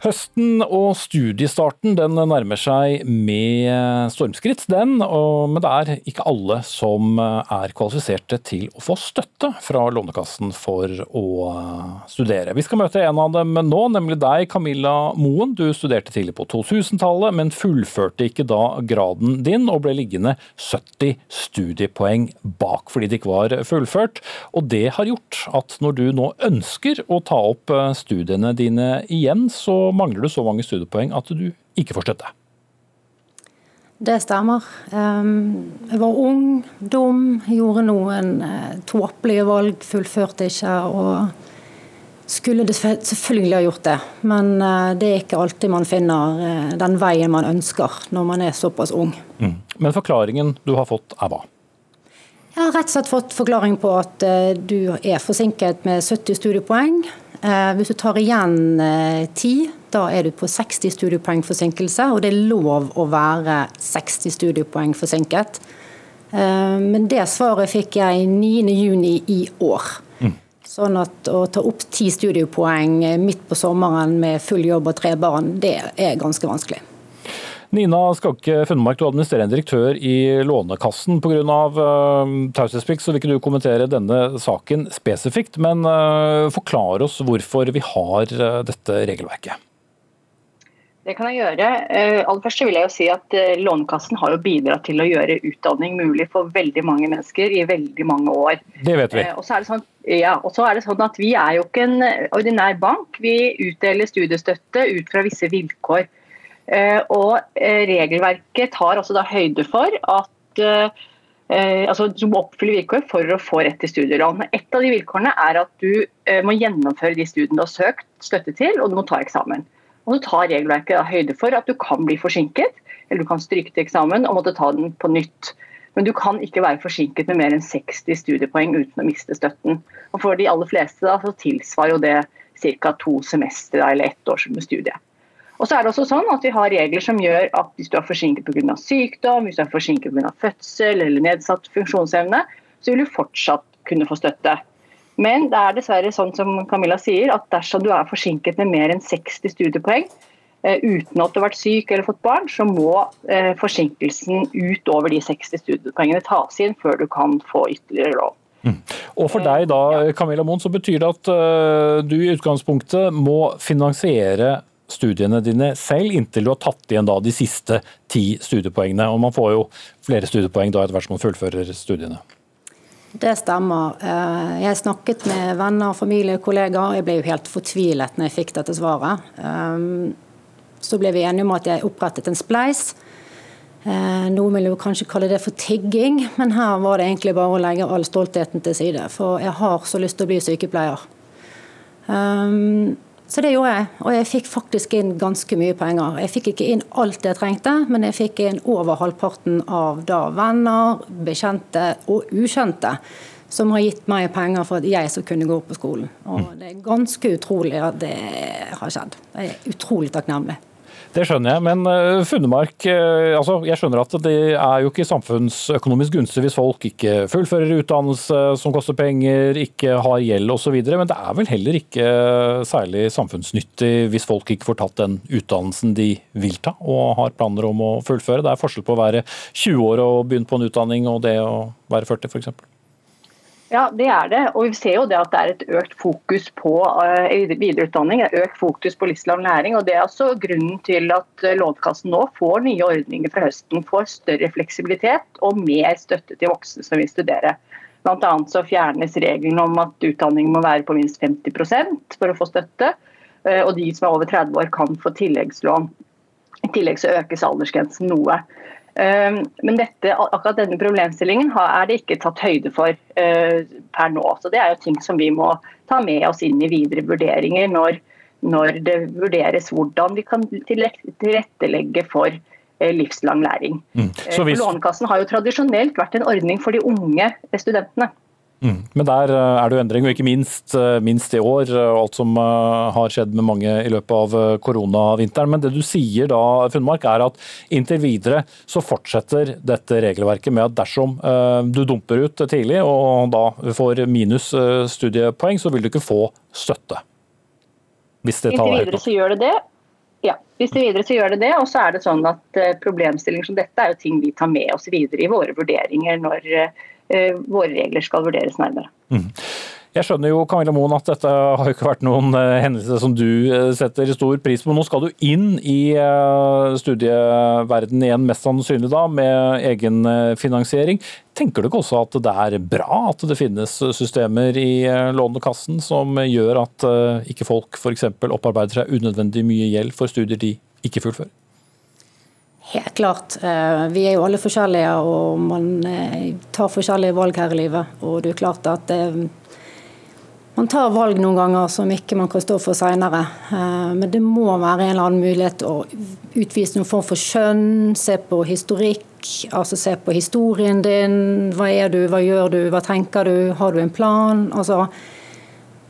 Høsten 0.00 0.62
og 0.64 0.94
studiestarten 0.96 1.92
den 1.92 2.14
nærmer 2.16 2.56
seg 2.56 3.02
med 3.04 4.08
stormskritt, 4.14 4.62
den. 4.72 4.94
men 4.96 5.60
det 5.60 5.72
er 5.76 5.90
ikke 6.08 6.24
alle 6.24 6.62
som 6.64 7.18
er 7.20 7.74
kvalifiserte 7.76 8.38
til 8.48 8.70
å 8.72 8.80
få 8.80 8.96
støtte 8.96 9.50
fra 9.60 9.82
Lånekassen 9.92 10.54
for 10.56 10.88
å 11.04 11.24
studere. 12.08 12.54
Vi 12.56 12.64
skal 12.64 12.80
møte 12.80 13.02
en 13.04 13.20
av 13.20 13.34
dem 13.34 13.52
nå, 13.68 13.82
nemlig 13.92 14.16
deg, 14.22 14.46
Camilla 14.48 15.12
Moen. 15.20 15.52
Du 15.58 15.66
studerte 15.76 16.14
tidlig 16.14 16.32
på 16.38 16.48
2000-tallet, 16.48 17.36
men 17.36 17.52
fullførte 17.52 18.30
ikke 18.30 18.48
da 18.48 18.80
graden 18.80 19.42
din, 19.44 19.68
og 19.68 19.84
ble 19.84 19.98
liggende 20.00 20.38
70 20.56 21.20
studiepoeng 21.28 22.30
bak 22.56 22.88
fordi 22.88 23.10
det 23.10 23.20
ikke 23.20 23.34
var 23.34 23.58
fullført. 23.68 24.24
Og 24.56 24.72
det 24.72 24.86
har 24.96 25.12
gjort 25.12 25.44
at 25.60 25.76
når 25.84 26.00
du 26.00 26.04
nå 26.16 26.32
ønsker 26.48 27.04
å 27.12 27.20
ta 27.20 27.44
opp 27.52 27.76
studiene 28.00 28.56
dine 28.56 29.02
igjen, 29.12 29.50
så 29.52 29.89
mangler 29.96 30.26
du 30.26 30.32
så 30.32 30.44
mange 30.46 30.64
studiepoeng 30.66 31.14
at 31.16 31.32
du 31.34 31.50
ikke 31.78 31.96
får 31.96 32.10
støtte. 32.10 32.34
Det 34.00 34.16
stemmer. 34.24 34.64
Jeg 34.88 35.98
var 36.00 36.20
ung, 36.24 36.44
dum, 36.80 37.24
gjorde 37.44 37.82
noen 37.84 38.30
eh, 38.46 38.78
tåpelige 38.88 39.44
valg, 39.44 39.82
fullførte 39.84 40.46
ikke. 40.48 40.76
og 40.88 42.30
skulle 42.30 42.64
selvfølgelig 42.72 43.52
ha 43.52 43.60
gjort 43.66 43.82
det, 43.84 43.96
men 44.30 44.54
eh, 44.62 44.92
det 44.96 45.10
er 45.10 45.20
ikke 45.20 45.40
alltid 45.42 45.72
man 45.74 45.84
finner 45.84 46.40
eh, 46.46 46.70
den 46.80 46.96
veien 47.02 47.32
man 47.34 47.48
ønsker 47.48 48.06
når 48.14 48.28
man 48.30 48.44
er 48.46 48.56
såpass 48.56 48.94
ung. 48.96 49.12
Mm. 49.42 49.58
Men 49.76 49.92
forklaringen 49.92 50.54
du 50.64 50.72
har 50.78 50.88
fått 50.88 51.12
er 51.18 51.34
hva? 51.34 51.42
Jeg 52.54 52.62
har 52.62 52.72
rett 52.78 52.88
og 52.88 52.94
slett 52.94 53.10
fått 53.10 53.36
forklaring 53.36 53.76
på 53.82 53.92
at 53.98 54.24
du 54.64 54.94
er 54.96 55.20
forsinket 55.22 55.84
med 55.86 56.00
70 56.02 56.40
studiepoeng. 56.40 56.96
Hvis 57.76 57.92
du 57.92 57.94
tar 58.00 58.18
igjen 58.20 58.56
ti, 59.38 59.54
da 59.94 60.06
er 60.12 60.26
du 60.26 60.32
på 60.34 60.48
60 60.50 60.94
studiepoeng 60.94 61.42
forsinkelse, 61.46 62.10
og 62.14 62.22
det 62.24 62.32
er 62.32 62.40
lov 62.50 62.90
å 62.98 63.06
være 63.10 63.62
60 63.80 64.36
studiepoeng 64.36 64.94
forsinket. 64.98 65.60
Eh, 66.30 66.76
men 66.82 67.08
det 67.10 67.26
svaret 67.30 67.72
fikk 67.72 68.00
jeg 68.00 68.28
9.6 68.30 69.32
i 69.32 69.40
år. 69.66 69.90
Mm. 70.20 70.36
Sånn 70.70 71.00
at 71.00 71.32
å 71.32 71.46
ta 71.50 71.64
opp 71.66 71.88
ti 71.90 72.10
studiepoeng 72.14 73.00
midt 73.22 73.48
på 73.50 73.58
sommeren 73.58 74.18
med 74.22 74.42
full 74.44 74.62
jobb 74.66 74.92
og 74.92 75.00
tre 75.02 75.16
barn, 75.18 75.56
det 75.62 75.76
er 75.96 76.20
ganske 76.20 76.46
vanskelig. 76.46 76.84
Nina 77.70 77.98
Skakke 78.18 78.64
Funnemark, 78.66 78.98
du 78.98 79.04
er 79.04 79.12
administrerende 79.12 79.54
direktør 79.54 79.94
i 79.94 80.42
Lånekassen. 80.42 81.20
Pga. 81.22 81.38
Uh, 81.70 82.32
taushetsplikt 82.56 83.06
vil 83.06 83.20
ikke 83.20 83.30
du 83.30 83.36
kommentere 83.42 83.86
denne 83.90 84.40
saken 84.42 84.88
spesifikt, 84.90 85.60
men 85.62 85.86
uh, 85.86 86.50
forklar 86.50 87.04
oss 87.06 87.20
hvorfor 87.22 87.70
vi 87.70 87.82
har 87.92 88.34
uh, 88.34 88.62
dette 88.66 89.04
regelverket. 89.12 89.69
Det 91.10 91.16
kan 91.18 91.28
jeg 91.28 91.40
gjøre. 91.40 91.68
Uh, 91.90 92.20
aller 92.22 92.44
først 92.46 92.62
vil 92.62 92.78
jeg 92.78 92.86
jo 92.86 92.92
si 92.94 93.08
at 93.10 93.34
uh, 93.34 93.56
Lånekassen 93.58 94.20
har 94.20 94.36
jo 94.36 94.42
bidratt 94.44 94.86
til 94.86 95.02
å 95.02 95.08
gjøre 95.08 95.40
utdanning 95.50 95.98
mulig 95.98 96.28
for 96.30 96.52
veldig 96.54 96.86
mange 96.86 97.10
mennesker 97.10 97.50
i 97.50 97.66
veldig 97.66 98.06
mange 98.06 98.36
år. 98.46 98.62
Det 98.86 98.94
vet 99.02 99.18
vi. 99.18 99.26
Uh, 99.26 99.34
og 99.40 99.44
så 99.48 99.56
er 99.58 99.64
det 99.64 99.70
sånn, 99.72 99.84
ja, 100.14 100.36
og 100.38 100.54
så 100.54 100.68
er 100.68 100.78
det 100.78 100.86
sånn 100.86 101.02
at 101.04 101.18
Vi 101.20 101.34
er 101.34 101.58
jo 101.58 101.66
ikke 101.66 101.84
en 101.88 101.98
ordinær 102.38 102.78
bank. 102.80 103.18
Vi 103.20 103.36
utdeler 103.66 104.08
studiestøtte 104.08 104.86
ut 104.94 105.12
fra 105.12 105.26
visse 105.26 105.50
vilkår. 105.50 106.06
Eh, 106.70 107.00
og 107.10 107.40
eh, 107.58 107.82
regelverket 107.88 108.76
tar 108.76 109.00
også 109.00 109.16
da 109.16 109.24
høyde 109.26 109.64
for 109.66 109.90
at 109.90 110.60
eh, 110.62 111.06
altså 111.50 112.06
Du 112.14 112.28
må 112.30 112.44
oppfylle 112.44 112.76
vilkår 112.76 113.08
for 113.10 113.26
å 113.26 113.40
få 113.42 113.64
rett 113.66 113.80
til 113.82 113.90
studielån. 113.90 114.44
Et 114.54 114.76
av 114.76 114.84
de 114.84 114.92
vilkårene 114.92 115.32
er 115.48 115.58
at 115.64 115.70
du 115.82 116.04
må 116.46 116.54
gjennomføre 116.54 117.16
de 117.18 117.26
studiene 117.26 117.58
du 117.58 117.64
har 117.64 117.72
søkt 117.72 118.06
støtte 118.22 118.54
til, 118.54 118.78
og 118.78 118.92
du 118.92 118.94
må 118.94 119.02
ta 119.08 119.18
eksamen. 119.18 119.64
Og 120.06 120.16
så 120.16 120.20
tar 120.26 120.50
regelverket 120.50 121.08
høyde 121.10 121.36
for 121.38 121.54
at 121.56 121.68
du 121.68 121.74
kan 121.78 122.06
bli 122.08 122.16
forsinket, 122.20 122.76
eller 123.08 123.24
du 123.24 123.28
kan 123.28 123.42
stryke 123.42 123.72
til 123.74 123.84
eksamen 123.84 124.26
og 124.28 124.38
måtte 124.38 124.54
ta 124.56 124.70
den 124.72 124.94
på 125.02 125.10
nytt. 125.12 125.52
Men 125.98 126.06
du 126.06 126.12
kan 126.14 126.38
ikke 126.42 126.62
være 126.62 126.80
forsinket 126.82 127.28
med 127.28 127.40
mer 127.40 127.54
enn 127.56 127.64
60 127.64 128.20
studiepoeng 128.22 128.76
uten 128.76 129.02
å 129.02 129.06
miste 129.06 129.34
støtten. 129.34 129.80
Og 130.14 130.22
For 130.22 130.38
de 130.38 130.46
aller 130.50 130.70
fleste 130.70 131.06
da, 131.06 131.18
så 131.22 131.34
tilsvarer 131.42 131.96
jo 131.96 132.02
det 132.04 132.18
ca. 132.80 132.92
to 133.00 133.20
semestre 133.26 133.82
eller 133.82 134.12
ett 134.12 134.28
års 134.28 134.46
studie. 134.60 134.94
Og 135.60 135.68
så 135.68 135.76
er 135.76 135.84
det 135.84 135.90
også 135.92 136.06
sånn 136.08 136.28
at 136.32 136.44
Vi 136.44 136.52
har 136.54 136.70
regler 136.72 137.04
som 137.04 137.20
gjør 137.20 137.50
at 137.52 137.72
hvis 137.76 137.90
du 137.90 137.98
er 137.98 138.06
forsinket 138.06 138.46
pga. 138.46 138.76
sykdom, 138.76 139.44
hvis 139.44 139.56
du 139.56 139.62
er 139.62 139.72
forsinket 139.72 140.14
pga. 140.14 140.32
fødsel 140.40 141.02
eller 141.02 141.20
nedsatt 141.20 141.68
funksjonsevne, 141.74 142.44
så 142.80 142.92
vil 142.92 143.04
du 143.04 143.10
fortsatt 143.10 143.66
kunne 143.84 144.06
få 144.06 144.16
støtte. 144.16 144.56
Men 145.20 145.50
det 145.52 145.60
er 145.60 145.76
dessverre 145.76 146.12
sånn 146.14 146.32
som 146.36 146.54
Camilla 146.70 146.96
sier, 147.00 147.32
at 147.34 147.46
dersom 147.52 147.84
du 147.84 147.90
er 147.92 148.08
forsinket 148.08 148.60
med 148.60 148.72
mer 148.72 148.94
enn 148.94 149.02
60 149.04 149.52
studiepoeng 149.52 150.06
eh, 150.64 150.78
uten 150.80 151.20
at 151.20 151.34
du 151.34 151.40
har 151.40 151.50
vært 151.50 151.60
syk 151.60 151.92
eller 151.92 152.06
fått 152.06 152.22
barn, 152.24 152.48
så 152.48 152.64
må 152.68 152.94
eh, 153.28 153.52
forsinkelsen 153.60 154.48
utover 154.54 155.12
de 155.12 155.20
60 155.24 155.64
studiepoengene 155.64 156.24
tas 156.26 156.60
inn 156.64 156.76
før 156.80 157.02
du 157.02 157.06
kan 157.12 157.36
få 157.52 157.66
ytterligere 157.76 158.16
lov. 158.16 158.36
Mm. 158.64 158.80
Og 159.20 159.30
For 159.32 159.44
deg 159.44 159.70
da, 159.70 160.10
Camilla 160.16 160.44
Moen, 160.44 160.60
så 160.60 160.72
betyr 160.72 160.98
det 161.00 161.08
at 161.14 161.30
du 162.04 162.18
i 162.18 162.32
utgangspunktet 162.34 163.14
må 163.16 163.54
finansiere 163.60 164.58
studiene 164.92 165.40
dine 165.44 165.72
selv, 165.78 166.12
inntil 166.16 166.46
du 166.46 166.52
har 166.52 166.60
tatt 166.60 166.92
igjen 166.92 167.08
da 167.08 167.16
de 167.22 167.32
siste 167.34 167.80
ti 168.10 168.24
studiepoengene. 168.42 169.06
Og 169.12 169.20
man 169.22 169.34
får 169.34 169.54
jo 169.54 169.64
flere 170.06 170.28
studiepoeng 170.28 170.74
da 170.74 170.84
etter 170.84 170.96
hvert 170.96 171.08
som 171.08 171.16
man 171.16 171.24
fullfører 171.24 171.72
studiene. 171.76 172.20
Det 173.12 173.32
stemmer. 173.40 173.96
Eh, 174.00 174.56
jeg 174.62 174.78
snakket 174.78 175.24
med 175.26 175.56
venner, 175.58 175.94
familie, 175.98 176.38
kollegaer. 176.38 176.98
Jeg 176.98 177.06
ble 177.06 177.16
jo 177.18 177.26
helt 177.26 177.48
fortvilet 177.50 178.18
når 178.18 178.28
jeg 178.28 178.36
fikk 178.36 178.52
dette 178.60 178.76
svaret. 178.78 179.24
Eh, 179.40 180.12
så 180.80 180.98
ble 181.00 181.10
vi 181.12 181.24
enige 181.26 181.46
om 181.46 181.54
at 181.56 181.66
jeg 181.66 181.84
opprettet 181.86 182.30
en 182.30 182.38
spleis. 182.38 182.94
Eh, 183.82 184.28
noen 184.30 184.58
vil 184.58 184.70
jo 184.70 184.78
kanskje 184.78 185.08
kalle 185.10 185.28
det 185.30 185.40
for 185.42 185.56
tigging, 185.58 186.22
men 186.38 186.54
her 186.54 186.78
var 186.84 187.00
det 187.00 187.08
egentlig 187.08 187.34
bare 187.34 187.56
å 187.56 187.62
legge 187.62 187.88
all 187.88 188.06
stoltheten 188.06 188.62
til 188.62 188.76
side. 188.76 189.08
For 189.10 189.42
jeg 189.42 189.56
har 189.58 189.86
så 189.88 190.00
lyst 190.02 190.20
til 190.20 190.28
å 190.28 190.30
bli 190.30 190.40
sykepleier. 190.44 191.06
Så 193.30 193.44
det 193.44 193.52
gjorde 193.52 193.70
jeg, 193.70 193.86
og 194.02 194.14
jeg 194.14 194.26
fikk 194.26 194.48
faktisk 194.50 194.94
inn 194.98 195.12
ganske 195.18 195.56
mye 195.58 195.74
penger. 195.78 196.16
Jeg 196.18 196.32
fikk 196.32 196.48
ikke 196.50 196.70
inn 196.72 196.80
alt 196.98 197.22
jeg 197.22 197.38
trengte, 197.38 197.74
men 197.86 198.02
jeg 198.08 198.16
fikk 198.16 198.40
inn 198.42 198.58
over 198.66 198.98
halvparten 198.98 199.60
av 199.70 200.00
da 200.08 200.24
venner, 200.34 201.04
bekjente 201.28 201.92
og 202.10 202.32
ukjente 202.34 202.96
som 203.50 203.70
har 203.74 203.84
gitt 203.84 204.02
meg 204.10 204.32
penger 204.34 204.66
for 204.66 204.78
at 204.78 204.86
jeg 204.86 205.10
skal 205.14 205.26
kunne 205.30 205.46
gå 205.46 205.60
på 205.66 205.78
skolen. 205.78 206.10
Og 206.26 206.52
Det 206.58 206.72
er 206.72 206.82
ganske 206.82 207.32
utrolig 207.36 207.78
at 207.78 208.02
det 208.02 208.16
har 208.80 208.94
skjedd. 208.94 209.14
Jeg 209.34 209.54
er 209.54 209.70
utrolig 209.74 210.10
takknemlig. 210.14 210.58
Det 211.10 211.24
skjønner 211.26 211.56
jeg, 211.56 211.62
men 211.66 211.80
uh, 211.88 212.20
Funnemark 212.22 212.84
uh, 212.86 213.34
altså, 213.34 213.56
Jeg 213.66 213.80
skjønner 213.80 213.98
at 214.04 214.12
det 214.22 214.34
er 214.54 214.84
jo 214.84 214.92
ikke 214.92 215.06
samfunnsøkonomisk 215.08 216.14
gunstig 216.14 216.44
hvis 216.44 216.54
folk 216.54 216.86
ikke 216.86 217.24
fullfører 217.32 217.80
utdannelse 217.80 218.42
som 218.60 218.74
koster 218.74 218.94
penger, 218.94 219.58
ikke 219.58 219.98
har 220.04 220.22
gjeld 220.22 220.54
osv., 220.54 220.78
men 220.86 221.10
det 221.10 221.18
er 221.18 221.36
vel 221.40 221.50
heller 221.50 221.80
ikke 221.80 222.06
særlig 222.68 223.08
samfunnsnyttig 223.10 223.92
hvis 224.12 224.28
folk 224.28 224.54
ikke 224.54 224.70
får 224.70 224.78
tatt 224.84 224.98
den 225.02 225.18
utdannelsen 225.26 225.96
de 225.98 226.12
vil 226.38 226.58
ta 226.62 226.76
og 226.78 227.16
har 227.18 227.34
planer 227.34 227.66
om 227.66 227.82
å 227.82 227.92
fullføre. 228.06 228.44
Det 228.46 228.54
er 228.54 228.60
forskjell 228.62 228.86
på 228.86 228.94
å 228.94 229.02
være 229.02 229.24
20 229.26 229.82
år 229.90 230.04
og 230.06 230.28
begynne 230.30 230.46
på 230.46 230.60
en 230.60 230.70
utdanning 230.70 231.10
og 231.10 231.24
det 231.26 231.40
å 231.42 231.72
være 231.90 232.06
40 232.06 232.30
f.eks. 232.30 232.69
Ja, 233.70 233.84
det 233.94 234.06
er 234.10 234.30
det. 234.30 234.40
Og 234.58 234.64
vi 234.66 234.74
ser 234.74 234.96
jo 234.96 235.04
det 235.06 235.14
at 235.14 235.30
det 235.30 235.40
er 235.40 235.50
et 235.52 235.60
økt 235.78 235.92
fokus 236.02 236.48
på 236.58 236.72
uh, 236.82 237.50
videreutdanning. 237.60 238.24
Det 238.24 238.40
er 238.40 238.48
økt 238.48 238.58
fokus 238.58 238.98
på 238.98 239.06
livslang 239.06 239.44
læring. 239.46 239.76
og 239.78 239.84
Det 239.86 239.94
er 239.94 240.02
også 240.02 240.32
grunnen 240.42 240.80
til 240.86 241.06
at 241.14 241.44
uh, 241.44 241.54
Lånekassen 241.54 242.10
nå 242.10 242.24
får 242.38 242.64
nye 242.66 242.82
ordninger 242.82 243.30
fra 243.30 243.44
høsten. 243.46 243.84
Får 243.86 244.10
større 244.10 244.50
fleksibilitet 244.56 245.38
og 245.46 245.62
mer 245.62 245.94
støtte 246.02 246.34
til 246.34 246.50
voksne 246.50 246.82
som 246.82 246.98
vil 246.98 247.12
studere. 247.12 247.54
Annet 248.10 248.50
så 248.50 248.64
fjernes 248.66 249.14
regelen 249.22 249.60
om 249.62 249.78
at 249.78 250.08
utdanning 250.08 250.50
må 250.50 250.64
være 250.64 250.82
på 250.88 250.96
minst 250.96 251.22
50% 251.22 252.18
for 252.18 252.32
å 252.32 252.38
få 252.40 252.50
støtte. 252.50 252.90
Uh, 253.46 253.62
og 253.68 253.76
de 253.78 253.86
som 253.94 254.08
er 254.08 254.16
over 254.16 254.32
30 254.34 254.58
år 254.58 254.74
kan 254.74 254.98
få 254.98 255.14
tilleggslån. 255.14 255.86
I 256.66 256.74
tillegg 256.74 256.98
så 256.98 257.14
økes 257.22 257.46
aldersgrensen 257.46 258.10
noe. 258.10 258.42
Ehm, 259.00 259.44
men 259.62 259.78
dette, 259.80 260.12
akkurat 260.12 260.58
denne 260.58 260.76
problemstillingen 260.80 261.52
er 261.56 261.88
det 261.88 262.02
ikke 262.02 262.18
tatt 262.20 262.42
høyde 262.44 262.72
for 262.74 262.92
eh, 262.92 263.62
per 263.96 264.12
nå. 264.12 264.24
Så 264.42 264.52
Det 264.52 264.60
er 264.60 264.74
jo 264.74 264.82
ting 264.84 264.98
som 265.04 265.20
vi 265.20 265.30
må 265.32 265.54
ta 265.88 266.02
med 266.04 266.26
oss 266.28 266.42
inn 266.44 266.60
i 266.60 266.68
videre 266.70 267.06
vurderinger 267.08 267.70
når, 267.72 268.00
når 268.44 268.82
det 268.84 268.98
vurderes 269.16 269.70
hvordan 269.72 270.18
vi 270.18 270.26
kan 270.26 270.44
tilrettelegge 270.68 272.04
for 272.12 272.28
eh, 272.28 272.92
livslang 272.92 273.44
læring. 273.46 273.80
Mm. 273.96 274.10
Eh, 274.26 274.42
hvis... 274.44 274.60
Lånekassen 274.60 275.08
har 275.08 275.22
jo 275.22 275.30
tradisjonelt 275.32 275.96
vært 276.00 276.18
en 276.18 276.28
ordning 276.28 276.60
for 276.60 276.76
de 276.76 276.84
unge 276.84 277.32
studentene. 277.56 278.10
Mm. 278.60 278.82
Men 278.92 279.06
der 279.08 279.30
eh, 279.32 279.58
er 279.62 279.70
det 279.70 279.76
jo 279.76 279.80
endring, 279.80 280.04
og 280.04 280.12
ikke 280.12 280.26
minst, 280.26 280.74
eh, 280.76 280.98
minst 281.04 281.32
i 281.32 281.40
år, 281.40 281.70
og 281.72 282.00
alt 282.02 282.18
som 282.18 282.34
eh, 282.36 282.88
har 282.92 283.12
skjedd 283.12 283.32
med 283.32 283.46
mange 283.48 283.72
i 283.86 283.92
løpet 283.92 284.12
av 284.12 284.58
koronavinteren. 284.66 285.52
Men 285.54 285.62
det 285.64 285.72
du 285.72 285.80
sier 285.86 286.28
da, 286.30 286.42
Funnmark, 286.72 287.06
er 287.08 287.24
at 287.24 287.40
inntil 287.72 288.02
videre 288.02 288.42
så 288.68 288.82
fortsetter 288.84 289.54
dette 289.64 290.02
regelverket 290.04 290.52
med 290.52 290.68
at 290.68 290.76
dersom 290.82 291.16
du 291.72 291.80
dumper 291.88 292.24
ut 292.26 292.42
tidlig 292.50 292.80
og 292.84 293.30
da 293.32 293.72
får 293.76 294.02
minus 294.10 294.50
studiepoeng, 294.92 295.58
så 295.60 295.72
vil 295.72 295.84
du 295.84 295.88
ikke 295.90 296.02
få 296.02 296.28
støtte. 296.52 297.00
Hvis 298.26 298.42
det 298.44 298.54
tar 298.54 298.68
Inntil 298.68 298.84
videre 298.84 299.00
så 299.00 299.14
gjør 299.14 299.34
det 299.34 299.40
det. 299.42 299.54
Ja, 300.26 300.36
hvis 300.60 300.72
det 300.74 300.84
videre 300.84 301.06
så 301.06 301.16
gjør 301.16 301.34
det 301.34 301.40
det. 301.42 301.52
Og 301.58 301.68
så 301.70 301.86
er 301.86 301.96
det 301.96 302.02
sånn 302.04 302.22
at 302.28 302.60
problemstillinger 302.84 303.50
som 303.50 303.58
dette 303.58 303.84
er 303.84 303.94
jo 303.94 304.00
ting 304.02 304.20
vi 304.24 304.32
tar 304.36 304.50
med 304.52 304.72
oss 304.76 304.88
videre 304.92 305.24
i 305.24 305.30
våre 305.32 305.56
vurderinger 305.56 306.20
når 306.20 306.48
Eh, 306.60 306.99
våre 307.50 307.72
regler 307.74 308.04
skal 308.06 308.24
vurderes 308.26 308.58
nærmere. 308.60 308.90
Mm. 309.10 309.28
Jeg 309.90 310.06
skjønner 310.06 310.30
jo 310.30 310.44
Camilla 310.46 310.70
Moen, 310.70 310.92
at 310.94 311.08
dette 311.10 311.26
har 311.26 311.68
ikke 311.72 311.88
vært 311.88 312.04
noen 312.06 312.30
uh, 312.30 312.60
hendelse 312.62 313.00
som 313.02 313.10
du 313.18 313.50
uh, 313.50 313.72
setter 313.74 314.12
stor 314.14 314.38
pris 314.38 314.62
på. 314.62 314.70
Nå 314.76 314.84
skal 314.86 315.02
du 315.02 315.24
inn 315.26 315.56
i 315.58 315.96
studieverdenen 316.78 318.04
igjen, 318.06 318.28
mest 318.28 318.46
sannsynlig 318.46 318.92
da, 318.92 319.02
med 319.10 319.66
egenfinansiering. 319.72 321.02
Tenker 321.34 321.62
du 321.62 321.70
ikke 321.70 321.82
også 321.82 322.04
at 322.04 322.20
det 322.22 322.36
er 322.44 322.58
bra 322.62 323.00
at 323.08 323.26
det 323.26 323.38
finnes 323.38 323.74
systemer 323.96 324.54
i 324.60 324.84
Lånekassen 325.16 325.82
som 325.82 326.22
gjør 326.22 326.62
at 326.62 326.86
ikke 327.32 327.48
folk 327.48 327.80
f.eks. 327.80 328.06
opparbeider 328.30 328.82
seg 328.82 328.94
unødvendig 328.94 329.42
mye 329.48 329.70
gjeld 329.72 329.96
for 329.96 330.12
studier 330.12 330.38
de 330.38 330.54
ikke 330.86 331.02
fullfører? 331.02 331.32
Helt 332.72 332.94
klart. 332.94 333.36
Eh, 333.42 333.88
vi 333.90 334.04
er 334.06 334.14
jo 334.14 334.22
alle 334.22 334.38
forskjellige, 334.38 334.92
og 335.02 335.40
man 335.42 335.70
eh, 335.86 336.36
tar 336.54 336.70
forskjellige 336.70 337.16
valg 337.16 337.38
her 337.42 337.50
i 337.50 337.58
livet. 337.64 337.98
Og 338.06 338.20
det 338.22 338.30
er 338.30 338.38
klart 338.38 338.68
at 338.70 338.84
det, 338.86 339.00
man 340.54 340.68
tar 340.70 340.92
valg 340.94 341.18
noen 341.18 341.38
ganger 341.38 341.66
som 341.72 341.90
ikke 341.90 342.18
man 342.20 342.30
kan 342.30 342.44
stå 342.44 342.60
for 342.62 342.78
seinere. 342.78 343.24
Men 343.50 344.10
det 344.12 344.20
må 344.22 344.44
være 344.60 344.84
en 344.84 344.92
eller 344.92 345.06
annen 345.08 345.22
mulighet 345.22 345.62
å 345.66 345.76
utvise 346.34 346.76
noen 346.76 346.88
form 346.88 347.06
for 347.06 347.18
skjønn, 347.18 347.94
se 347.98 348.18
på 348.28 348.42
historikk, 348.46 349.06
altså 349.56 349.78
se 349.78 349.94
på 350.04 350.14
historien 350.14 350.82
din. 350.84 351.14
Hva 351.56 351.70
er 351.72 351.90
du, 351.94 352.02
hva 352.12 352.20
gjør 352.22 352.52
du, 352.52 352.60
hva 352.74 352.82
tenker 352.84 353.30
du, 353.30 353.38
har 353.56 353.72
du 353.72 353.80
en 353.80 353.94
plan? 353.94 354.48
Altså, 354.52 354.84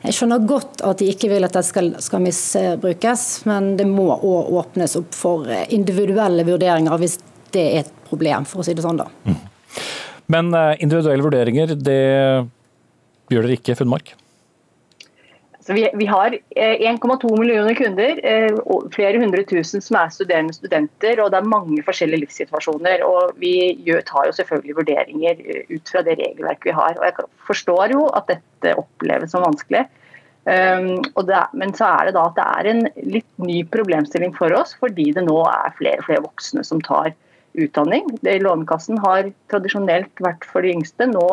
jeg 0.00 0.16
skjønner 0.16 0.46
godt 0.48 0.80
at 0.86 1.00
de 1.02 1.10
ikke 1.12 1.28
vil 1.32 1.44
at 1.44 1.56
det 1.56 1.64
skal, 1.66 1.90
skal 2.00 2.22
misbrukes, 2.24 3.24
men 3.48 3.74
det 3.76 3.86
må 3.88 4.08
òg 4.16 4.54
åpnes 4.62 4.96
opp 5.00 5.16
for 5.16 5.50
individuelle 5.68 6.46
vurderinger 6.48 7.00
hvis 7.02 7.18
det 7.52 7.66
er 7.66 7.82
et 7.84 7.92
problem, 8.08 8.46
for 8.48 8.62
å 8.62 8.66
si 8.66 8.74
det 8.76 8.84
sånn. 8.84 9.00
da. 9.02 9.08
Mm. 9.26 9.38
Men 10.30 10.54
eh, 10.54 10.72
individuelle 10.84 11.26
vurderinger, 11.26 11.74
det 11.74 12.00
gjør 13.30 13.46
dere 13.46 13.58
ikke, 13.58 13.76
Funnmark? 13.78 14.14
Så 15.70 15.74
vi, 15.76 15.84
vi 15.94 16.06
har 16.10 16.34
1,2 16.58 17.28
millioner 17.38 17.76
kunder, 17.78 18.18
flere 18.90 19.20
hundre 19.22 19.44
tusen 19.46 19.78
som 19.84 20.00
er 20.00 20.08
studerende 20.10 20.56
studenter, 20.56 21.20
og 21.22 21.28
det 21.30 21.38
er 21.38 21.52
mange 21.52 21.84
forskjellige 21.86 22.24
livssituasjoner. 22.24 23.04
og 23.06 23.38
Vi 23.38 23.52
tar 24.08 24.26
jo 24.26 24.34
selvfølgelig 24.34 24.74
vurderinger 24.80 25.44
ut 25.70 25.92
fra 25.92 26.02
det 26.02 26.16
regelverket 26.18 26.72
vi 26.72 26.74
har. 26.74 26.98
og 26.98 27.06
Jeg 27.06 27.28
forstår 27.46 27.94
jo 27.94 28.08
at 28.18 28.32
dette 28.32 28.74
oppleves 28.82 29.30
som 29.30 29.46
vanskelig. 29.46 29.84
Um, 30.42 31.04
er, 31.30 31.46
men 31.54 31.76
så 31.78 31.86
er 31.86 32.08
det 32.08 32.16
da 32.18 32.26
at 32.26 32.40
det 32.40 32.48
er 32.48 32.72
en 32.72 32.84
litt 33.14 33.30
ny 33.38 33.60
problemstilling 33.70 34.34
for 34.34 34.50
oss, 34.58 34.74
fordi 34.82 35.12
det 35.14 35.22
nå 35.28 35.38
er 35.46 35.78
flere 35.78 36.02
og 36.02 36.08
flere 36.08 36.26
voksne 36.26 36.66
som 36.66 36.82
tar 36.82 37.12
utdanning. 37.54 38.10
Det 38.26 38.40
Lånekassen 38.42 38.98
har 39.06 39.30
tradisjonelt 39.54 40.18
vært 40.18 40.50
for 40.50 40.66
de 40.66 40.74
yngste. 40.74 41.06
Nå 41.14 41.28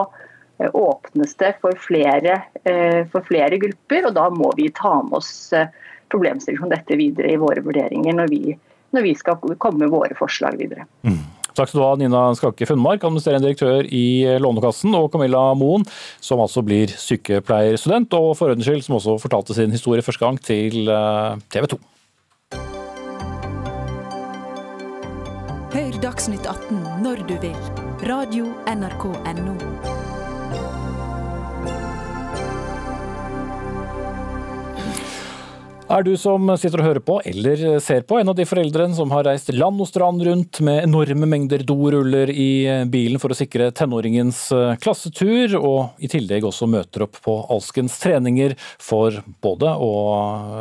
åpnes 0.73 1.35
det 1.39 1.53
for 1.61 1.77
flere, 1.81 2.39
uh, 2.65 3.01
for 3.11 3.25
flere, 3.27 3.59
grupper, 3.61 4.09
og 4.09 4.15
da 4.17 4.27
må 4.33 4.51
vi 4.57 4.71
ta 4.75 4.97
med 5.05 5.19
oss 5.19 5.31
uh, 5.55 5.69
problemstillinger 6.11 6.65
som 6.65 6.73
dette 6.73 6.99
videre 6.99 7.33
i 7.33 7.39
våre 7.41 7.63
vurderinger 7.65 8.15
når 8.15 8.31
vi, 8.31 8.57
når 8.95 9.05
vi 9.05 9.15
skal 9.19 9.41
komme 9.59 9.85
med 9.85 9.93
våre 9.93 10.17
forslag 10.17 10.57
videre. 10.59 10.87
Mm. 11.07 11.25
Takk 11.57 11.71
skal 11.71 11.79
du 11.81 11.85
ha, 11.87 11.93
Nina 11.97 12.23
Skakke 12.37 12.67
Funnmark, 12.69 13.01
administrerende 13.01 13.47
direktør 13.49 13.87
i 13.89 14.37
Lånekassen, 14.41 14.93
og 14.93 15.09
Camilla 15.13 15.41
Moen, 15.57 15.87
som 16.21 16.41
altså 16.43 16.61
blir 16.65 16.93
sykepleierstudent, 16.93 18.13
og 18.13 18.35
for 18.37 18.53
ordens 18.53 18.67
skyld 18.69 18.85
som 18.85 18.99
også 18.99 19.17
fortalte 19.23 19.57
sin 19.57 19.73
historie 19.73 20.05
første 20.05 20.21
gang 20.21 20.37
til 20.37 20.85
eh, 20.85 21.41
TV 21.49 21.71
2. 21.73 21.81
Hør 25.73 26.01
Dagsnytt 26.05 26.45
18 26.45 26.83
når 27.03 27.25
du 27.25 27.37
vil. 27.41 27.61
Radio 28.05 28.53
NRK 28.69 29.09
Radio.nrk.no. 29.17 29.96
Er 35.87 36.03
du 36.03 36.17
som 36.19 36.49
sitter 36.59 36.81
og 36.81 36.83
hører 36.83 37.03
på, 37.07 37.15
eller 37.29 37.61
ser 37.79 38.01
på, 38.03 38.17
en 38.19 38.27
av 38.27 38.35
de 38.35 38.43
foreldrene 38.43 38.91
som 38.97 39.11
har 39.15 39.23
reist 39.23 39.53
land 39.55 39.79
og 39.79 39.87
strand 39.87 40.19
rundt 40.27 40.59
med 40.67 40.81
enorme 40.83 41.29
mengder 41.31 41.61
doruller 41.63 42.27
i 42.27 42.83
bilen 42.91 43.21
for 43.23 43.31
å 43.31 43.37
sikre 43.39 43.69
tenåringens 43.71 44.41
eh, 44.51 44.73
klassetur, 44.83 45.55
og 45.55 46.03
i 46.03 46.09
tillegg 46.11 46.43
også 46.43 46.67
møter 46.67 47.05
opp 47.05 47.15
på 47.23 47.35
alskens 47.55 47.95
treninger 48.03 48.57
for 48.83 49.21
både 49.39 49.71
å 49.79 49.93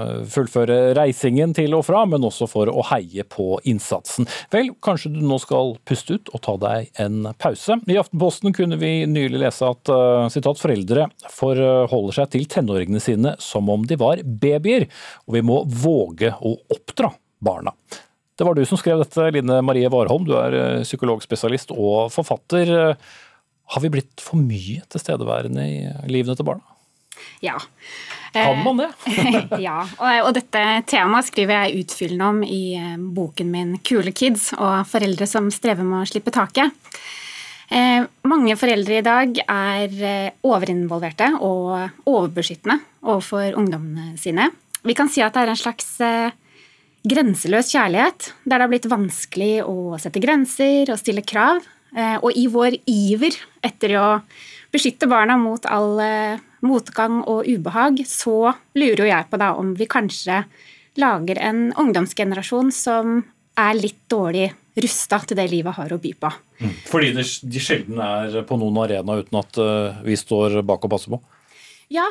eh, 0.05 0.21
fullføre 0.31 0.95
reisingen 0.95 1.57
til 1.59 1.75
og 1.75 1.83
fra, 1.89 2.05
men 2.07 2.23
også 2.31 2.47
for 2.53 2.71
å 2.71 2.87
heie 2.93 3.27
på 3.27 3.59
innsatsen? 3.67 4.31
Vel, 4.55 4.71
kanskje 4.79 5.11
du 5.17 5.19
nå 5.27 5.41
skal 5.43 5.75
puste 5.91 6.21
ut 6.21 6.31
og 6.31 6.45
ta 6.47 6.55
deg 6.69 7.03
en 7.03 7.33
pause? 7.35 7.81
I 7.91 7.99
Aftenposten 7.99 8.55
kunne 8.55 8.79
vi 8.79 8.93
nylig 9.11 9.43
lese 9.43 9.75
at 9.75 9.91
sitat, 10.31 10.63
foreldre 10.63 11.11
forholder 11.35 12.21
seg 12.21 12.33
til 12.37 12.47
tenåringene 12.55 13.03
sine 13.03 13.35
som 13.43 13.75
om 13.75 13.83
de 13.91 13.99
var 13.99 14.23
babyer 14.23 14.87
og 15.25 15.39
vi 15.39 15.45
må 15.47 15.63
våge 15.65 16.35
å 16.37 16.57
oppdra 16.75 17.13
barna. 17.39 17.73
Det 18.37 18.45
var 18.45 18.57
du 18.57 18.65
som 18.69 18.77
skrev 18.77 19.01
dette, 19.01 19.31
Line 19.33 19.63
Marie 19.65 19.89
Warholm. 19.89 20.27
Du 20.29 20.35
er 20.37 20.57
eh, 20.57 20.85
psykologspesialist 20.85 21.73
og 21.73 22.13
forfatter. 22.13 22.97
Har 23.67 23.83
vi 23.83 23.93
blitt 23.95 24.21
for 24.23 24.39
mye 24.39 24.85
tilstedeværende 24.93 25.65
i 25.65 25.79
livene 26.13 26.37
til 26.37 26.47
barna? 26.47 26.77
Ja. 27.41 27.57
Kan 28.37 28.61
man 28.61 28.83
det? 28.83 28.91
ja, 29.67 29.79
og, 29.97 30.33
dette 30.37 30.65
temaet 30.91 31.31
skriver 31.31 31.65
jeg 31.65 31.87
utfyllende 31.87 32.29
om 32.29 32.43
i 32.45 32.63
eh, 32.77 32.99
boken 33.01 33.49
min 33.49 33.71
'Kule 33.81 34.13
kids' 34.13 34.51
og 34.53 34.85
foreldre 34.91 35.29
som 35.31 35.49
strever 35.55 35.87
med 35.87 36.03
å 36.03 36.11
slippe 36.11 36.35
taket. 36.35 36.75
Eh, 37.73 38.05
mange 38.29 38.59
foreldre 38.61 39.01
i 39.01 39.07
dag 39.07 39.41
er 39.41 39.97
overinvolverte 40.45 41.33
og 41.41 42.05
overbeskyttende 42.05 42.79
overfor 43.07 43.57
ungdommene 43.57 44.21
sine. 44.21 44.51
Vi 44.87 44.95
kan 44.95 45.09
si 45.11 45.23
at 45.25 45.35
det 45.35 45.43
er 45.43 45.51
en 45.51 45.59
slags 45.59 45.89
eh, 46.05 46.35
grenseløs 47.07 47.73
kjærlighet, 47.75 48.29
der 48.45 48.55
det 48.55 48.65
har 48.65 48.71
blitt 48.71 48.91
vanskelig 48.91 49.65
å 49.67 49.99
sette 49.99 50.23
grenser 50.23 50.93
og 50.95 51.01
stille 51.01 51.25
krav. 51.27 51.65
Eh, 51.97 52.19
og 52.21 52.31
i 52.39 52.47
vår 52.51 52.79
iver 52.87 53.35
etter 53.67 53.97
å 53.99 54.07
beskytte 54.75 55.09
barna 55.11 55.39
mot 55.41 55.67
all 55.67 55.99
eh, 56.03 56.45
motgang 56.67 57.23
og 57.25 57.49
ubehag, 57.51 58.05
så 58.07 58.53
lurer 58.79 59.03
jo 59.03 59.11
jeg 59.11 59.31
på 59.31 59.43
da 59.43 59.53
om 59.59 59.75
vi 59.79 59.91
kanskje 59.91 60.45
lager 61.03 61.43
en 61.43 61.69
ungdomsgenerasjon 61.77 62.71
som 62.73 63.19
er 63.59 63.77
litt 63.77 64.05
dårlig 64.11 64.53
rusta 64.77 65.19
til 65.25 65.39
det 65.39 65.49
livet 65.51 65.75
har 65.77 65.93
å 65.93 65.99
by 65.99 66.13
på. 66.21 66.31
Mm. 66.63 66.75
Fordi 66.87 67.11
de 67.17 67.61
sjelden 67.61 67.99
er 68.01 68.39
på 68.47 68.59
noen 68.61 68.79
arena 68.85 69.19
uten 69.19 69.39
at 69.41 69.59
vi 70.05 70.17
står 70.21 70.61
bak 70.69 70.85
og 70.85 70.93
passer 70.93 71.13
på? 71.13 71.21
Ja, 71.93 72.07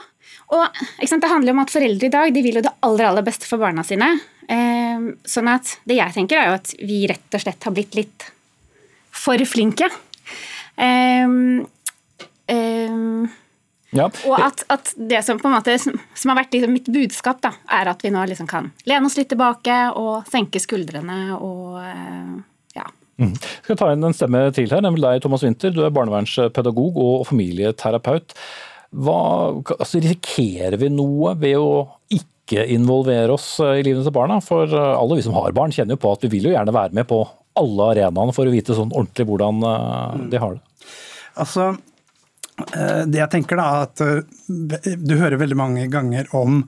og 0.55 0.77
det 1.01 1.29
handler 1.31 1.51
om 1.51 1.63
at 1.65 1.73
foreldre 1.73 2.07
i 2.07 2.13
dag 2.13 2.31
de 2.33 2.43
vil 2.45 2.59
jo 2.59 2.63
det 2.63 2.73
aller, 2.85 3.09
aller 3.09 3.25
beste 3.25 3.47
for 3.49 3.61
barna 3.61 3.83
sine. 3.83 4.07
Eh, 4.47 5.07
sånn 5.27 5.49
at 5.51 5.77
det 5.89 5.99
jeg 5.99 6.15
tenker, 6.15 6.39
er 6.39 6.51
jo 6.51 6.59
at 6.59 6.75
vi 6.79 7.03
rett 7.11 7.35
og 7.35 7.43
slett 7.43 7.67
har 7.67 7.75
blitt 7.75 7.97
litt 7.97 8.27
for 9.15 9.41
flinke. 9.49 9.89
Eh, 10.79 11.35
eh, 12.53 13.01
ja. 13.95 14.09
Og 14.27 14.35
at, 14.43 14.63
at, 14.71 14.91
det 14.95 15.21
som 15.25 15.39
på 15.39 15.47
en 15.49 15.55
måte 15.55 15.75
som 15.79 16.31
har 16.31 16.39
vært 16.41 16.55
liksom 16.55 16.73
mitt 16.75 16.89
budskap, 16.91 17.39
da, 17.43 17.53
er 17.71 17.91
at 17.91 18.03
vi 18.03 18.11
nå 18.13 18.25
liksom 18.27 18.47
kan 18.49 18.71
lene 18.87 19.07
oss 19.07 19.15
litt 19.19 19.31
tilbake 19.31 19.77
og 19.95 20.27
senke 20.31 20.59
skuldrene 20.61 21.37
og 21.37 21.79
eh, 21.79 22.35
ja. 22.75 22.87
Mm. 23.15 23.31
Jeg 23.31 23.63
skal 23.63 23.79
ta 23.79 23.91
inn 23.93 24.03
en 24.03 24.15
stemme 24.15 24.41
til 24.55 24.71
her, 24.71 24.83
nemlig 24.83 25.05
deg, 25.05 25.23
Thomas 25.23 25.45
Winther. 25.45 25.71
Du 25.71 25.85
er 25.85 25.93
barnevernspedagog 25.95 26.99
og 26.99 27.27
familieterapeut. 27.29 28.35
Hva, 28.91 29.19
altså 29.79 30.01
risikerer 30.03 30.77
vi 30.79 30.91
noe 30.93 31.33
ved 31.39 31.57
å 31.59 31.71
ikke 32.13 32.67
involvere 32.75 33.33
oss 33.33 33.55
eh, 33.63 33.79
i 33.79 33.85
livet 33.87 34.05
til 34.05 34.15
barna? 34.15 34.39
For 34.43 34.69
eh, 34.69 34.91
alle 34.93 35.17
vi 35.17 35.25
som 35.25 35.35
har 35.37 35.55
barn, 35.57 35.73
kjenner 35.75 35.97
jo 35.97 36.03
på 36.05 36.13
at 36.15 36.27
vi 36.27 36.31
vil 36.35 36.49
jo 36.49 36.53
gjerne 36.55 36.75
være 36.75 36.95
med 36.97 37.09
på 37.09 37.23
alle 37.59 37.89
arenaene 37.95 38.35
for 38.35 38.47
å 38.47 38.53
vite 38.53 38.75
sånn 38.77 38.93
ordentlig 38.93 39.27
hvordan 39.29 39.65
eh, 39.71 40.21
de 40.33 40.41
har 40.43 40.57
det. 40.57 40.93
Altså, 41.35 41.73
det 42.55 43.19
jeg 43.19 43.31
tenker 43.33 43.59
da, 43.59 43.65
at 43.83 43.99
du 44.47 45.13
hører 45.19 45.41
veldig 45.41 45.57
mange 45.59 45.89
ganger 45.91 46.29
om 46.37 46.61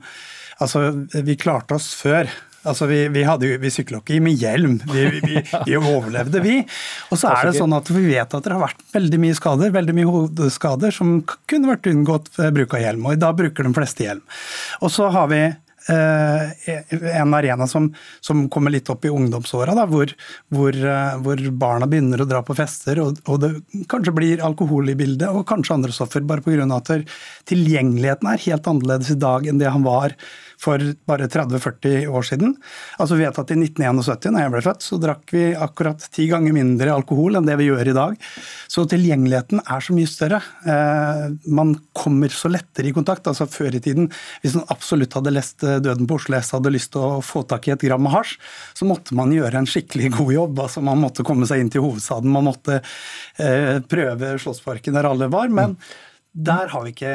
Altså, 0.58 0.80
vi 1.22 1.36
klarte 1.38 1.76
oss 1.76 1.92
før. 1.94 2.26
Altså, 2.68 2.88
vi, 2.90 3.00
vi, 3.12 3.24
hadde, 3.26 3.52
vi 3.62 3.72
sykla 3.72 4.02
ikke 4.02 4.18
med 4.24 4.38
hjelm, 4.38 4.78
vi, 4.88 5.04
vi, 5.24 5.44
vi, 5.66 5.76
overlevde, 5.78 6.42
vi. 6.44 6.58
Og 7.12 7.20
så 7.20 7.32
er 7.32 7.48
det 7.48 7.58
sånn 7.58 7.76
at 7.76 7.88
vi 7.92 8.04
vet 8.10 8.34
at 8.34 8.44
det 8.44 8.54
har 8.54 8.64
vært 8.66 8.82
veldig 8.94 9.22
mye 9.22 9.38
skader, 9.38 9.72
veldig 9.74 9.96
mye 9.96 10.10
hodeskader 10.10 10.94
som 10.94 11.20
kunne 11.50 11.72
vært 11.72 11.88
unngått 11.90 12.32
ved 12.38 12.58
bruk 12.60 12.76
av 12.76 12.84
hjelm. 12.84 13.08
Og 13.08 13.22
da 13.22 13.32
bruker 13.36 13.66
de 13.66 13.74
fleste 13.76 14.06
hjelm. 14.06 14.22
Og 14.82 14.92
så 14.92 15.08
har 15.14 15.30
vi 15.32 15.42
eh, 15.48 16.72
en 17.20 17.34
arena 17.34 17.66
som, 17.70 17.88
som, 18.20 18.46
kommer 18.52 18.74
litt 18.74 18.90
opp 18.92 19.06
i 19.08 19.12
ungdomsåra, 19.12 19.74
hvor, 19.90 20.12
hvor, 20.54 20.76
eh, 20.76 21.14
hvor, 21.24 21.44
barna 21.50 21.88
begynner 21.90 22.22
å 22.22 22.28
dra 22.28 22.42
på 22.44 22.56
fester, 22.58 23.00
og, 23.04 23.22
og, 23.26 23.40
det 23.44 23.86
kanskje 23.90 24.14
blir 24.16 24.44
alkohol 24.44 24.92
i 24.92 24.98
bildet, 24.98 25.30
og 25.32 25.46
kanskje 25.48 25.78
andre 25.78 25.94
stoffer, 25.94 26.26
bare 26.28 26.44
pga. 26.44 26.68
at 26.76 26.92
tilgjengeligheten 27.48 28.28
er 28.30 28.44
helt 28.48 28.70
annerledes 28.70 29.14
i 29.14 29.20
dag 29.20 29.48
enn 29.48 29.62
det 29.62 29.72
han 29.72 29.86
var 29.86 30.16
for 30.58 30.82
bare 31.06 31.28
30-40 31.30 32.08
år 32.10 32.26
siden. 32.26 32.54
Altså 32.98 33.16
Vi 33.16 33.24
vet 33.24 33.38
at 33.38 33.52
i 33.54 33.58
1971, 33.58 34.32
da 34.34 34.42
jeg 34.42 34.52
ble 34.54 34.62
født, 34.64 34.84
så 34.84 34.98
drakk 35.00 35.34
vi 35.34 35.44
akkurat 35.54 36.02
ti 36.14 36.26
ganger 36.30 36.56
mindre 36.56 36.94
alkohol 36.94 37.38
enn 37.38 37.46
det 37.46 37.54
vi 37.60 37.68
gjør 37.68 37.92
i 37.92 37.96
dag. 37.96 38.16
Så 38.66 38.84
tilgjengeligheten 38.90 39.62
er 39.62 39.84
så 39.84 39.94
mye 39.94 40.10
større. 40.10 40.40
Eh, 40.66 41.22
man 41.54 41.76
kommer 41.96 42.34
så 42.34 42.50
lettere 42.50 42.90
i 42.90 42.94
kontakt. 42.96 43.30
altså 43.30 43.46
Før 43.50 43.78
i 43.78 43.82
tiden, 43.84 44.10
hvis 44.42 44.58
man 44.58 44.66
absolutt 44.74 45.14
hadde 45.14 45.34
lest 45.34 45.62
eh, 45.62 45.78
'Døden 45.78 46.10
på 46.10 46.18
Oslo 46.18 46.40
S' 46.40 46.54
hadde 46.56 46.74
lyst 46.74 46.92
til 46.96 47.06
å 47.06 47.22
få 47.22 47.44
tak 47.46 47.68
i 47.68 47.76
et 47.76 47.86
gram 47.86 48.02
med 48.02 48.16
hasj, 48.16 48.36
så 48.74 48.88
måtte 48.88 49.14
man 49.14 49.34
gjøre 49.34 49.62
en 49.62 49.70
skikkelig 49.70 50.12
god 50.18 50.34
jobb. 50.34 50.60
altså 50.66 50.82
Man 50.82 51.02
måtte 51.02 51.26
komme 51.26 51.46
seg 51.46 51.62
inn 51.62 51.70
til 51.70 51.86
hovedstaden, 51.86 52.34
man 52.34 52.48
måtte 52.50 52.80
eh, 53.38 53.78
prøve 53.86 54.34
Slottsparken 54.42 54.98
der 54.98 55.06
alle 55.06 55.30
var. 55.30 55.48
men 55.48 55.78
mm. 55.78 56.07
Der, 56.38 56.70
ikke, 56.86 57.12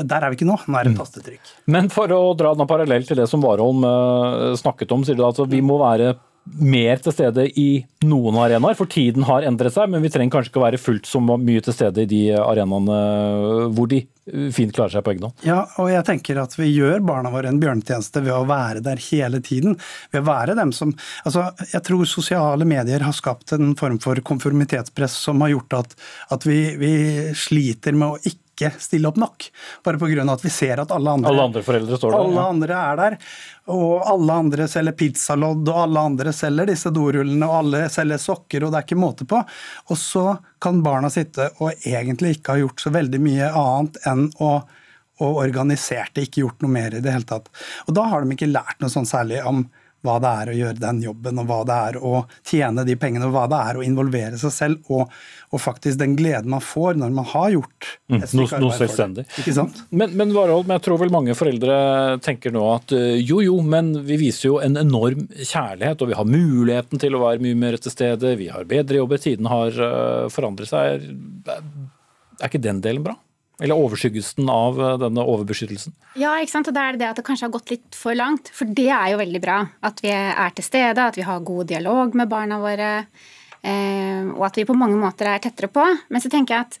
der, 0.00 0.18
er 0.18 0.32
vi 0.32 0.38
ikke 0.38 0.48
nå. 0.48 0.56
Nå 0.64 0.78
er 0.78 0.88
det 0.88 0.94
mm. 0.94 0.98
tastetrykk. 1.02 1.54
Men 1.74 1.90
for 1.92 2.12
å 2.16 2.20
dra 2.38 2.54
den 2.56 2.68
parallell 2.70 3.04
til 3.08 3.20
det 3.20 3.28
som 3.28 3.44
Warholm 3.44 3.84
uh, 3.84 4.52
snakket 4.56 4.94
om, 4.96 5.04
sier 5.04 5.18
du 5.18 5.26
at 5.28 5.40
vi 5.52 5.60
må 5.64 5.76
være 5.82 6.14
mer 6.42 6.98
til 6.98 7.14
stede 7.14 7.44
i 7.60 7.84
noen 8.02 8.36
arenaer, 8.42 8.74
for 8.74 8.90
tiden 8.90 9.22
har 9.28 9.44
endret 9.46 9.74
seg, 9.76 9.90
men 9.92 10.02
vi 10.02 10.10
trenger 10.10 10.34
kanskje 10.34 10.50
ikke 10.50 10.64
være 10.64 10.80
fullt 10.80 11.06
så 11.06 11.20
mye 11.22 11.62
til 11.62 11.76
stede 11.76 12.02
i 12.02 12.10
de 12.10 12.22
arenaene 12.34 12.96
hvor 13.76 13.86
de 13.90 14.00
fint 14.54 14.74
klarer 14.74 14.96
seg 14.96 15.04
på 15.06 15.14
egen 15.14 15.28
hånd. 15.28 15.46
Ja, 15.46 15.60
og 15.82 15.90
jeg 15.90 16.02
tenker 16.06 16.42
at 16.42 16.54
vi 16.58 16.68
gjør 16.72 17.02
barna 17.06 17.30
våre 17.32 17.50
en 17.50 17.60
bjørnetjeneste 17.62 18.24
ved 18.26 18.34
å 18.34 18.46
være 18.50 18.82
der 18.84 19.00
hele 19.10 19.42
tiden. 19.42 19.78
Ved 20.14 20.22
å 20.22 20.30
være 20.30 20.58
dem 20.58 20.74
som 20.74 20.92
Altså, 21.26 21.48
jeg 21.72 21.82
tror 21.86 22.06
sosiale 22.08 22.66
medier 22.68 23.02
har 23.06 23.14
skapt 23.16 23.54
en 23.54 23.74
form 23.78 23.98
for 24.02 24.18
konformitetspress 24.26 25.14
som 25.26 25.42
har 25.42 25.54
gjort 25.54 25.78
at, 25.78 25.96
at 26.34 26.46
vi, 26.46 26.60
vi 26.78 26.94
sliter 27.38 27.94
med 27.98 28.08
å 28.08 28.20
ikke 28.22 28.41
ikke 28.52 28.70
stille 28.80 29.08
opp 29.08 29.18
nok. 29.20 29.46
Bare 29.84 29.98
pga. 29.98 30.26
at 30.32 30.44
vi 30.44 30.50
ser 30.50 30.80
at 30.82 30.90
alle 30.92 31.10
andre, 31.10 31.30
alle 31.30 31.46
andre 31.48 31.62
foreldre 31.62 31.96
står 31.96 32.12
der. 32.12 32.18
Alle 32.18 32.40
ja. 32.40 32.48
andre 32.48 32.80
er 32.80 33.00
der. 33.00 33.16
Og 33.72 34.10
alle 34.10 34.38
andre 34.44 34.68
selger 34.68 34.96
pizzalodd, 34.98 35.68
og 35.68 35.80
alle 35.84 36.04
andre 36.10 36.32
selger 36.36 36.68
disse 36.72 36.92
dorullene, 36.94 37.48
og 37.48 37.58
alle 37.62 37.82
selger 37.92 38.20
sokker, 38.20 38.64
og 38.64 38.72
det 38.72 38.80
er 38.80 38.86
ikke 38.86 39.00
måte 39.00 39.26
på. 39.28 39.42
Og 39.90 39.98
så 39.98 40.26
kan 40.62 40.82
barna 40.84 41.10
sitte 41.12 41.50
og 41.60 41.72
egentlig 41.86 42.38
ikke 42.38 42.56
ha 42.56 42.62
gjort 42.62 42.82
så 42.84 42.94
veldig 42.94 43.22
mye 43.22 43.50
annet 43.50 44.00
enn 44.08 44.28
å, 44.42 44.54
og 45.22 45.38
organiserte, 45.44 46.24
ikke 46.24 46.42
gjort 46.42 46.64
noe 46.64 46.72
mer 46.72 46.96
i 46.96 47.02
det 47.04 47.14
hele 47.14 47.28
tatt. 47.28 47.48
Og 47.86 47.94
da 47.96 48.08
har 48.10 48.24
de 48.24 48.34
ikke 48.34 48.50
lært 48.50 48.80
noe 48.82 48.92
sånn 48.92 49.08
særlig 49.08 49.42
om 49.46 49.64
hva 50.02 50.16
det 50.22 50.30
er 50.42 50.50
å 50.50 50.56
gjøre 50.58 50.80
den 50.82 51.02
jobben, 51.04 51.38
og 51.38 51.46
hva 51.46 51.60
det 51.68 51.76
er 51.88 51.98
å 52.02 52.24
tjene 52.48 52.84
de 52.88 52.96
pengene, 52.98 53.28
og 53.28 53.36
hva 53.36 53.44
det 53.50 53.60
er 53.70 53.78
å 53.78 53.84
involvere 53.86 54.38
seg 54.40 54.52
selv, 54.54 54.90
og, 54.90 55.12
og 55.54 55.62
faktisk 55.62 56.00
den 56.00 56.16
gleden 56.18 56.50
man 56.50 56.64
får 56.64 56.98
når 56.98 57.14
man 57.14 57.28
har 57.32 57.50
gjort 57.54 57.90
Mm, 58.12 58.18
et 58.18 58.28
stykke 58.28 58.36
noe, 58.36 58.44
noe 58.44 58.50
arbeid 58.52 58.60
for 58.60 58.68
det. 58.68 58.76
selvstendig. 58.82 59.22
Ikke 59.40 59.54
sant? 59.56 59.78
Men, 59.90 60.12
men 60.20 60.32
Warholm, 60.36 60.68
jeg 60.74 60.82
tror 60.84 60.98
vel 61.00 61.12
mange 61.14 61.36
foreldre 61.38 61.76
tenker 62.24 62.52
nå 62.52 62.64
at 62.74 62.92
eh, 62.96 63.16
jo 63.24 63.40
jo, 63.40 63.54
men 63.64 63.92
vi 64.04 64.18
viser 64.20 64.50
jo 64.50 64.58
en 64.60 64.76
enorm 64.76 65.24
kjærlighet, 65.38 66.02
og 66.04 66.10
vi 66.12 66.18
har 66.18 66.28
muligheten 66.28 67.00
til 67.00 67.16
å 67.16 67.22
være 67.24 67.40
mye 67.46 67.56
mer 67.62 67.78
til 67.80 67.94
stede, 67.94 68.34
vi 68.36 68.50
har 68.52 68.68
bedre 68.68 69.00
jobber, 69.00 69.22
tiden 69.22 69.48
har 69.48 69.72
eh, 69.86 70.28
forandret 70.34 70.68
seg. 70.68 71.06
Er, 71.48 71.62
er 72.42 72.50
ikke 72.50 72.60
den 72.62 72.82
delen 72.84 73.06
bra? 73.06 73.16
Eller 73.62 73.78
overskyggelsen 73.78 74.48
av 74.50 74.80
eh, 74.82 74.96
denne 75.04 75.22
overbeskyttelsen? 75.22 75.94
Ja, 76.18 76.34
ikke 76.42 76.56
sant? 76.56 76.70
og 76.70 76.74
da 76.76 76.88
er 76.88 76.96
det 76.96 77.04
det 77.04 77.10
at 77.12 77.20
det 77.20 77.26
kanskje 77.28 77.46
har 77.46 77.54
gått 77.54 77.70
litt 77.70 77.98
for 77.98 78.18
langt. 78.18 78.50
For 78.54 78.66
det 78.66 78.88
er 78.90 79.12
jo 79.12 79.20
veldig 79.22 79.42
bra. 79.44 79.60
At 79.86 80.02
vi 80.02 80.10
er 80.12 80.56
til 80.56 80.66
stede, 80.66 81.06
at 81.06 81.18
vi 81.18 81.26
har 81.26 81.46
god 81.46 81.70
dialog 81.70 82.16
med 82.18 82.30
barna 82.32 82.58
våre. 82.62 82.92
Eh, 83.62 84.24
og 84.34 84.42
at 84.48 84.58
vi 84.58 84.66
på 84.66 84.76
mange 84.78 84.98
måter 84.98 85.30
er 85.30 85.42
tettere 85.42 85.70
på. 85.70 85.84
Men 86.10 86.24
så 86.24 86.32
tenker 86.32 86.56
jeg 86.56 86.66
at 86.66 86.80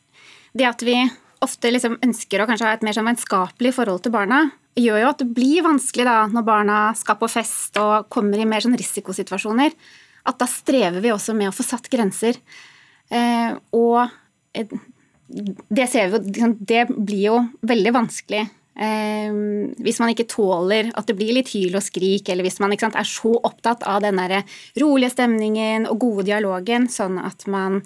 det 0.58 0.68
at 0.68 0.82
vi 0.84 0.96
ofte 1.42 1.70
liksom 1.72 1.98
ønsker 2.04 2.42
å 2.42 2.48
kanskje 2.48 2.68
ha 2.68 2.76
et 2.76 2.84
mer 2.86 2.94
sånn 2.96 3.08
vennskapelig 3.08 3.72
forhold 3.74 4.04
til 4.04 4.14
barna, 4.14 4.44
gjør 4.78 5.02
jo 5.02 5.10
at 5.10 5.22
det 5.22 5.32
blir 5.36 5.64
vanskelig 5.66 6.06
da, 6.06 6.18
når 6.30 6.44
barna 6.46 6.78
skal 6.96 7.18
på 7.20 7.28
fest 7.30 7.76
og 7.80 8.08
kommer 8.12 8.40
i 8.40 8.46
mer 8.48 8.64
sånn 8.64 8.76
risikosituasjoner. 8.78 9.74
At 10.28 10.38
da 10.38 10.46
strever 10.48 11.02
vi 11.02 11.10
også 11.12 11.34
med 11.36 11.50
å 11.50 11.54
få 11.54 11.66
satt 11.66 11.90
grenser. 11.92 12.38
Eh, 13.12 13.54
og 13.74 14.06
det 15.32 15.86
ser 15.88 16.10
vi 16.10 16.18
jo 16.18 16.50
Det 16.60 16.82
blir 16.92 17.22
jo 17.24 17.36
veldig 17.64 17.92
vanskelig 17.96 18.42
eh, 18.42 19.36
hvis 19.82 20.00
man 20.02 20.12
ikke 20.12 20.28
tåler 20.30 20.90
at 20.94 21.08
det 21.08 21.16
blir 21.18 21.34
litt 21.36 21.52
hyl 21.54 21.76
og 21.78 21.84
skrik, 21.84 22.28
eller 22.28 22.46
hvis 22.46 22.60
man 22.62 22.74
sant, 22.80 22.98
er 22.98 23.08
så 23.08 23.34
opptatt 23.40 23.86
av 23.88 24.02
den 24.04 24.20
rolige 24.80 25.12
stemningen 25.14 25.88
og 25.90 26.00
gode 26.04 26.28
dialogen, 26.30 26.88
sånn 26.92 27.18
at 27.22 27.46
man 27.50 27.82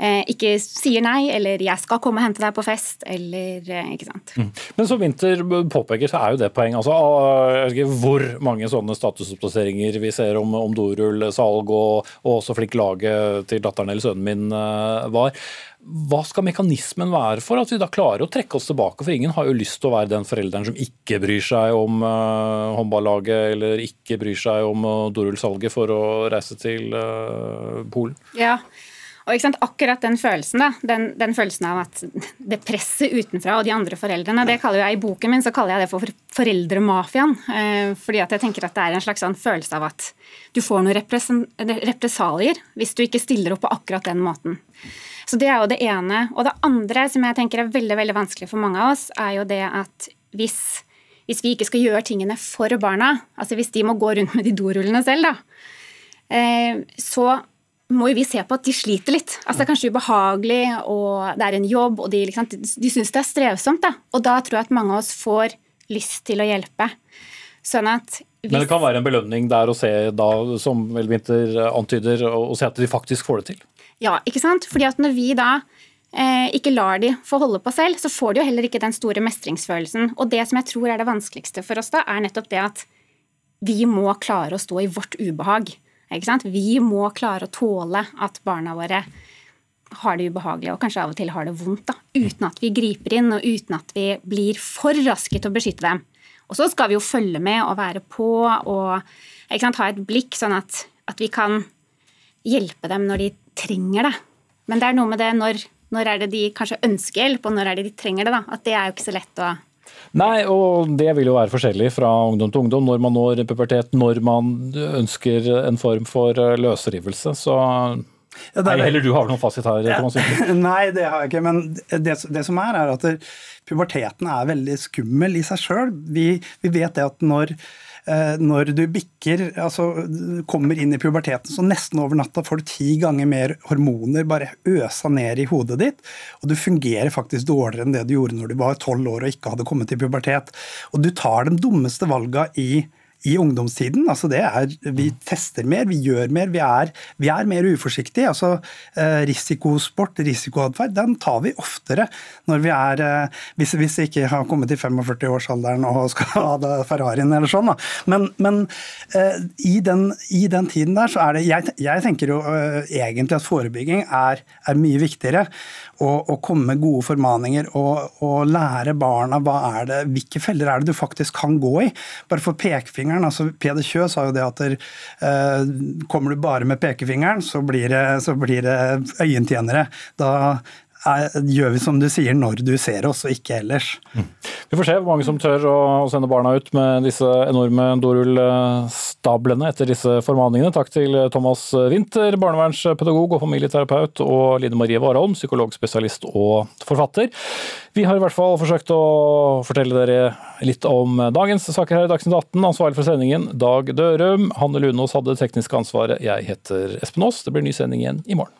ikke 0.00 0.54
sier 0.62 1.02
nei, 1.04 1.28
eller 1.28 1.60
'jeg 1.60 1.78
skal 1.82 2.00
komme 2.00 2.20
og 2.20 2.24
hente 2.24 2.40
deg 2.40 2.54
på 2.56 2.64
fest', 2.64 3.04
eller 3.06 3.60
eh, 3.68 3.92
ikke 3.94 4.08
sant. 4.08 4.34
Men 4.76 4.86
som 4.88 5.00
Winther 5.00 5.42
påpeker, 5.44 6.08
så 6.08 6.20
er 6.20 6.30
jo 6.32 6.40
det 6.40 6.52
poeng. 6.56 6.74
Altså, 6.78 6.94
jeg 7.52 7.64
vet 7.64 7.76
ikke 7.76 7.98
hvor 8.00 8.24
mange 8.40 8.70
sånne 8.72 8.96
statusoppdateringer 8.96 9.98
vi 10.00 10.12
ser 10.14 10.40
om, 10.40 10.54
om 10.54 10.72
dorullsalg, 10.76 11.70
og, 11.70 12.08
og 12.24 12.38
også 12.38 12.56
flink 12.56 12.74
laget 12.74 13.50
til 13.50 13.60
datteren 13.60 13.92
eller 13.92 14.04
sønnen 14.04 14.24
min 14.24 14.48
eh, 14.56 15.10
var. 15.12 15.36
Hva 15.80 16.20
skal 16.28 16.44
mekanismen 16.44 17.08
være 17.08 17.40
for 17.40 17.60
at 17.60 17.70
vi 17.72 17.78
da 17.80 17.86
klarer 17.88 18.26
å 18.26 18.28
trekke 18.28 18.58
oss 18.58 18.68
tilbake? 18.68 19.00
For 19.00 19.14
ingen 19.14 19.32
har 19.32 19.48
jo 19.48 19.56
lyst 19.56 19.78
til 19.80 19.88
å 19.88 19.94
være 19.94 20.10
den 20.12 20.26
forelderen 20.28 20.68
som 20.68 20.76
ikke 20.76 21.20
bryr 21.22 21.40
seg 21.40 21.72
om 21.72 22.04
uh, 22.04 22.76
håndballaget, 22.76 23.54
eller 23.54 23.80
ikke 23.86 24.18
bryr 24.20 24.36
seg 24.36 24.68
om 24.68 24.84
uh, 24.84 25.08
dorullsalget 25.16 25.72
for 25.72 25.92
å 25.94 26.02
reise 26.32 26.58
til 26.60 26.92
uh, 26.92 27.80
Polen. 27.88 28.12
Ja, 28.36 28.58
og 29.28 29.56
akkurat 29.60 30.00
den 30.02 30.16
følelsen, 30.18 30.62
da, 30.62 30.70
den, 30.86 31.10
den 31.20 31.34
følelsen 31.36 31.66
av 31.68 31.82
at 31.84 32.00
det 32.38 32.60
presset 32.64 33.12
utenfra 33.12 33.58
og 33.58 33.66
de 33.66 33.74
andre 33.74 33.98
foreldrene, 34.00 34.46
det 34.48 34.58
kaller 34.62 34.82
jeg 34.82 34.96
i 34.96 35.00
boken 35.02 35.34
min 35.34 35.44
så 35.44 35.52
kaller 35.54 35.76
jeg 35.76 35.84
det 35.84 35.90
for 35.92 36.14
foreldremafiaen. 36.34 37.36
Eh, 37.52 37.92
fordi 38.00 38.22
at 38.24 38.32
jeg 38.34 38.42
tenker 38.46 38.66
at 38.66 38.74
det 38.76 38.86
er 38.86 38.96
en 38.96 39.04
slags 39.04 39.22
sånn 39.24 39.36
følelse 39.38 39.76
av 39.76 39.86
at 39.90 40.08
du 40.56 40.62
får 40.64 40.86
noen 40.86 40.96
represalier 41.92 42.60
hvis 42.80 42.96
du 42.96 43.04
ikke 43.04 43.22
stiller 43.22 43.54
opp 43.54 43.64
på 43.66 43.72
akkurat 43.76 44.08
den 44.08 44.22
måten. 44.24 44.58
Så 45.30 45.38
det 45.38 45.46
er 45.46 45.60
jo 45.60 45.68
det 45.70 45.78
ene. 45.84 46.24
Og 46.34 46.46
det 46.48 46.56
andre 46.66 47.04
som 47.12 47.26
jeg 47.26 47.38
tenker 47.38 47.62
er 47.62 47.74
veldig 47.74 47.98
veldig 48.00 48.16
vanskelig 48.16 48.48
for 48.50 48.62
mange 48.62 48.80
av 48.80 48.94
oss, 48.96 49.10
er 49.14 49.36
jo 49.36 49.46
det 49.46 49.62
at 49.68 50.08
hvis, 50.34 50.56
hvis 51.28 51.44
vi 51.44 51.54
ikke 51.54 51.68
skal 51.68 51.84
gjøre 51.84 52.06
tingene 52.08 52.38
for 52.40 52.72
barna, 52.82 53.12
altså 53.38 53.58
hvis 53.58 53.70
de 53.76 53.84
må 53.86 53.94
gå 54.00 54.16
rundt 54.18 54.34
med 54.34 54.48
de 54.48 54.56
dorullene 54.56 55.04
selv, 55.06 55.28
da, 55.28 55.62
eh, 56.34 56.82
så 56.98 57.36
må 57.90 58.10
jo 58.10 58.18
vi 58.20 58.26
se 58.26 58.42
på 58.46 58.56
at 58.56 58.66
de 58.66 58.74
sliter 58.74 59.16
litt. 59.16 59.36
Altså 59.44 59.60
Det 59.60 59.64
er 59.64 59.70
kanskje 59.72 59.90
ubehagelig, 59.90 60.62
og 60.90 61.38
det 61.40 61.46
er 61.46 61.58
en 61.58 61.68
jobb, 61.68 62.00
og 62.04 62.10
de, 62.12 62.22
liksom, 62.28 62.48
de, 62.50 62.92
syns 62.92 63.12
det 63.12 63.20
er 63.22 63.28
strevsomt. 63.28 63.82
Da. 63.82 63.94
Og 64.14 64.24
da 64.26 64.38
tror 64.46 64.60
jeg 64.60 64.68
at 64.68 64.74
mange 64.74 64.94
av 64.94 65.02
oss 65.02 65.12
får 65.18 65.56
lyst 65.90 66.22
til 66.28 66.42
å 66.42 66.46
hjelpe. 66.46 66.90
Sånn 67.66 67.90
at 67.90 68.22
hvis, 68.40 68.52
Men 68.54 68.62
det 68.62 68.70
kan 68.70 68.80
være 68.80 69.02
en 69.02 69.04
belønning 69.04 69.50
der 69.50 69.68
å 69.68 69.76
se, 69.76 69.90
da, 70.16 70.28
som 70.62 70.86
Elvinter 70.96 71.58
antyder, 71.68 72.24
å 72.24 72.54
se 72.56 72.70
at 72.70 72.78
de 72.78 72.88
faktisk 72.88 73.26
får 73.28 73.42
det 73.42 73.50
til. 73.50 73.66
Ja, 74.00 74.16
ikke 74.24 74.40
sant? 74.40 74.64
Fordi 74.70 74.86
at 74.88 75.02
når 75.02 75.12
vi 75.12 75.26
da 75.36 75.50
eh, 76.14 76.48
ikke 76.56 76.72
lar 76.72 77.02
de 77.02 77.12
få 77.26 77.42
holde 77.42 77.60
på 77.60 77.74
selv, 77.74 78.00
så 78.00 78.08
får 78.08 78.32
de 78.38 78.40
jo 78.40 78.46
heller 78.48 78.64
ikke 78.64 78.80
den 78.80 78.96
store 78.96 79.20
mestringsfølelsen. 79.26 80.14
Og 80.16 80.32
det 80.32 80.46
som 80.48 80.60
jeg 80.60 80.70
tror 80.72 80.88
er 80.88 81.02
det 81.02 81.10
vanskeligste 81.10 81.66
for 81.66 81.82
oss 81.82 81.92
da, 81.92 82.00
er 82.08 82.24
nettopp 82.24 82.48
det 82.48 82.62
at 82.64 82.86
vi 83.60 83.84
må 83.84 84.08
klare 84.22 84.56
å 84.56 84.62
stå 84.62 84.80
i 84.80 84.88
vårt 84.88 85.18
ubehag. 85.20 85.74
Vi 86.10 86.78
må 86.82 87.08
klare 87.14 87.46
å 87.46 87.52
tåle 87.54 88.04
at 88.18 88.40
barna 88.46 88.74
våre 88.74 89.04
har 90.00 90.18
det 90.18 90.28
ubehagelig 90.30 90.72
og 90.72 90.80
kanskje 90.82 91.02
av 91.02 91.12
og 91.12 91.18
til 91.18 91.32
har 91.34 91.46
det 91.46 91.56
vondt, 91.58 91.90
da, 91.90 91.96
uten 92.14 92.46
at 92.46 92.60
vi 92.62 92.70
griper 92.74 93.16
inn 93.16 93.32
og 93.34 93.42
uten 93.46 93.76
at 93.78 93.90
vi 93.96 94.06
blir 94.22 94.58
for 94.62 94.94
raske 95.06 95.38
til 95.38 95.50
å 95.50 95.54
beskytte 95.54 95.86
dem. 95.86 96.04
Og 96.50 96.58
så 96.58 96.66
skal 96.70 96.90
vi 96.90 96.96
jo 96.96 97.02
følge 97.02 97.40
med 97.42 97.62
og 97.62 97.78
være 97.78 98.02
på 98.02 98.28
og 98.46 99.58
sant, 99.58 99.78
ha 99.78 99.90
et 99.90 100.02
blikk, 100.06 100.34
sånn 100.38 100.54
at, 100.54 100.84
at 101.10 101.22
vi 101.22 101.30
kan 101.30 101.60
hjelpe 102.46 102.90
dem 102.90 103.06
når 103.06 103.24
de 103.24 103.30
trenger 103.58 104.08
det. 104.08 104.14
Men 104.70 104.82
det 104.82 104.88
er 104.88 104.98
noe 104.98 105.10
med 105.10 105.22
det 105.22 105.30
når, 105.38 105.62
når 105.94 106.10
er 106.10 106.22
det 106.22 106.30
de 106.34 106.44
kanskje 106.54 106.80
ønsker 106.86 107.22
hjelp, 107.22 107.46
og 107.46 107.54
når 107.54 107.70
er 107.70 107.78
det 107.78 107.86
de 107.90 107.96
trenger 107.98 108.26
det. 108.26 108.34
da, 108.34 108.42
At 108.50 108.66
det 108.66 108.74
er 108.74 108.88
jo 108.88 108.96
ikke 108.96 109.06
så 109.06 109.14
lett 109.14 109.42
å 109.42 109.50
Nei, 110.18 110.42
og 110.50 110.96
det 110.98 111.12
vil 111.18 111.28
jo 111.30 111.36
være 111.36 111.52
forskjellig 111.52 111.92
fra 111.94 112.08
ungdom 112.26 112.50
til 112.50 112.64
ungdom. 112.64 112.88
Når 112.88 113.02
man 113.04 113.14
når 113.14 113.42
pubertet, 113.46 113.92
når 113.94 114.18
man 114.26 114.48
ønsker 114.74 115.46
en 115.62 115.78
form 115.78 116.08
for 116.08 116.34
eh, 116.34 116.56
løsrivelse. 116.58 117.36
Så 117.38 117.54
Ja, 118.54 118.62
Nei, 118.64 118.76
heller 118.80 119.02
du 119.04 119.10
har 119.12 119.26
vel 119.26 119.34
noe 119.34 119.42
fasit 119.42 119.66
her, 119.66 119.84
Ja. 119.86 120.00
Nei, 120.54 120.90
det 120.96 121.04
har 121.06 121.22
jeg 121.22 121.30
ikke. 121.30 121.44
Men 121.44 121.62
det, 121.76 122.16
det 122.30 122.44
som 122.46 122.58
er, 122.62 122.78
er 122.78 122.94
at 122.94 123.06
puberteten 123.68 124.30
er 124.30 124.50
veldig 124.50 124.78
skummel 124.80 125.38
i 125.38 125.44
seg 125.46 125.62
sjøl. 125.62 125.94
Vi, 126.14 126.26
vi 126.62 126.72
vet 126.74 126.96
det 126.98 127.06
at 127.06 127.22
når, 127.22 127.54
når 128.40 128.72
du 128.74 128.82
bikker, 128.90 129.42
altså 129.60 129.88
kommer 130.50 130.78
inn 130.78 130.94
i 130.96 131.00
puberteten, 131.00 131.52
så 131.52 131.64
nesten 131.64 132.00
over 132.02 132.18
natta 132.18 132.42
får 132.46 132.60
du 132.60 132.68
ti 132.70 132.88
ganger 133.02 133.28
mer 133.30 133.56
hormoner 133.68 134.26
bare 134.28 134.52
øsa 134.68 135.10
ned 135.12 135.42
i 135.42 135.48
hodet 135.50 135.78
ditt. 135.80 136.00
Og 136.42 136.50
du 136.50 136.56
fungerer 136.58 137.12
faktisk 137.14 137.48
dårligere 137.50 137.86
enn 137.86 137.94
det 137.96 138.06
du 138.08 138.16
gjorde 138.16 138.38
når 138.38 138.52
du 138.52 138.56
var 138.60 138.80
tolv 138.82 139.06
år 139.10 139.26
og 139.26 139.34
ikke 139.34 139.54
hadde 139.54 139.68
kommet 139.68 139.90
til 139.92 140.00
pubertet. 140.00 140.50
Og 140.94 141.04
du 141.04 141.10
tar 141.16 141.48
de 141.48 141.58
dummeste 141.60 142.08
valga 142.10 142.48
i 142.60 142.86
i 143.28 143.36
ungdomstiden. 143.38 144.08
altså 144.08 144.28
det 144.28 144.40
er, 144.40 144.70
Vi 144.96 145.10
tester 145.26 145.66
mer, 145.68 145.84
vi 145.88 145.98
gjør 146.00 146.30
mer, 146.32 146.48
vi 146.52 146.60
er, 146.64 146.92
vi 147.20 147.28
er 147.28 147.48
mer 147.48 147.66
uforsiktige. 147.68 148.28
altså 148.28 148.58
eh, 148.96 149.26
Risikosport, 149.28 150.18
risikoatferd, 150.24 150.94
den 150.96 151.16
tar 151.20 151.40
vi 151.44 151.52
oftere 151.56 152.08
når 152.48 152.64
vi 152.64 152.72
er 152.74 153.04
eh, 153.04 153.42
hvis, 153.60 153.74
hvis 153.76 153.98
vi 153.98 154.08
ikke 154.08 154.30
har 154.32 154.46
kommet 154.48 154.70
til 154.72 154.80
45-årsalderen 154.80 155.84
og 155.88 156.10
skal 156.14 156.32
ha 156.34 156.56
det 156.62 156.72
Ferrarien 156.88 157.32
eller 157.32 157.50
sånn. 157.50 157.72
da. 157.72 157.76
Men, 158.10 158.30
men 158.40 158.62
eh, 159.14 159.36
i, 159.68 159.78
den, 159.84 160.08
i 160.30 160.46
den 160.50 160.70
tiden 160.70 160.96
der 160.96 161.12
så 161.12 161.26
er 161.26 161.36
det 161.36 161.46
Jeg, 161.50 161.74
jeg 161.80 162.02
tenker 162.04 162.30
jo 162.30 162.40
egentlig 162.40 163.36
at 163.36 163.44
forebygging 163.44 164.04
er, 164.06 164.42
er 164.68 164.80
mye 164.80 165.00
viktigere. 165.02 165.46
Å, 166.00 166.10
og 166.32 166.38
komme 166.44 166.70
med 166.70 166.80
gode 166.80 167.04
formaninger 167.04 167.70
og, 167.76 168.20
og 168.24 168.48
lære 168.48 168.94
barna 168.98 169.40
hva 169.44 169.56
er 169.80 169.88
det, 169.90 170.00
hvilke 170.14 170.40
feller 170.40 170.70
er 170.72 170.80
det 170.80 170.92
du 170.92 170.96
faktisk 170.96 171.36
kan 171.42 171.58
gå 171.60 171.74
i. 171.84 171.88
Bare 172.30 172.44
for 172.44 172.56
pekefingeren. 172.56 173.26
altså 173.28 173.50
Peder 173.60 173.84
Kjø 173.84 174.08
sa 174.08 174.28
jo 174.28 174.36
det 174.36 174.44
at 174.46 174.62
der, 174.62 174.76
eh, 175.20 175.72
kommer 176.08 176.32
du 176.32 176.40
bare 176.40 176.68
med 176.68 176.80
pekefingeren, 176.80 177.44
så 177.44 177.60
blir 177.66 177.92
det, 177.92 178.04
så 178.24 178.36
blir 178.38 178.64
det 178.64 178.78
øyentjenere. 179.20 179.86
Da 180.20 180.30
gjør 181.00 181.72
vi 181.74 181.80
som 181.80 181.98
du 182.00 182.06
sier 182.12 182.36
når 182.36 182.60
du 182.66 182.74
ser 182.80 183.06
oss, 183.08 183.24
og 183.24 183.32
ikke 183.32 183.60
ellers. 183.62 183.94
Vi 184.70 184.78
får 184.78 184.86
se 184.86 184.96
hvor 184.98 185.08
mange 185.08 185.24
som 185.26 185.38
tør 185.40 185.64
å 185.66 185.76
sende 186.12 186.28
barna 186.30 186.52
ut 186.58 186.68
med 186.76 187.06
disse 187.08 187.26
enorme 187.48 187.86
dorullstablene 188.02 189.70
etter 189.72 189.88
disse 189.90 190.18
formaningene. 190.26 190.72
Takk 190.76 190.92
til 190.92 191.16
Thomas 191.32 191.64
Winther, 191.90 192.36
barnevernspedagog 192.40 193.36
og 193.36 193.42
familieterapeut, 193.42 194.22
og 194.24 194.60
Line 194.62 194.78
Marie 194.78 195.00
Warholm, 195.02 195.34
psykologspesialist 195.38 196.28
og 196.30 196.70
forfatter. 196.84 197.32
Vi 197.96 198.04
har 198.06 198.20
i 198.20 198.22
hvert 198.22 198.36
fall 198.36 198.60
forsøkt 198.60 198.92
å 198.94 199.02
fortelle 199.66 199.96
dere 199.96 200.34
litt 200.62 200.84
om 200.86 201.18
dagens 201.34 201.66
saker 201.72 201.96
her 201.96 202.06
i 202.06 202.12
Dagsnytt 202.12 202.36
18. 202.36 202.68
Ansvarlig 202.70 203.00
for 203.00 203.08
sendingen 203.08 203.48
Dag 203.58 203.90
Dørum. 203.96 204.50
Hanne 204.60 204.84
Lunås 204.84 205.16
hadde 205.16 205.32
det 205.32 205.42
tekniske 205.42 205.80
ansvaret. 205.80 206.20
Jeg 206.22 206.46
heter 206.52 207.00
Espen 207.00 207.26
Aas. 207.26 207.42
Det 207.42 207.56
blir 207.56 207.66
ny 207.66 207.74
sending 207.74 208.04
igjen 208.04 208.22
i 208.28 208.38
morgen. 208.38 208.59